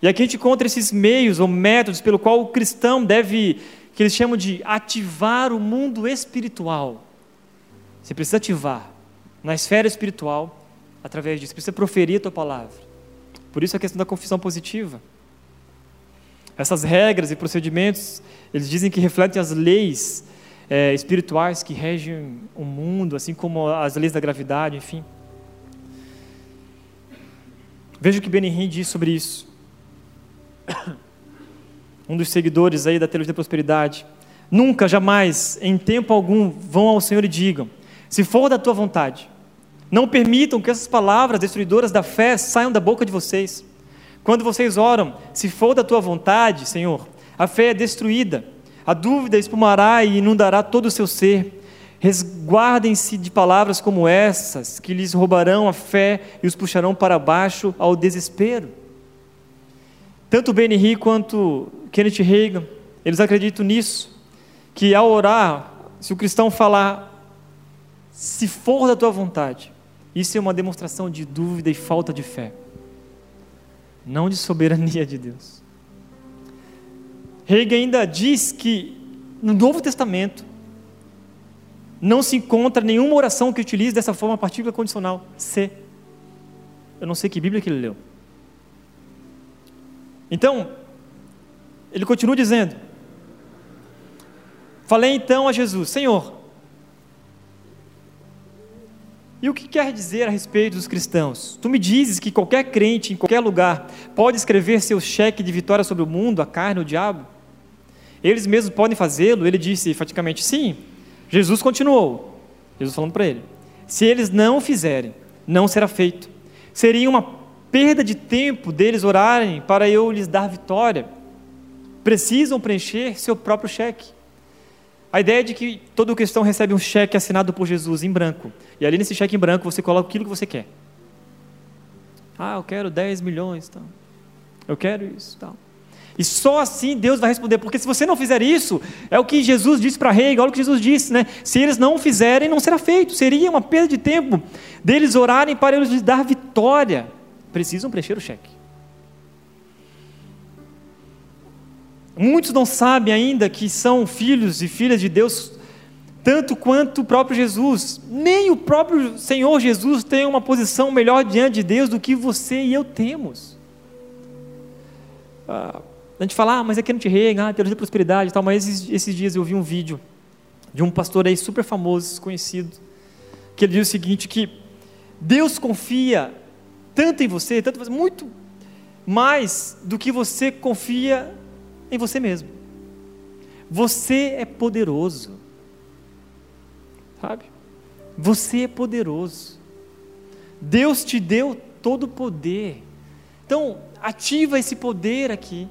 E 0.00 0.08
aqui 0.08 0.22
a 0.22 0.24
gente 0.26 0.36
encontra 0.36 0.66
esses 0.66 0.90
meios 0.90 1.38
ou 1.38 1.46
métodos 1.46 2.00
pelo 2.00 2.18
qual 2.18 2.40
o 2.40 2.46
cristão 2.48 3.04
deve, 3.04 3.60
que 3.94 4.02
eles 4.02 4.14
chamam 4.14 4.36
de 4.36 4.60
ativar 4.64 5.52
o 5.52 5.60
mundo 5.60 6.08
espiritual. 6.08 7.04
Você 8.02 8.12
precisa 8.12 8.38
ativar 8.38 8.90
na 9.44 9.54
esfera 9.54 9.86
espiritual 9.86 10.66
através 11.04 11.40
disso, 11.40 11.50
você 11.50 11.54
precisa 11.54 11.72
proferir 11.72 12.16
a 12.16 12.20
tua 12.20 12.32
palavra. 12.32 12.74
Por 13.52 13.62
isso 13.62 13.76
a 13.76 13.80
questão 13.80 13.98
da 13.98 14.04
confissão 14.04 14.38
positiva. 14.38 15.00
Essas 16.56 16.82
regras 16.82 17.30
e 17.30 17.36
procedimentos, 17.36 18.22
eles 18.52 18.68
dizem 18.68 18.90
que 18.90 19.00
refletem 19.00 19.40
as 19.40 19.52
leis 19.52 20.24
é, 20.68 20.94
espirituais 20.94 21.62
que 21.62 21.74
regem 21.74 22.40
o 22.54 22.64
mundo, 22.64 23.16
assim 23.16 23.34
como 23.34 23.68
as 23.68 23.96
leis 23.96 24.12
da 24.12 24.20
gravidade, 24.20 24.76
enfim. 24.76 25.04
Veja 28.00 28.18
o 28.18 28.22
que 28.22 28.28
Benihim 28.28 28.68
diz 28.68 28.88
sobre 28.88 29.10
isso. 29.12 29.48
Um 32.08 32.16
dos 32.16 32.30
seguidores 32.30 32.86
aí 32.86 32.98
da 32.98 33.06
teologia 33.06 33.32
da 33.32 33.34
prosperidade. 33.34 34.04
Nunca, 34.50 34.88
jamais, 34.88 35.56
em 35.62 35.78
tempo 35.78 36.12
algum, 36.12 36.50
vão 36.50 36.88
ao 36.88 37.00
Senhor 37.00 37.24
e 37.24 37.28
digam: 37.28 37.70
se 38.08 38.24
for 38.24 38.50
da 38.50 38.58
tua 38.58 38.74
vontade, 38.74 39.30
não 39.90 40.06
permitam 40.06 40.60
que 40.60 40.68
essas 40.68 40.88
palavras 40.88 41.40
destruidoras 41.40 41.92
da 41.92 42.02
fé 42.02 42.36
saiam 42.36 42.72
da 42.72 42.80
boca 42.80 43.06
de 43.06 43.12
vocês. 43.12 43.64
Quando 44.24 44.44
vocês 44.44 44.76
oram, 44.76 45.14
se 45.32 45.48
for 45.48 45.74
da 45.74 45.84
tua 45.84 46.00
vontade, 46.00 46.68
Senhor, 46.68 47.08
a 47.38 47.46
fé 47.46 47.66
é 47.68 47.74
destruída 47.74 48.44
a 48.86 48.94
dúvida 48.94 49.38
espumará 49.38 50.04
e 50.04 50.18
inundará 50.18 50.62
todo 50.62 50.86
o 50.86 50.90
seu 50.90 51.06
ser. 51.06 51.60
Resguardem-se 52.00 53.16
de 53.16 53.30
palavras 53.30 53.80
como 53.80 54.08
essas, 54.08 54.80
que 54.80 54.92
lhes 54.92 55.12
roubarão 55.12 55.68
a 55.68 55.72
fé 55.72 56.20
e 56.42 56.46
os 56.46 56.56
puxarão 56.56 56.94
para 56.94 57.18
baixo 57.18 57.74
ao 57.78 57.94
desespero. 57.94 58.68
Tanto 60.28 60.52
Benny 60.52 60.96
quanto 60.96 61.70
Kenneth 61.92 62.22
Reagan, 62.22 62.64
eles 63.04 63.20
acreditam 63.20 63.64
nisso, 63.64 64.18
que 64.74 64.94
ao 64.94 65.10
orar, 65.10 65.72
se 66.00 66.12
o 66.12 66.16
cristão 66.16 66.50
falar, 66.50 67.30
se 68.10 68.48
for 68.48 68.88
da 68.88 68.96
tua 68.96 69.10
vontade, 69.10 69.72
isso 70.14 70.36
é 70.36 70.40
uma 70.40 70.52
demonstração 70.52 71.08
de 71.08 71.24
dúvida 71.24 71.70
e 71.70 71.74
falta 71.74 72.12
de 72.12 72.22
fé, 72.22 72.52
não 74.04 74.28
de 74.28 74.36
soberania 74.36 75.06
de 75.06 75.18
Deus. 75.18 75.61
Hegel 77.52 77.78
ainda 77.78 78.04
diz 78.06 78.50
que 78.52 78.96
no 79.42 79.52
Novo 79.52 79.80
Testamento 79.80 80.44
não 82.00 82.22
se 82.22 82.36
encontra 82.36 82.82
nenhuma 82.82 83.14
oração 83.14 83.52
que 83.52 83.60
utilize 83.60 83.94
dessa 83.94 84.14
forma 84.14 84.34
a 84.34 84.38
partícula 84.38 84.72
condicional, 84.72 85.26
se. 85.36 85.70
Eu 87.00 87.06
não 87.06 87.14
sei 87.14 87.28
que 87.28 87.40
Bíblia 87.40 87.60
que 87.60 87.68
ele 87.68 87.80
leu. 87.80 87.96
Então, 90.30 90.70
ele 91.92 92.06
continua 92.06 92.34
dizendo: 92.34 92.74
Falei 94.86 95.14
então 95.14 95.46
a 95.46 95.52
Jesus, 95.52 95.90
Senhor, 95.90 96.40
e 99.42 99.50
o 99.50 99.54
que 99.54 99.66
quer 99.66 99.92
dizer 99.92 100.28
a 100.28 100.30
respeito 100.30 100.76
dos 100.76 100.86
cristãos? 100.86 101.58
Tu 101.60 101.68
me 101.68 101.78
dizes 101.78 102.20
que 102.20 102.30
qualquer 102.30 102.70
crente, 102.70 103.12
em 103.12 103.16
qualquer 103.16 103.40
lugar, 103.40 103.88
pode 104.14 104.36
escrever 104.36 104.80
seu 104.80 105.00
cheque 105.00 105.42
de 105.42 105.50
vitória 105.50 105.84
sobre 105.84 106.02
o 106.02 106.06
mundo, 106.06 106.40
a 106.40 106.46
carne, 106.46 106.80
o 106.80 106.84
diabo? 106.84 107.31
Eles 108.22 108.46
mesmos 108.46 108.74
podem 108.74 108.96
fazê-lo? 108.96 109.46
Ele 109.46 109.58
disse 109.58 109.90
enfaticamente 109.90 110.44
sim. 110.44 110.76
Jesus 111.28 111.62
continuou. 111.62 112.38
Jesus 112.78 112.94
falando 112.94 113.12
para 113.12 113.26
ele: 113.26 113.42
Se 113.86 114.04
eles 114.04 114.30
não 114.30 114.60
fizerem, 114.60 115.14
não 115.46 115.66
será 115.66 115.88
feito. 115.88 116.28
Seria 116.72 117.08
uma 117.08 117.22
perda 117.70 118.04
de 118.04 118.14
tempo 118.14 118.70
deles 118.70 119.04
orarem 119.04 119.60
para 119.62 119.88
eu 119.88 120.10
lhes 120.10 120.26
dar 120.26 120.48
vitória. 120.48 121.06
Precisam 122.04 122.60
preencher 122.60 123.18
seu 123.18 123.34
próprio 123.34 123.68
cheque. 123.68 124.10
A 125.12 125.20
ideia 125.20 125.40
é 125.40 125.42
de 125.42 125.54
que 125.54 125.80
todo 125.94 126.16
cristão 126.16 126.42
recebe 126.42 126.72
um 126.72 126.78
cheque 126.78 127.16
assinado 127.16 127.52
por 127.52 127.66
Jesus 127.66 128.02
em 128.02 128.10
branco. 128.10 128.50
E 128.80 128.86
ali 128.86 128.96
nesse 128.96 129.14
cheque 129.14 129.36
em 129.36 129.38
branco 129.38 129.64
você 129.64 129.82
coloca 129.82 130.08
aquilo 130.08 130.24
que 130.24 130.30
você 130.30 130.46
quer. 130.46 130.66
Ah, 132.38 132.56
eu 132.56 132.62
quero 132.62 132.90
10 132.90 133.20
milhões, 133.20 133.68
tal. 133.68 133.82
Eu 134.66 134.76
quero 134.76 135.04
isso, 135.04 135.36
tal. 135.38 135.54
E 136.18 136.24
só 136.24 136.60
assim 136.60 136.96
Deus 136.96 137.20
vai 137.20 137.30
responder, 137.30 137.58
porque 137.58 137.78
se 137.78 137.86
você 137.86 138.04
não 138.04 138.16
fizer 138.16 138.42
isso, 138.42 138.80
é 139.10 139.18
o 139.18 139.24
que 139.24 139.42
Jesus 139.42 139.80
disse 139.80 139.98
para 139.98 140.10
rei, 140.10 140.38
olha 140.38 140.50
o 140.50 140.52
que 140.52 140.58
Jesus 140.58 140.80
disse, 140.80 141.12
né? 141.12 141.26
Se 141.42 141.58
eles 141.58 141.78
não 141.78 141.98
fizerem, 141.98 142.48
não 142.48 142.60
será 142.60 142.78
feito. 142.78 143.14
Seria 143.14 143.50
uma 143.50 143.60
perda 143.60 143.88
de 143.88 143.98
tempo 143.98 144.42
deles 144.84 145.14
orarem 145.14 145.56
para 145.56 145.76
eles 145.76 145.88
lhes 145.88 146.02
dar 146.02 146.24
vitória. 146.24 147.06
Precisam 147.52 147.90
preencher 147.90 148.16
o 148.16 148.20
cheque. 148.20 148.50
Muitos 152.16 152.52
não 152.52 152.66
sabem 152.66 153.12
ainda 153.12 153.48
que 153.48 153.68
são 153.68 154.06
filhos 154.06 154.60
e 154.62 154.68
filhas 154.68 155.00
de 155.00 155.08
Deus, 155.08 155.52
tanto 156.22 156.54
quanto 156.54 157.00
o 157.00 157.04
próprio 157.04 157.34
Jesus. 157.34 158.00
Nem 158.08 158.50
o 158.50 158.56
próprio 158.56 159.18
Senhor 159.18 159.58
Jesus 159.58 160.04
tem 160.04 160.26
uma 160.26 160.40
posição 160.40 160.90
melhor 160.90 161.24
diante 161.24 161.54
de 161.54 161.62
Deus 161.62 161.88
do 161.88 161.98
que 161.98 162.14
você 162.14 162.62
e 162.62 162.74
eu 162.74 162.84
temos. 162.84 163.56
Ah, 165.48 165.80
a 166.22 166.24
gente 166.24 166.36
fala, 166.36 166.58
ah, 166.58 166.64
mas 166.64 166.76
não 166.76 166.98
te 166.98 167.08
rega, 167.08 167.48
ah, 167.48 167.52
teologia 167.52 167.74
da 167.74 167.78
prosperidade 167.78 168.30
e 168.30 168.32
tal, 168.32 168.44
mas 168.44 168.68
esses, 168.68 168.88
esses 168.88 169.14
dias 169.14 169.34
eu 169.34 169.42
vi 169.42 169.54
um 169.54 169.62
vídeo 169.62 170.00
de 170.72 170.80
um 170.82 170.90
pastor 170.90 171.26
aí 171.26 171.36
super 171.36 171.64
famoso, 171.64 172.20
conhecido, 172.20 172.76
que 173.56 173.64
ele 173.64 173.72
diz 173.72 173.88
o 173.88 173.90
seguinte, 173.90 174.28
que 174.28 174.48
Deus 175.20 175.58
confia 175.58 176.32
tanto 176.94 177.24
em 177.24 177.28
você, 177.28 177.60
tanto 177.60 177.90
muito 177.90 178.30
mais 179.04 179.76
do 179.82 179.98
que 179.98 180.12
você 180.12 180.52
confia 180.52 181.34
em 181.90 181.98
você 181.98 182.20
mesmo. 182.20 182.48
Você 183.68 184.34
é 184.38 184.44
poderoso. 184.44 185.40
Sabe? 187.20 187.46
Você 188.16 188.60
é 188.60 188.68
poderoso. 188.68 189.58
Deus 190.60 191.04
te 191.04 191.18
deu 191.18 191.60
todo 191.82 192.04
o 192.04 192.08
poder. 192.08 192.80
Então, 193.44 193.78
ativa 194.00 194.58
esse 194.58 194.76
poder 194.76 195.32
aqui, 195.32 195.66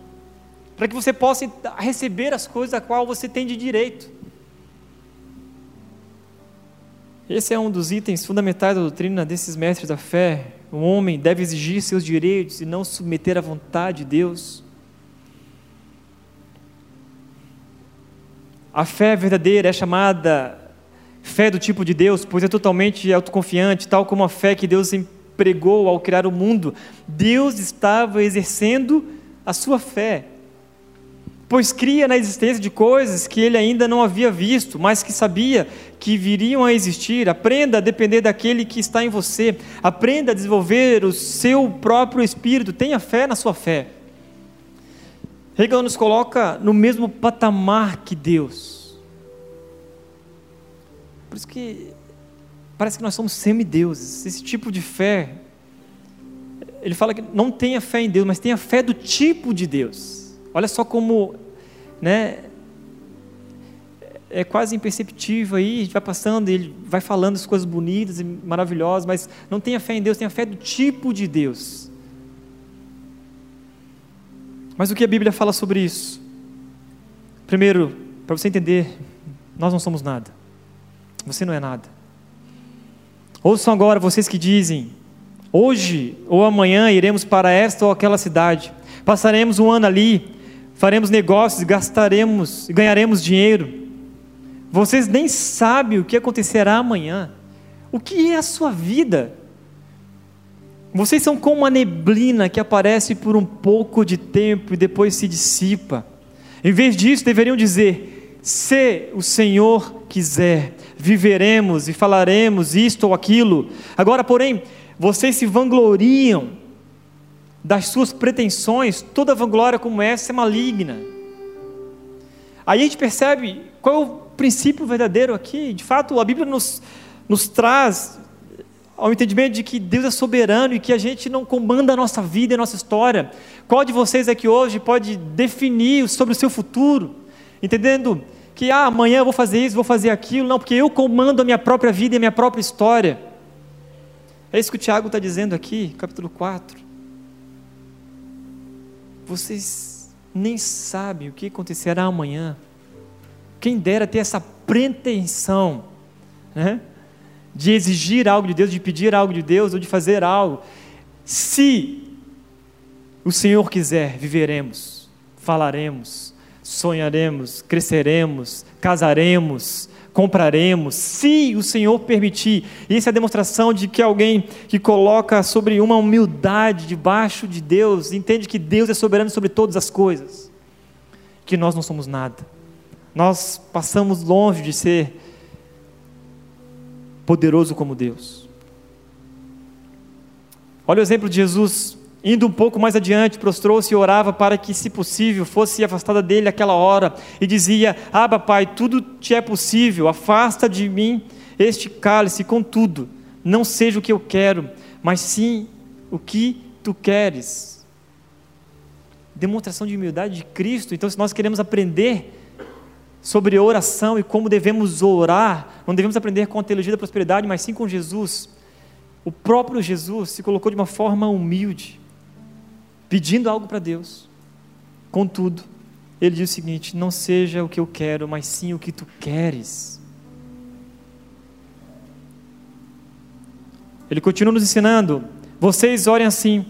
para 0.82 0.88
que 0.88 0.96
você 0.96 1.14
possa 1.14 1.46
receber 1.78 2.34
as 2.34 2.48
coisas 2.48 2.74
a 2.74 2.82
qual 2.82 3.06
você 3.06 3.30
tem 3.30 3.46
de 3.46 3.56
direito. 3.56 4.10
Esse 7.30 7.54
é 7.54 7.60
um 7.60 7.70
dos 7.70 7.92
itens 7.92 8.26
fundamentais 8.26 8.74
da 8.74 8.82
doutrina 8.82 9.24
desses 9.24 9.56
mestres 9.56 9.90
da 9.90 9.96
fé. 9.96 10.54
O 10.72 10.78
homem 10.78 11.20
deve 11.20 11.44
exigir 11.44 11.84
seus 11.84 12.04
direitos 12.04 12.62
e 12.62 12.66
não 12.66 12.84
submeter 12.84 13.38
à 13.38 13.42
vontade 13.42 14.00
de 14.00 14.06
Deus. 14.06 14.64
A 18.74 18.84
fé 18.84 19.16
verdadeira 19.16 19.70
é 19.70 19.74
chamada 19.74 20.74
fé 21.22 21.52
do 21.52 21.60
tipo 21.60 21.86
de 21.86 21.94
Deus, 21.94 22.26
pois 22.26 22.44
é 22.44 22.48
totalmente 22.48 23.14
autoconfiante, 23.14 23.88
tal 23.88 24.04
como 24.04 24.24
a 24.24 24.30
fé 24.30 24.56
que 24.56 24.66
Deus 24.66 24.92
empregou 24.94 25.88
ao 25.88 26.00
criar 26.00 26.26
o 26.26 26.32
mundo. 26.32 26.74
Deus 27.08 27.60
estava 27.60 28.24
exercendo 28.24 29.06
a 29.46 29.54
sua 29.54 29.78
fé, 29.78 30.26
pois 31.52 31.74
cria 31.74 32.08
na 32.08 32.16
existência 32.16 32.62
de 32.62 32.70
coisas 32.70 33.28
que 33.28 33.42
ele 33.42 33.58
ainda 33.58 33.86
não 33.86 34.02
havia 34.02 34.32
visto, 34.32 34.80
mas 34.80 35.04
que 35.04 35.12
sabia 35.12 35.68
que 36.00 36.16
viriam 36.16 36.64
a 36.64 36.72
existir. 36.72 37.28
Aprenda 37.28 37.80
a 37.80 37.82
depender 37.82 38.22
daquele 38.22 38.64
que 38.64 38.80
está 38.80 39.04
em 39.04 39.10
você, 39.10 39.58
aprenda 39.84 40.32
a 40.32 40.34
desenvolver 40.34 41.04
o 41.04 41.12
seu 41.12 41.70
próprio 41.70 42.24
espírito, 42.24 42.72
tenha 42.72 43.00
fé 43.00 43.28
na 43.28 43.36
sua 43.36 43.54
fé. 43.54 43.88
Hegel 45.60 45.84
nos 45.84 45.98
coloca 45.98 46.58
no 46.58 46.74
mesmo 46.74 47.10
patamar 47.10 47.98
que 47.98 48.16
Deus. 48.16 48.98
Por 51.30 51.36
isso 51.36 51.50
que 51.50 51.92
parece 52.78 52.96
que 52.98 53.04
nós 53.04 53.14
somos 53.14 53.34
semideuses. 53.34 54.26
Esse 54.26 54.42
tipo 54.42 54.72
de 54.72 54.82
fé, 54.82 55.34
ele 56.82 56.96
fala 56.96 57.14
que 57.14 57.22
não 57.34 57.52
tenha 57.52 57.82
fé 57.82 58.00
em 58.00 58.10
Deus, 58.10 58.26
mas 58.26 58.40
tenha 58.40 58.56
fé 58.56 58.82
do 58.82 58.94
tipo 58.94 59.54
de 59.54 59.68
Deus. 59.68 60.21
Olha 60.54 60.68
só 60.68 60.84
como, 60.84 61.36
né, 62.02 62.40
é 64.30 64.44
quase 64.44 64.76
imperceptível 64.76 65.58
aí, 65.58 65.80
a 65.80 65.84
gente 65.84 65.94
vai 65.94 66.02
passando, 66.02 66.50
ele 66.50 66.74
vai 66.86 67.02
falando 67.02 67.36
as 67.36 67.46
coisas 67.46 67.66
bonitas 67.66 68.20
e 68.20 68.24
maravilhosas, 68.24 69.06
mas 69.06 69.30
não 69.50 69.60
tenha 69.60 69.80
fé 69.80 69.94
em 69.94 70.02
Deus, 70.02 70.18
tenha 70.18 70.30
fé 70.30 70.46
do 70.46 70.56
tipo 70.56 71.14
de 71.14 71.28
Deus. 71.28 71.90
Mas 74.78 74.90
o 74.90 74.96
que 74.96 75.04
a 75.04 75.08
Bíblia 75.08 75.32
fala 75.32 75.54
sobre 75.54 75.82
isso? 75.82 76.22
Primeiro, 77.46 77.96
para 78.26 78.38
você 78.38 78.48
entender, 78.48 78.98
nós 79.58 79.74
não 79.74 79.80
somos 79.80 80.02
nada. 80.02 80.32
Você 81.26 81.46
não 81.46 81.54
é 81.54 81.60
nada. 81.60 81.88
Ouçam 83.44 83.74
agora 83.74 84.00
vocês 84.00 84.28
que 84.28 84.38
dizem: 84.38 84.92
Hoje 85.52 86.18
ou 86.28 86.46
amanhã 86.46 86.90
iremos 86.90 87.26
para 87.26 87.52
esta 87.52 87.86
ou 87.86 87.92
aquela 87.92 88.18
cidade, 88.18 88.74
passaremos 89.04 89.60
um 89.60 89.70
ano 89.70 89.86
ali, 89.86 90.32
faremos 90.82 91.12
negócios, 91.12 91.62
gastaremos 91.62 92.68
e 92.68 92.74
ganharemos 92.74 93.24
dinheiro. 93.24 93.72
Vocês 94.72 95.08
nem 95.08 95.28
sabem 95.28 96.00
o 96.00 96.04
que 96.04 96.18
acontecerá 96.18 96.78
amanhã. 96.78 97.32
O 97.92 98.00
que 98.00 98.32
é 98.32 98.38
a 98.38 98.42
sua 98.42 98.72
vida? 98.72 99.32
Vocês 100.92 101.22
são 101.22 101.38
como 101.38 101.58
uma 101.58 101.70
neblina 101.70 102.50
que 102.50 102.60
aparece 102.60 103.14
por 103.14 103.36
um 103.36 103.46
pouco 103.46 104.04
de 104.04 104.18
tempo 104.18 104.74
e 104.74 104.78
depois 104.78 105.14
se 105.14 105.28
dissipa. 105.28 106.04
Em 106.64 106.72
vez 106.72 106.96
disso, 106.96 107.24
deveriam 107.24 107.56
dizer: 107.56 108.40
se 108.42 109.10
o 109.14 109.22
Senhor 109.22 110.06
quiser, 110.10 110.74
viveremos 110.98 111.90
e 111.90 111.94
falaremos 111.94 112.76
isto 112.76 113.04
ou 113.04 113.14
aquilo. 113.14 113.70
Agora, 113.96 114.24
porém, 114.24 114.64
vocês 114.98 115.36
se 115.36 115.46
vangloriam 115.46 116.61
das 117.64 117.88
suas 117.88 118.12
pretensões, 118.12 119.02
toda 119.02 119.36
vanglória 119.36 119.78
como 119.78 120.02
essa 120.02 120.32
é 120.32 120.34
maligna. 120.34 120.98
Aí 122.66 122.80
a 122.80 122.84
gente 122.84 122.98
percebe 122.98 123.64
qual 123.82 123.96
é 123.96 124.06
o 124.06 124.08
princípio 124.38 124.86
verdadeiro 124.86 125.34
aqui. 125.34 125.74
De 125.74 125.84
fato, 125.84 126.20
a 126.20 126.26
Bíblia 126.26 126.46
nos, 126.46 126.82
nos 127.28 127.48
traz 127.48 128.20
ao 128.98 129.12
entendimento 129.12 129.54
de 129.54 129.64
que 129.64 129.80
Deus 129.80 130.06
é 130.06 130.12
soberano 130.12 130.76
e 130.76 130.80
que 130.80 130.94
a 130.94 130.98
gente 130.98 131.30
não 131.30 131.44
comanda 131.44 131.94
a 131.94 131.96
nossa 131.96 132.22
vida 132.22 132.54
e 132.54 132.56
a 132.56 132.58
nossa 132.58 132.76
história. 132.76 133.32
Qual 133.68 133.84
de 133.84 133.92
vocês 133.92 134.28
aqui 134.28 134.48
hoje 134.48 134.80
pode 134.80 135.18
definir 135.18 136.08
sobre 136.08 136.34
o 136.34 136.36
seu 136.36 136.50
futuro, 136.50 137.16
entendendo 137.64 138.24
que 138.54 138.70
ah, 138.70 138.86
amanhã 138.86 139.20
eu 139.20 139.24
vou 139.24 139.34
fazer 139.34 139.60
isso, 139.60 139.74
vou 139.74 139.84
fazer 139.84 140.12
aquilo? 140.12 140.48
Não, 140.48 140.60
porque 140.60 140.76
eu 140.76 140.90
comando 140.90 141.42
a 141.42 141.44
minha 141.44 141.58
própria 141.58 141.92
vida 141.92 142.16
e 142.16 142.18
a 142.18 142.20
minha 142.20 142.32
própria 142.32 142.62
história. 142.62 143.20
É 144.54 144.60
isso 144.60 144.70
que 144.70 144.78
o 144.78 144.80
Tiago 144.80 145.08
está 145.08 145.18
dizendo 145.18 145.56
aqui, 145.56 145.96
capítulo 145.98 146.30
4. 146.30 146.91
Vocês 149.32 150.10
nem 150.36 150.58
sabem 150.58 151.30
o 151.30 151.32
que 151.32 151.48
acontecerá 151.48 152.04
amanhã. 152.04 152.58
Quem 153.62 153.80
dera 153.80 154.06
ter 154.06 154.18
essa 154.18 154.42
pretensão, 154.42 155.86
né? 156.54 156.82
de 157.56 157.72
exigir 157.72 158.28
algo 158.28 158.46
de 158.50 158.54
Deus, 158.54 158.70
de 158.70 158.78
pedir 158.78 159.16
algo 159.16 159.34
de 159.34 159.42
Deus 159.42 159.74
ou 159.74 159.80
de 159.80 159.88
fazer 159.88 160.22
algo. 160.22 160.62
Se 161.24 162.04
o 163.24 163.32
Senhor 163.32 163.70
quiser, 163.70 164.18
viveremos, 164.18 165.10
falaremos, 165.38 166.34
sonharemos, 166.62 167.62
cresceremos, 167.62 168.66
casaremos, 168.82 169.88
compraremos, 170.14 170.96
se 170.96 171.56
o 171.56 171.64
Senhor 171.64 172.00
permitir. 172.00 172.66
Isso 172.90 173.08
é 173.08 173.12
a 173.12 173.14
demonstração 173.14 173.74
de 173.74 173.88
que 173.88 174.02
alguém 174.02 174.46
que 174.68 174.80
coloca 174.80 175.42
sobre 175.44 175.80
uma 175.80 175.96
humildade 175.96 176.86
debaixo 176.86 177.48
de 177.48 177.62
Deus, 177.62 178.12
entende 178.12 178.48
que 178.48 178.60
Deus 178.60 178.90
é 178.90 178.94
soberano 178.94 179.30
sobre 179.30 179.50
todas 179.50 179.78
as 179.78 179.90
coisas, 179.90 180.52
que 181.46 181.56
nós 181.56 181.76
não 181.76 181.82
somos 181.82 182.08
nada. 182.08 182.46
Nós 183.14 183.60
passamos 183.72 184.24
longe 184.24 184.62
de 184.62 184.74
ser 184.74 185.20
poderoso 187.26 187.76
como 187.76 187.96
Deus. 187.96 188.50
Olha 190.88 191.00
o 191.00 191.02
exemplo 191.02 191.30
de 191.30 191.36
Jesus, 191.36 191.98
indo 192.24 192.46
um 192.46 192.52
pouco 192.52 192.80
mais 192.80 192.96
adiante, 192.96 193.40
prostrou-se 193.40 193.94
e 193.94 193.96
orava 193.96 194.32
para 194.32 194.58
que, 194.58 194.74
se 194.74 194.90
possível, 194.90 195.46
fosse 195.46 195.84
afastada 195.84 196.22
dele 196.22 196.48
aquela 196.48 196.74
hora, 196.74 197.14
e 197.40 197.48
dizia: 197.48 197.96
Aba, 198.12 198.38
Pai, 198.40 198.66
tudo 198.66 199.02
te 199.02 199.34
é 199.34 199.42
possível, 199.42 200.08
afasta 200.08 200.70
de 200.70 200.88
mim 200.88 201.24
este 201.58 201.90
cálice, 201.90 202.44
contudo, 202.44 203.08
não 203.44 203.64
seja 203.64 204.00
o 204.00 204.02
que 204.02 204.12
eu 204.12 204.20
quero, 204.20 204.70
mas 205.02 205.20
sim 205.20 205.68
o 206.10 206.18
que 206.18 206.62
tu 206.82 206.94
queres. 206.94 207.86
Demonstração 209.36 209.86
de 209.86 209.96
humildade 209.96 210.38
de 210.38 210.44
Cristo. 210.44 210.94
Então, 210.94 211.10
se 211.10 211.18
nós 211.18 211.34
queremos 211.34 211.60
aprender 211.60 212.38
sobre 213.22 213.58
oração 213.60 214.18
e 214.18 214.24
como 214.24 214.50
devemos 214.50 215.04
orar, 215.04 215.84
não 215.86 215.94
devemos 215.94 216.18
aprender 216.18 216.48
com 216.48 216.60
a 216.60 216.64
teologia 216.64 216.92
da 216.92 216.98
prosperidade, 216.98 217.48
mas 217.48 217.62
sim 217.62 217.74
com 217.74 217.88
Jesus. 217.88 218.50
O 219.24 219.32
próprio 219.32 219.82
Jesus 219.82 220.32
se 220.32 220.42
colocou 220.42 220.72
de 220.72 220.76
uma 220.76 220.88
forma 220.88 221.28
humilde, 221.28 222.01
pedindo 223.12 223.50
algo 223.50 223.68
para 223.68 223.78
Deus. 223.78 224.30
Contudo, 225.12 225.64
ele 226.22 226.38
diz 226.38 226.50
o 226.50 226.54
seguinte: 226.54 226.96
não 226.96 227.12
seja 227.12 227.62
o 227.62 227.68
que 227.68 227.78
eu 227.78 227.86
quero, 227.86 228.26
mas 228.26 228.46
sim 228.46 228.74
o 228.74 228.80
que 228.80 228.90
tu 228.90 229.06
queres. 229.20 230.00
Ele 234.10 234.22
continua 234.22 234.54
nos 234.54 234.64
ensinando: 234.64 235.26
vocês 235.60 236.08
orem 236.08 236.26
assim. 236.26 236.66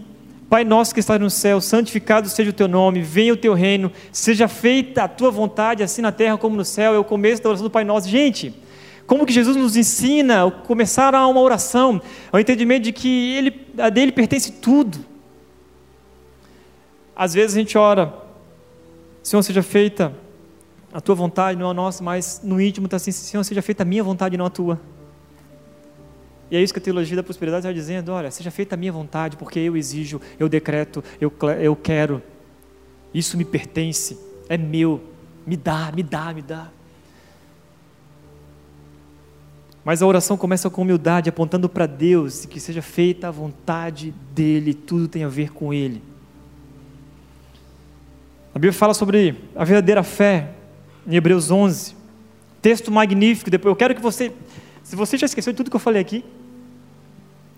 Pai 0.49 0.65
nosso 0.65 0.93
que 0.93 0.99
estás 0.99 1.17
no 1.17 1.29
céu, 1.29 1.61
santificado 1.61 2.27
seja 2.27 2.49
o 2.49 2.53
teu 2.53 2.67
nome, 2.67 3.01
venha 3.01 3.31
o 3.31 3.37
teu 3.37 3.53
reino, 3.53 3.89
seja 4.11 4.49
feita 4.49 5.03
a 5.03 5.07
tua 5.07 5.31
vontade, 5.31 5.81
assim 5.81 6.01
na 6.01 6.11
terra 6.11 6.37
como 6.37 6.57
no 6.57 6.65
céu. 6.65 6.93
É 6.93 6.99
o 6.99 7.05
começo 7.05 7.41
da 7.41 7.47
oração 7.47 7.63
do 7.67 7.71
Pai 7.71 7.85
Nosso. 7.85 8.09
Gente, 8.09 8.53
como 9.07 9.25
que 9.25 9.31
Jesus 9.31 9.55
nos 9.55 9.77
ensina 9.77 10.45
a 10.45 10.51
começar 10.51 11.15
a 11.15 11.25
uma 11.25 11.39
oração, 11.39 12.01
ao 12.33 12.39
entendimento 12.39 12.83
de 12.83 12.91
que 12.91 13.33
ele, 13.35 13.65
a 13.77 13.89
dele 13.89 14.11
pertence 14.11 14.51
tudo. 14.51 15.10
Às 17.15 17.33
vezes 17.33 17.55
a 17.55 17.59
gente 17.59 17.77
ora, 17.77 18.13
Senhor, 19.21 19.41
seja 19.43 19.61
feita 19.61 20.13
a 20.93 20.99
tua 20.99 21.15
vontade, 21.15 21.57
não 21.57 21.69
a 21.69 21.73
nossa, 21.73 22.03
mas 22.03 22.41
no 22.43 22.59
íntimo 22.59 22.85
está 22.85 22.97
assim, 22.97 23.11
Senhor, 23.11 23.43
seja 23.43 23.61
feita 23.61 23.83
a 23.83 23.85
minha 23.85 24.03
vontade, 24.03 24.37
não 24.37 24.45
a 24.45 24.49
tua. 24.49 24.79
E 26.49 26.57
é 26.57 26.61
isso 26.61 26.73
que 26.73 26.79
a 26.79 26.81
teologia 26.81 27.15
da 27.15 27.23
prosperidade 27.23 27.65
está 27.65 27.71
dizendo: 27.71 28.11
olha, 28.11 28.29
seja 28.29 28.51
feita 28.51 28.75
a 28.75 28.77
minha 28.77 28.91
vontade, 28.91 29.37
porque 29.37 29.59
eu 29.59 29.77
exijo, 29.77 30.19
eu 30.37 30.49
decreto, 30.49 31.03
eu, 31.19 31.31
eu 31.61 31.75
quero, 31.75 32.21
isso 33.13 33.37
me 33.37 33.45
pertence, 33.45 34.19
é 34.49 34.57
meu, 34.57 35.01
me 35.47 35.55
dá, 35.55 35.91
me 35.95 36.03
dá, 36.03 36.33
me 36.33 36.41
dá. 36.41 36.69
Mas 39.83 40.01
a 40.01 40.05
oração 40.05 40.37
começa 40.37 40.69
com 40.69 40.81
humildade, 40.83 41.29
apontando 41.29 41.67
para 41.67 41.87
Deus, 41.87 42.43
e 42.43 42.47
que 42.47 42.59
seja 42.59 42.81
feita 42.81 43.29
a 43.29 43.31
vontade 43.31 44.13
dEle, 44.33 44.73
tudo 44.73 45.07
tem 45.07 45.23
a 45.23 45.27
ver 45.27 45.51
com 45.51 45.73
Ele. 45.73 46.03
A 48.53 48.59
Bíblia 48.59 48.73
fala 48.73 48.93
sobre 48.93 49.35
a 49.55 49.63
verdadeira 49.63 50.03
fé, 50.03 50.49
em 51.07 51.15
Hebreus 51.15 51.49
11, 51.49 51.95
texto 52.61 52.91
magnífico. 52.91 53.49
Depois 53.49 53.71
eu 53.71 53.75
quero 53.75 53.95
que 53.95 54.01
você, 54.01 54.31
se 54.83 54.95
você 54.95 55.17
já 55.17 55.25
esqueceu 55.25 55.53
de 55.53 55.57
tudo 55.57 55.69
que 55.69 55.75
eu 55.75 55.79
falei 55.79 56.01
aqui, 56.01 56.23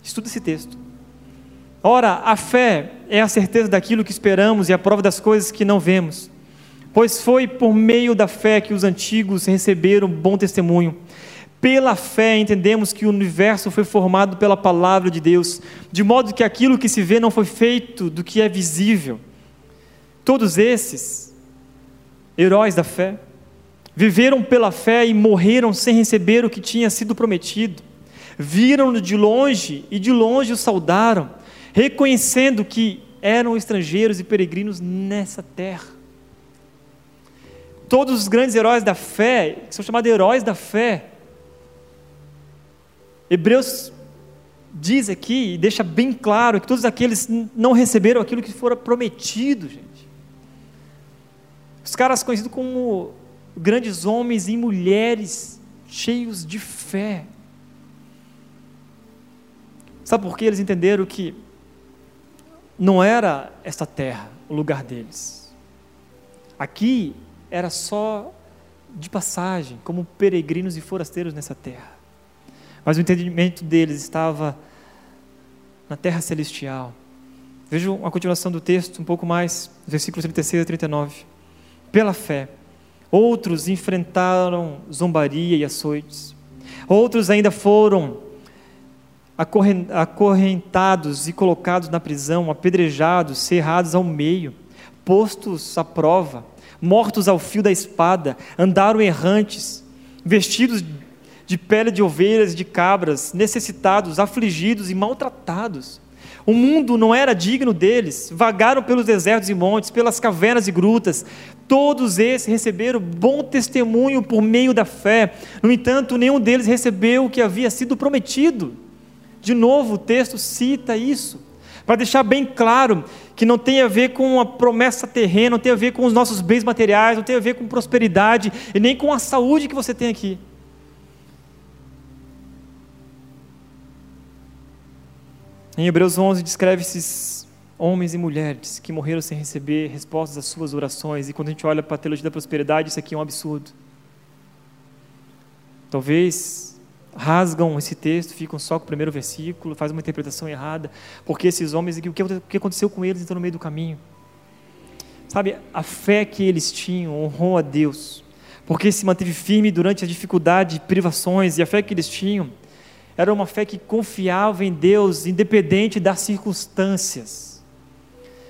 Estuda 0.03 0.27
esse 0.27 0.41
texto. 0.41 0.77
Ora, 1.81 2.21
a 2.25 2.35
fé 2.35 2.91
é 3.09 3.21
a 3.21 3.27
certeza 3.27 3.69
daquilo 3.69 4.03
que 4.03 4.11
esperamos 4.11 4.67
e 4.67 4.73
a 4.73 4.77
prova 4.77 5.01
das 5.01 5.19
coisas 5.19 5.49
que 5.49 5.63
não 5.63 5.79
vemos. 5.79 6.29
Pois 6.93 7.21
foi 7.21 7.47
por 7.47 7.73
meio 7.73 8.13
da 8.13 8.27
fé 8.27 8.59
que 8.59 8.73
os 8.73 8.83
antigos 8.83 9.45
receberam 9.45 10.07
bom 10.07 10.37
testemunho. 10.37 10.97
Pela 11.59 11.95
fé 11.95 12.37
entendemos 12.37 12.91
que 12.91 13.05
o 13.05 13.09
universo 13.09 13.71
foi 13.71 13.85
formado 13.85 14.35
pela 14.35 14.57
palavra 14.57 15.09
de 15.09 15.21
Deus, 15.21 15.61
de 15.89 16.03
modo 16.03 16.33
que 16.33 16.43
aquilo 16.43 16.77
que 16.77 16.89
se 16.89 17.01
vê 17.01 17.19
não 17.19 17.31
foi 17.31 17.45
feito 17.45 18.09
do 18.09 18.23
que 18.23 18.41
é 18.41 18.49
visível. 18.49 19.19
Todos 20.23 20.57
esses 20.57 21.33
heróis 22.37 22.75
da 22.75 22.83
fé 22.83 23.19
viveram 23.95 24.41
pela 24.41 24.71
fé 24.71 25.05
e 25.05 25.13
morreram 25.13 25.73
sem 25.73 25.95
receber 25.95 26.43
o 26.43 26.49
que 26.49 26.61
tinha 26.61 26.89
sido 26.89 27.13
prometido 27.13 27.83
viram-no 28.37 29.01
de 29.01 29.15
longe 29.15 29.85
e 29.89 29.99
de 29.99 30.11
longe 30.11 30.53
o 30.53 30.57
saudaram, 30.57 31.29
reconhecendo 31.71 32.63
que 32.65 33.01
eram 33.21 33.55
estrangeiros 33.55 34.19
e 34.19 34.23
peregrinos 34.23 34.79
nessa 34.79 35.43
terra. 35.43 35.87
Todos 37.87 38.21
os 38.21 38.27
grandes 38.27 38.55
heróis 38.55 38.83
da 38.83 38.95
fé, 38.95 39.57
que 39.69 39.75
são 39.75 39.83
chamados 39.83 40.09
heróis 40.09 40.43
da 40.43 40.55
fé, 40.55 41.05
Hebreus 43.29 43.91
diz 44.73 45.09
aqui 45.09 45.53
e 45.53 45.57
deixa 45.57 45.83
bem 45.83 46.11
claro 46.11 46.59
que 46.59 46.67
todos 46.67 46.83
aqueles 46.83 47.27
não 47.55 47.71
receberam 47.71 48.21
aquilo 48.21 48.41
que 48.41 48.51
fora 48.51 48.75
prometido, 48.75 49.69
gente. 49.69 49.92
Os 51.83 51.95
caras 51.95 52.23
conhecidos 52.23 52.51
como 52.51 53.13
grandes 53.55 54.05
homens 54.05 54.47
e 54.47 54.55
mulheres 54.55 55.59
cheios 55.87 56.45
de 56.45 56.57
fé. 56.57 57.25
Sabe 60.03 60.23
por 60.23 60.37
que 60.37 60.45
eles 60.45 60.59
entenderam 60.59 61.05
que 61.05 61.35
não 62.77 63.03
era 63.03 63.51
esta 63.63 63.85
terra 63.85 64.29
o 64.49 64.53
lugar 64.53 64.83
deles? 64.83 65.53
Aqui 66.57 67.15
era 67.51 67.69
só 67.69 68.33
de 68.95 69.09
passagem, 69.09 69.79
como 69.83 70.05
peregrinos 70.17 70.77
e 70.77 70.81
forasteiros 70.81 71.33
nessa 71.33 71.55
terra. 71.55 71.91
Mas 72.85 72.97
o 72.97 73.01
entendimento 73.01 73.63
deles 73.63 74.01
estava 74.01 74.57
na 75.89 75.95
terra 75.95 76.21
celestial. 76.21 76.93
Vejam 77.69 78.05
a 78.05 78.11
continuação 78.11 78.51
do 78.51 78.61
texto, 78.61 79.01
um 79.01 79.05
pouco 79.05 79.25
mais, 79.25 79.69
versículos 79.87 80.23
36 80.23 80.61
a 80.61 80.65
39. 80.65 81.25
Pela 81.93 82.11
fé, 82.11 82.49
outros 83.11 83.67
enfrentaram 83.67 84.79
zombaria 84.91 85.55
e 85.55 85.63
açoites, 85.63 86.35
outros 86.87 87.29
ainda 87.29 87.51
foram 87.51 88.17
acorrentados 89.37 91.27
e 91.27 91.33
colocados 91.33 91.89
na 91.89 91.99
prisão, 91.99 92.49
apedrejados, 92.49 93.37
cerrados 93.37 93.93
ao 93.93 94.03
meio, 94.03 94.55
postos 95.05 95.77
à 95.77 95.83
prova, 95.83 96.43
mortos 96.81 97.27
ao 97.27 97.37
fio 97.37 97.61
da 97.61 97.71
espada, 97.71 98.35
andaram 98.57 98.99
errantes, 98.99 99.83
vestidos 100.25 100.83
de 101.45 101.57
pele 101.59 101.91
de 101.91 102.01
ovelhas 102.01 102.53
e 102.53 102.55
de 102.55 102.65
cabras, 102.65 103.33
necessitados, 103.33 104.17
afligidos 104.17 104.89
e 104.89 104.95
maltratados. 104.95 106.01
O 106.45 106.53
mundo 106.53 106.97
não 106.97 107.15
era 107.15 107.33
digno 107.33 107.73
deles, 107.73 108.29
vagaram 108.31 108.83
pelos 108.83 109.05
desertos 109.05 109.49
e 109.49 109.53
montes, 109.53 109.89
pelas 109.89 110.19
cavernas 110.19 110.67
e 110.67 110.71
grutas. 110.71 111.25
Todos 111.67 112.19
esses 112.19 112.47
receberam 112.47 112.99
bom 112.99 113.41
testemunho 113.43 114.21
por 114.21 114.41
meio 114.41 114.73
da 114.73 114.85
fé. 114.85 115.33
No 115.61 115.71
entanto, 115.71 116.17
nenhum 116.17 116.39
deles 116.39 116.67
recebeu 116.67 117.25
o 117.25 117.29
que 117.29 117.41
havia 117.41 117.69
sido 117.69 117.95
prometido. 117.95 118.73
De 119.41 119.53
novo, 119.53 119.95
o 119.95 119.97
texto 119.97 120.37
cita 120.37 120.95
isso, 120.95 121.39
para 121.85 121.97
deixar 121.97 122.23
bem 122.23 122.45
claro 122.45 123.03
que 123.35 123.45
não 123.45 123.57
tem 123.57 123.81
a 123.81 123.87
ver 123.87 124.13
com 124.13 124.39
a 124.39 124.45
promessa 124.45 125.05
terrena, 125.05 125.51
não 125.51 125.59
tem 125.59 125.71
a 125.71 125.75
ver 125.75 125.91
com 125.91 126.05
os 126.05 126.13
nossos 126.13 126.39
bens 126.39 126.63
materiais, 126.63 127.17
não 127.17 127.23
tem 127.23 127.35
a 127.35 127.41
ver 127.41 127.55
com 127.55 127.67
prosperidade 127.67 128.51
e 128.73 128.79
nem 128.79 128.95
com 128.95 129.11
a 129.11 129.19
saúde 129.19 129.67
que 129.67 129.75
você 129.75 129.93
tem 129.93 130.09
aqui. 130.09 130.37
Em 135.77 135.87
Hebreus 135.87 136.17
11 136.17 136.43
descreve 136.43 136.83
esses 136.83 137.47
homens 137.83 138.13
e 138.13 138.17
mulheres 138.17 138.79
que 138.79 138.93
morreram 138.93 139.19
sem 139.19 139.37
receber 139.37 139.89
respostas 139.89 140.37
às 140.37 140.45
suas 140.45 140.73
orações. 140.73 141.27
E 141.27 141.33
quando 141.33 141.49
a 141.49 141.51
gente 141.51 141.67
olha 141.67 141.83
para 141.83 141.95
a 141.95 141.97
teologia 141.97 142.23
da 142.23 142.31
prosperidade, 142.31 142.87
isso 142.87 142.97
aqui 142.97 143.13
é 143.13 143.17
um 143.17 143.21
absurdo. 143.21 143.71
Talvez 145.91 146.79
rasgam 147.13 147.77
esse 147.77 147.93
texto, 147.93 148.33
ficam 148.33 148.57
só 148.57 148.79
com 148.79 148.85
o 148.85 148.87
primeiro 148.87 149.11
versículo, 149.11 149.75
fazem 149.75 149.93
uma 149.93 149.99
interpretação 149.99 150.47
errada, 150.47 150.89
porque 151.25 151.49
esses 151.49 151.73
homens, 151.73 151.97
o 151.97 152.13
que 152.47 152.55
aconteceu 152.55 152.89
com 152.89 153.03
eles 153.03 153.21
então 153.21 153.35
no 153.35 153.41
meio 153.41 153.51
do 153.51 153.59
caminho? 153.59 153.99
Sabe, 155.27 155.57
a 155.73 155.83
fé 155.83 156.23
que 156.23 156.41
eles 156.41 156.71
tinham 156.71 157.21
honrou 157.21 157.57
a 157.57 157.61
Deus, 157.61 158.23
porque 158.65 158.93
se 158.93 159.05
manteve 159.05 159.33
firme 159.33 159.69
durante 159.71 160.05
a 160.05 160.07
dificuldade, 160.07 160.81
privações, 160.87 161.57
e 161.57 161.61
a 161.61 161.65
fé 161.65 161.81
que 161.81 161.93
eles 161.93 162.07
tinham 162.07 162.49
era 163.17 163.31
uma 163.31 163.45
fé 163.45 163.65
que 163.65 163.77
confiava 163.77 164.63
em 164.63 164.71
Deus, 164.71 165.25
independente 165.25 165.99
das 165.99 166.21
circunstâncias. 166.21 167.52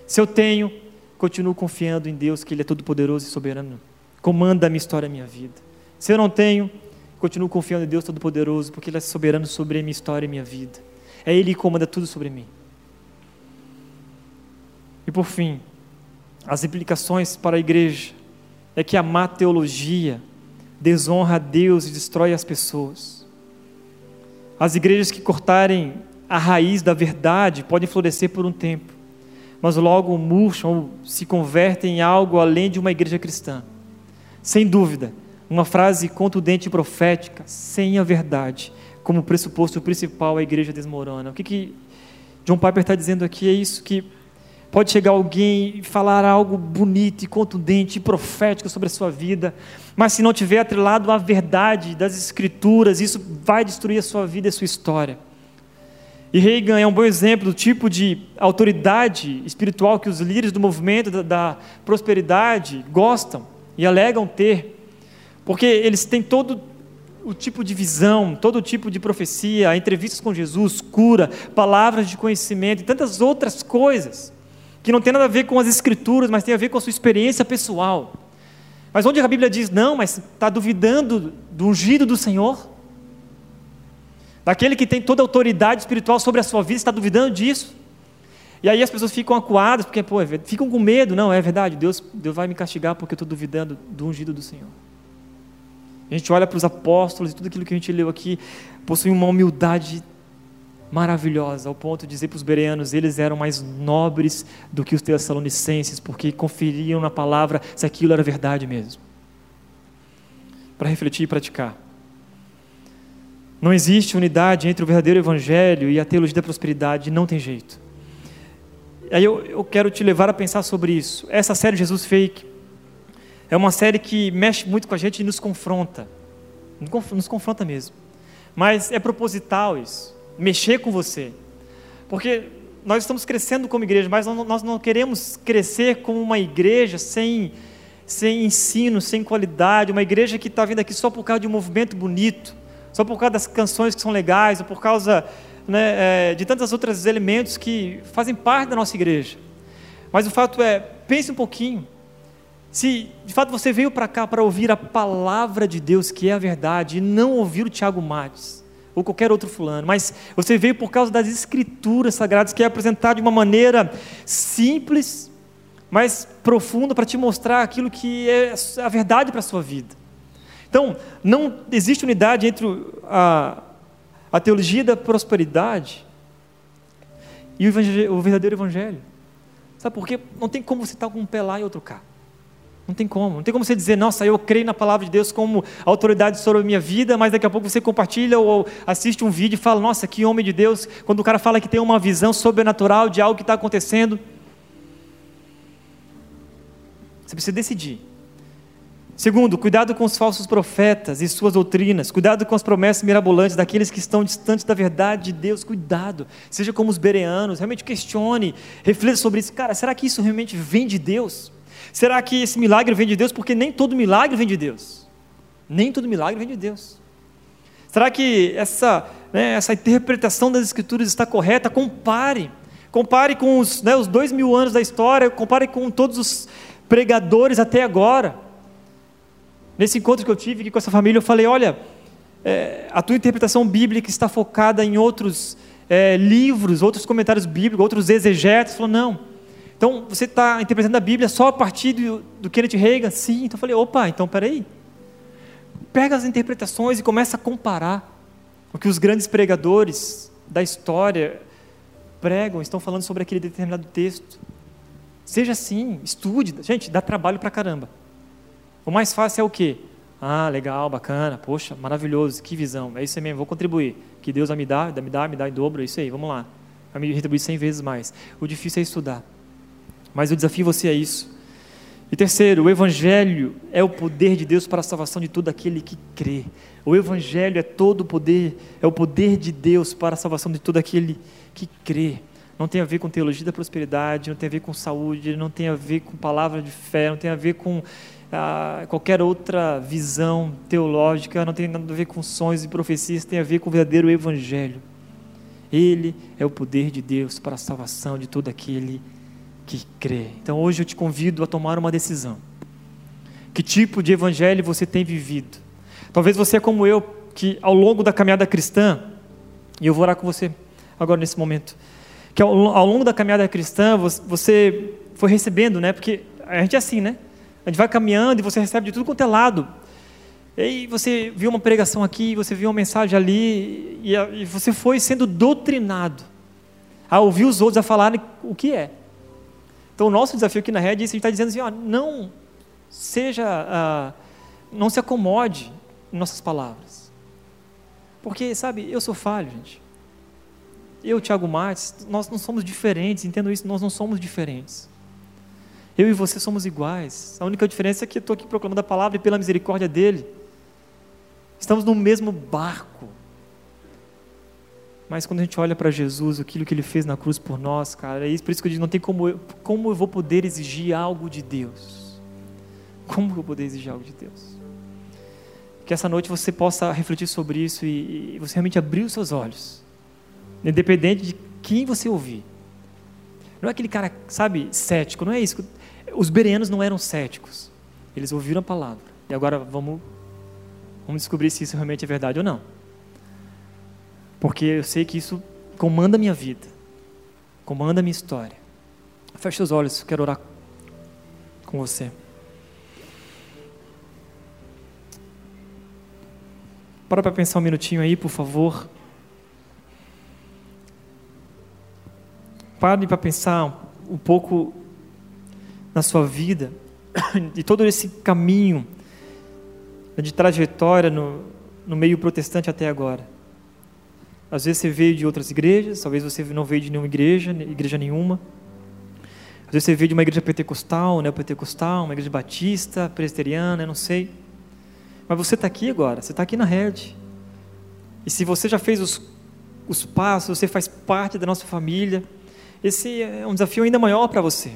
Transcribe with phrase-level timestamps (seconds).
[0.06, 0.72] Se eu tenho,
[1.18, 3.80] continuo confiando em Deus, que Ele é todo-poderoso e soberano.
[4.22, 5.54] Comanda a minha história, a minha vida.
[6.00, 6.70] Se eu não tenho,
[7.20, 10.30] continuo confiando em Deus Todo-Poderoso, porque Ele é soberano sobre a minha história e a
[10.30, 10.80] minha vida.
[11.26, 12.46] É Ele que comanda tudo sobre mim.
[15.08, 15.60] E por fim,
[16.46, 18.12] as implicações para a igreja
[18.76, 20.22] é que a má teologia
[20.80, 23.26] desonra a Deus e destrói as pessoas.
[24.60, 25.94] As igrejas que cortarem
[26.30, 28.93] a raiz da verdade podem florescer por um tempo,
[29.64, 33.64] mas logo murcham ou se convertem em algo além de uma igreja cristã.
[34.42, 35.14] Sem dúvida,
[35.50, 38.74] uma frase contundente e profética, sem a verdade,
[39.06, 41.30] como pressuposto principal, a igreja desmorona.
[41.30, 41.74] O que, que
[42.44, 44.04] John Piper está dizendo aqui é isso: que
[44.70, 49.56] pode chegar alguém e falar algo bonito e contundente e profético sobre a sua vida,
[49.96, 54.46] mas se não tiver atrelado à verdade das Escrituras, isso vai destruir a sua vida
[54.46, 55.18] e a sua história.
[56.34, 60.60] E Reagan é um bom exemplo do tipo de autoridade espiritual que os líderes do
[60.60, 63.46] movimento da, da prosperidade gostam
[63.78, 64.84] e alegam ter,
[65.46, 66.60] porque eles têm todo
[67.24, 72.82] o tipo de visão, todo tipo de profecia, entrevistas com Jesus, cura, palavras de conhecimento
[72.82, 74.34] e tantas outras coisas
[74.82, 76.82] que não tem nada a ver com as escrituras, mas tem a ver com a
[76.82, 78.12] sua experiência pessoal.
[78.92, 82.73] Mas onde a Bíblia diz, não, mas está duvidando do ungido do Senhor?
[84.46, 87.76] Daquele que tem toda a autoridade espiritual sobre a sua vida, está duvidando disso?
[88.62, 91.16] E aí as pessoas ficam acuadas, porque pô, é ficam com medo.
[91.16, 94.42] Não, é verdade, Deus, Deus vai me castigar porque eu estou duvidando do ungido do
[94.42, 94.68] Senhor.
[96.10, 98.38] A gente olha para os apóstolos e tudo aquilo que a gente leu aqui,
[98.86, 100.04] possui uma humildade
[100.92, 105.02] maravilhosa, ao ponto de dizer para os bereanos, eles eram mais nobres do que os
[105.02, 109.02] tessalonicenses, porque conferiam na palavra se aquilo era verdade mesmo.
[110.78, 111.76] Para refletir e praticar.
[113.64, 117.80] Não existe unidade entre o verdadeiro evangelho e a teologia da prosperidade, não tem jeito.
[119.10, 121.26] Aí eu, eu quero te levar a pensar sobre isso.
[121.30, 122.46] Essa série Jesus Fake
[123.50, 126.10] é uma série que mexe muito com a gente e nos confronta.
[127.14, 127.96] Nos confronta mesmo.
[128.54, 131.32] Mas é proposital isso mexer com você.
[132.10, 132.50] Porque
[132.84, 137.54] nós estamos crescendo como igreja, mas nós não queremos crescer como uma igreja sem,
[138.06, 141.52] sem ensino, sem qualidade, uma igreja que está vindo aqui só por causa de um
[141.52, 142.62] movimento bonito,
[142.94, 145.26] só por causa das canções que são legais, ou por causa
[145.68, 149.38] né, é, de tantos outros elementos que fazem parte da nossa igreja.
[150.12, 151.88] Mas o fato é, pense um pouquinho,
[152.72, 156.34] se de fato você veio para cá para ouvir a palavra de Deus, que é
[156.34, 158.64] a verdade, e não ouvir o Tiago Matos,
[158.96, 163.16] ou qualquer outro fulano, mas você veio por causa das escrituras sagradas, que é apresentado
[163.16, 163.92] de uma maneira
[164.24, 165.32] simples,
[165.90, 168.54] mas profunda para te mostrar aquilo que é
[168.84, 170.03] a verdade para a sua vida.
[170.74, 172.66] Então, não existe unidade entre
[173.04, 173.62] a,
[174.32, 176.04] a teologia da prosperidade
[177.60, 179.00] e o, o verdadeiro evangelho.
[179.78, 180.20] Sabe por quê?
[180.42, 182.02] Não tem como você estar com um pé lá e outro cá.
[182.88, 183.36] Não tem como.
[183.36, 186.64] Não tem como você dizer, nossa, eu creio na palavra de Deus como autoridade sobre
[186.64, 189.80] a minha vida, mas daqui a pouco você compartilha ou assiste um vídeo e fala,
[189.80, 190.90] nossa, que homem de Deus.
[191.06, 194.20] Quando o cara fala que tem uma visão sobrenatural de algo que está acontecendo.
[197.28, 198.13] Você precisa decidir.
[199.16, 202.10] Segundo, cuidado com os falsos profetas e suas doutrinas.
[202.10, 205.64] Cuidado com as promessas mirabolantes daqueles que estão distantes da verdade de Deus.
[205.64, 206.26] Cuidado.
[206.50, 207.60] Seja como os bereanos.
[207.60, 209.54] Realmente questione, reflita sobre isso.
[209.54, 211.52] Cara, será que isso realmente vem de Deus?
[211.92, 213.32] Será que esse milagre vem de Deus?
[213.32, 215.08] Porque nem todo milagre vem de Deus.
[215.70, 216.98] Nem todo milagre vem de Deus.
[217.88, 221.70] Será que essa, né, essa interpretação das Escrituras está correta?
[221.70, 222.50] Compare.
[222.90, 226.48] Compare com os, né, os dois mil anos da história, compare com todos os
[226.90, 228.43] pregadores até agora.
[229.78, 231.78] Nesse encontro que eu tive aqui com essa família, eu falei: olha,
[232.44, 235.58] é, a tua interpretação bíblica está focada em outros
[235.90, 238.76] é, livros, outros comentários bíblicos, outros exegetas.
[238.76, 239.20] Falou: não.
[239.78, 243.10] Então você está interpretando a Bíblia só a partir do, do Kenneth Reagan?
[243.10, 243.46] Sim.
[243.46, 244.66] Então eu falei: opa, então peraí.
[245.92, 248.12] Pega as interpretações e começa a comparar
[248.72, 251.42] o que os grandes pregadores da história
[252.22, 254.40] pregam, estão falando sobre aquele determinado texto.
[255.26, 256.56] Seja assim, estude.
[256.62, 257.90] Gente, dá trabalho para caramba.
[258.86, 259.78] O mais fácil é o quê?
[260.22, 262.94] Ah, legal, bacana, poxa, maravilhoso, que visão.
[262.96, 263.96] É isso mesmo, vou contribuir.
[264.22, 266.46] Que Deus me dar, me dá, me dá em dobro, é isso aí, vamos lá.
[266.94, 268.14] Vai me retribuir cem vezes mais.
[268.40, 269.24] O difícil é estudar.
[270.14, 271.34] Mas eu desafio você a isso.
[272.12, 275.82] E terceiro, o Evangelho é o poder de Deus para a salvação de todo aquele
[275.82, 276.46] que crê.
[276.86, 280.60] O Evangelho é todo o poder, é o poder de Deus para a salvação de
[280.60, 281.18] todo aquele
[281.56, 282.20] que crê.
[282.60, 285.50] Não tem a ver com teologia da prosperidade, não tem a ver com saúde, não
[285.50, 287.82] tem a ver com palavra de fé, não tem a ver com
[288.88, 293.44] qualquer outra visão teológica, não tem nada a ver com sonhos e profecias, tem a
[293.44, 294.82] ver com o verdadeiro Evangelho.
[295.72, 299.02] Ele é o poder de Deus para a salvação de todo aquele
[299.66, 300.28] que crê.
[300.42, 302.38] Então hoje eu te convido a tomar uma decisão.
[303.54, 305.58] Que tipo de evangelho você tem vivido?
[306.12, 307.02] Talvez você é como eu,
[307.34, 309.00] que ao longo da caminhada cristã,
[309.82, 310.52] e eu vou orar com você
[311.00, 311.76] agora nesse momento,
[312.34, 315.94] que ao, ao longo da caminhada cristã você foi recebendo, né?
[315.94, 317.18] Porque a gente é assim, né?
[317.66, 319.68] A gente vai caminhando e você recebe de tudo quanto é lado.
[320.58, 325.00] E você viu uma pregação aqui, você viu uma mensagem ali, e, e você foi
[325.00, 326.24] sendo doutrinado
[327.10, 328.92] a ouvir os outros a falarem o que é.
[329.96, 331.72] Então, o nosso desafio aqui na rede é isso, a gente está dizendo assim, ó,
[331.72, 332.32] não
[332.90, 334.14] seja, ah,
[334.72, 335.72] não se acomode
[336.12, 337.12] em nossas palavras.
[338.22, 339.82] Porque, sabe, eu sou falho, gente.
[341.04, 344.88] Eu, Tiago Matos, nós não somos diferentes, entendo isso, nós não somos diferentes.
[345.98, 347.38] Eu e você somos iguais.
[347.40, 350.26] A única diferença é que eu estou aqui proclamando a palavra e pela misericórdia dele.
[351.60, 353.08] Estamos no mesmo barco.
[355.08, 357.94] Mas quando a gente olha para Jesus, aquilo que ele fez na cruz por nós,
[357.94, 360.08] cara, é isso, por isso que eu digo, não tem como eu, como eu vou
[360.08, 362.20] poder exigir algo de Deus.
[363.06, 364.58] Como eu vou poder exigir algo de Deus?
[365.86, 369.32] Que essa noite você possa refletir sobre isso e, e você realmente abrir os seus
[369.32, 369.84] olhos.
[370.66, 372.44] Independente de quem você ouvir.
[373.62, 375.64] Não é aquele cara, sabe, cético, não é isso.
[376.16, 377.72] Os bereanos não eram céticos.
[378.16, 379.04] Eles ouviram a palavra.
[379.30, 380.00] E agora vamos,
[381.06, 382.62] vamos descobrir se isso realmente é verdade ou não
[384.44, 385.42] porque eu sei que isso
[385.78, 386.68] comanda a minha vida,
[387.64, 388.58] comanda a minha história.
[389.36, 390.38] Feche os olhos, quero orar
[391.66, 392.12] com você.
[397.08, 398.86] Para para pensar um minutinho aí, por favor.
[402.82, 404.74] Pare para pensar um pouco
[405.94, 406.72] na sua vida,
[407.54, 408.88] de todo esse caminho
[410.18, 411.44] de trajetória no,
[411.86, 413.28] no meio protestante até agora.
[414.52, 417.98] Às vezes você veio de outras igrejas, talvez você não veio de nenhuma igreja, igreja
[417.98, 418.40] nenhuma.
[419.66, 424.30] Às vezes você veio de uma igreja pentecostal, neopentecostal, uma igreja batista, presbiteriana, não sei.
[425.28, 427.16] Mas você está aqui agora, você está aqui na rede.
[428.26, 429.20] E se você já fez os,
[429.88, 432.24] os passos, você faz parte da nossa família,
[432.84, 434.74] esse é um desafio ainda maior para você.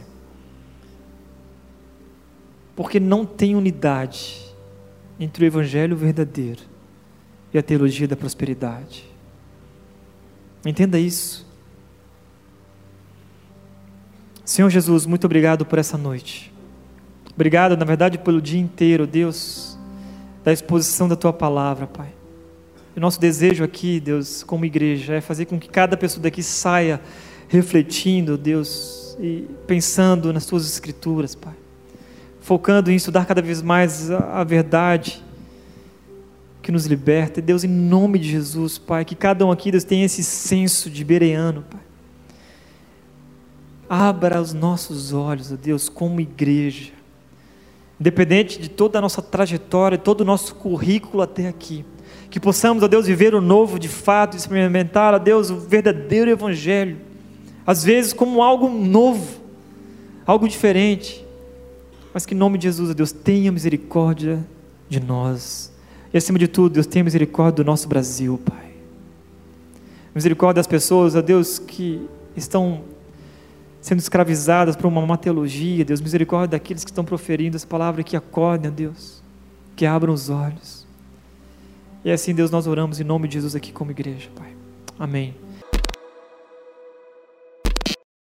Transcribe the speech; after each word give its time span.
Porque 2.78 3.00
não 3.00 3.26
tem 3.26 3.56
unidade 3.56 4.46
entre 5.20 5.44
o 5.44 5.48
evangelho 5.48 5.98
verdadeiro 5.98 6.62
e 7.52 7.58
a 7.58 7.64
teologia 7.64 8.08
da 8.08 8.16
prosperidade. 8.16 9.04
Entenda 10.64 11.00
isso. 11.00 11.44
Senhor 14.46 14.70
Jesus, 14.70 15.08
muito 15.08 15.26
obrigado 15.26 15.66
por 15.66 15.80
essa 15.80 15.98
noite. 15.98 16.54
Obrigado, 17.34 17.76
na 17.76 17.84
verdade, 17.84 18.20
pelo 18.20 18.40
dia 18.40 18.60
inteiro, 18.60 19.08
Deus, 19.08 19.76
da 20.44 20.54
exposição 20.54 21.08
da 21.08 21.16
tua 21.16 21.34
palavra, 21.34 21.88
Pai. 21.88 22.14
O 22.96 23.00
nosso 23.00 23.20
desejo 23.20 23.64
aqui, 23.64 24.00
Deus, 24.00 24.44
como 24.44 24.66
igreja, 24.66 25.16
é 25.16 25.22
fazer 25.22 25.46
com 25.46 25.60
que 25.60 25.68
cada 25.68 25.98
pessoa 25.98 26.22
daqui 26.22 26.44
saia 26.44 27.02
refletindo, 27.48 28.38
Deus, 28.38 29.18
e 29.20 29.48
pensando 29.66 30.32
nas 30.32 30.46
tuas 30.46 30.68
escrituras, 30.68 31.34
Pai. 31.34 31.56
Focando 32.48 32.90
em 32.90 32.96
estudar 32.96 33.26
cada 33.26 33.42
vez 33.42 33.62
mais 33.62 34.10
a 34.10 34.42
verdade 34.42 35.22
que 36.62 36.72
nos 36.72 36.86
liberta. 36.86 37.42
Deus, 37.42 37.66
em 37.66 37.68
nome 37.68 38.18
de 38.18 38.32
Jesus, 38.32 38.78
Pai, 38.78 39.04
que 39.04 39.16
cada 39.16 39.46
um 39.46 39.52
aqui, 39.52 39.70
Deus, 39.70 39.84
tenha 39.84 40.06
esse 40.06 40.24
senso 40.24 40.90
de 40.90 41.04
bereano, 41.04 41.66
Pai. 41.70 41.82
Abra 43.90 44.40
os 44.40 44.54
nossos 44.54 45.12
olhos, 45.12 45.52
ó 45.52 45.58
Deus, 45.58 45.90
como 45.90 46.22
igreja. 46.22 46.94
Independente 48.00 48.62
de 48.62 48.70
toda 48.70 48.98
a 48.98 49.02
nossa 49.02 49.22
trajetória, 49.22 49.98
todo 49.98 50.22
o 50.22 50.26
nosso 50.26 50.56
currículo 50.56 51.22
até 51.22 51.50
aqui. 51.50 51.84
Que 52.30 52.40
possamos, 52.40 52.82
ó 52.82 52.88
Deus, 52.88 53.08
viver 53.08 53.36
o 53.36 53.42
novo 53.42 53.78
de 53.78 53.90
fato, 53.90 54.38
experimentar, 54.38 55.14
ó 55.14 55.20
Deus, 55.20 55.50
o 55.50 55.58
verdadeiro 55.58 56.32
Evangelho. 56.32 56.96
Às 57.66 57.84
vezes 57.84 58.14
como 58.14 58.42
algo 58.42 58.70
novo, 58.70 59.42
algo 60.26 60.48
diferente. 60.48 61.27
Mas 62.18 62.26
que 62.26 62.34
em 62.34 62.38
nome 62.38 62.58
de 62.58 62.64
Jesus, 62.64 62.96
Deus, 62.96 63.12
tenha 63.12 63.52
misericórdia 63.52 64.44
de 64.90 65.00
nós. 65.00 65.72
E 66.12 66.18
acima 66.18 66.40
de 66.40 66.48
tudo, 66.48 66.74
Deus, 66.74 66.88
tenha 66.88 67.04
misericórdia 67.04 67.64
do 67.64 67.64
nosso 67.64 67.88
Brasil, 67.88 68.42
Pai. 68.44 68.72
Misericórdia 70.16 70.56
das 70.56 70.66
pessoas, 70.66 71.16
ó 71.16 71.22
Deus, 71.22 71.60
que 71.60 72.10
estão 72.36 72.82
sendo 73.80 74.00
escravizadas 74.00 74.76
por 74.76 74.88
uma 74.88 75.06
má 75.06 75.16
teologia, 75.16 75.86
Deus, 75.86 76.02
misericórdia 76.02 76.58
daqueles 76.58 76.84
que 76.84 76.90
estão 76.90 77.06
proferindo 77.06 77.56
essa 77.56 77.68
palavra 77.68 78.02
que 78.02 78.18
acordem, 78.18 78.72
Deus, 78.72 79.22
que 79.76 79.86
abram 79.86 80.12
os 80.12 80.28
olhos. 80.32 80.88
E 82.04 82.10
assim, 82.10 82.34
Deus, 82.34 82.50
nós 82.50 82.66
oramos 82.66 83.00
em 83.00 83.04
nome 83.04 83.28
de 83.28 83.36
Jesus 83.36 83.56
aqui 83.56 83.72
como 83.72 83.92
igreja, 83.92 84.28
Pai. 84.36 84.56
Amém. 84.98 85.36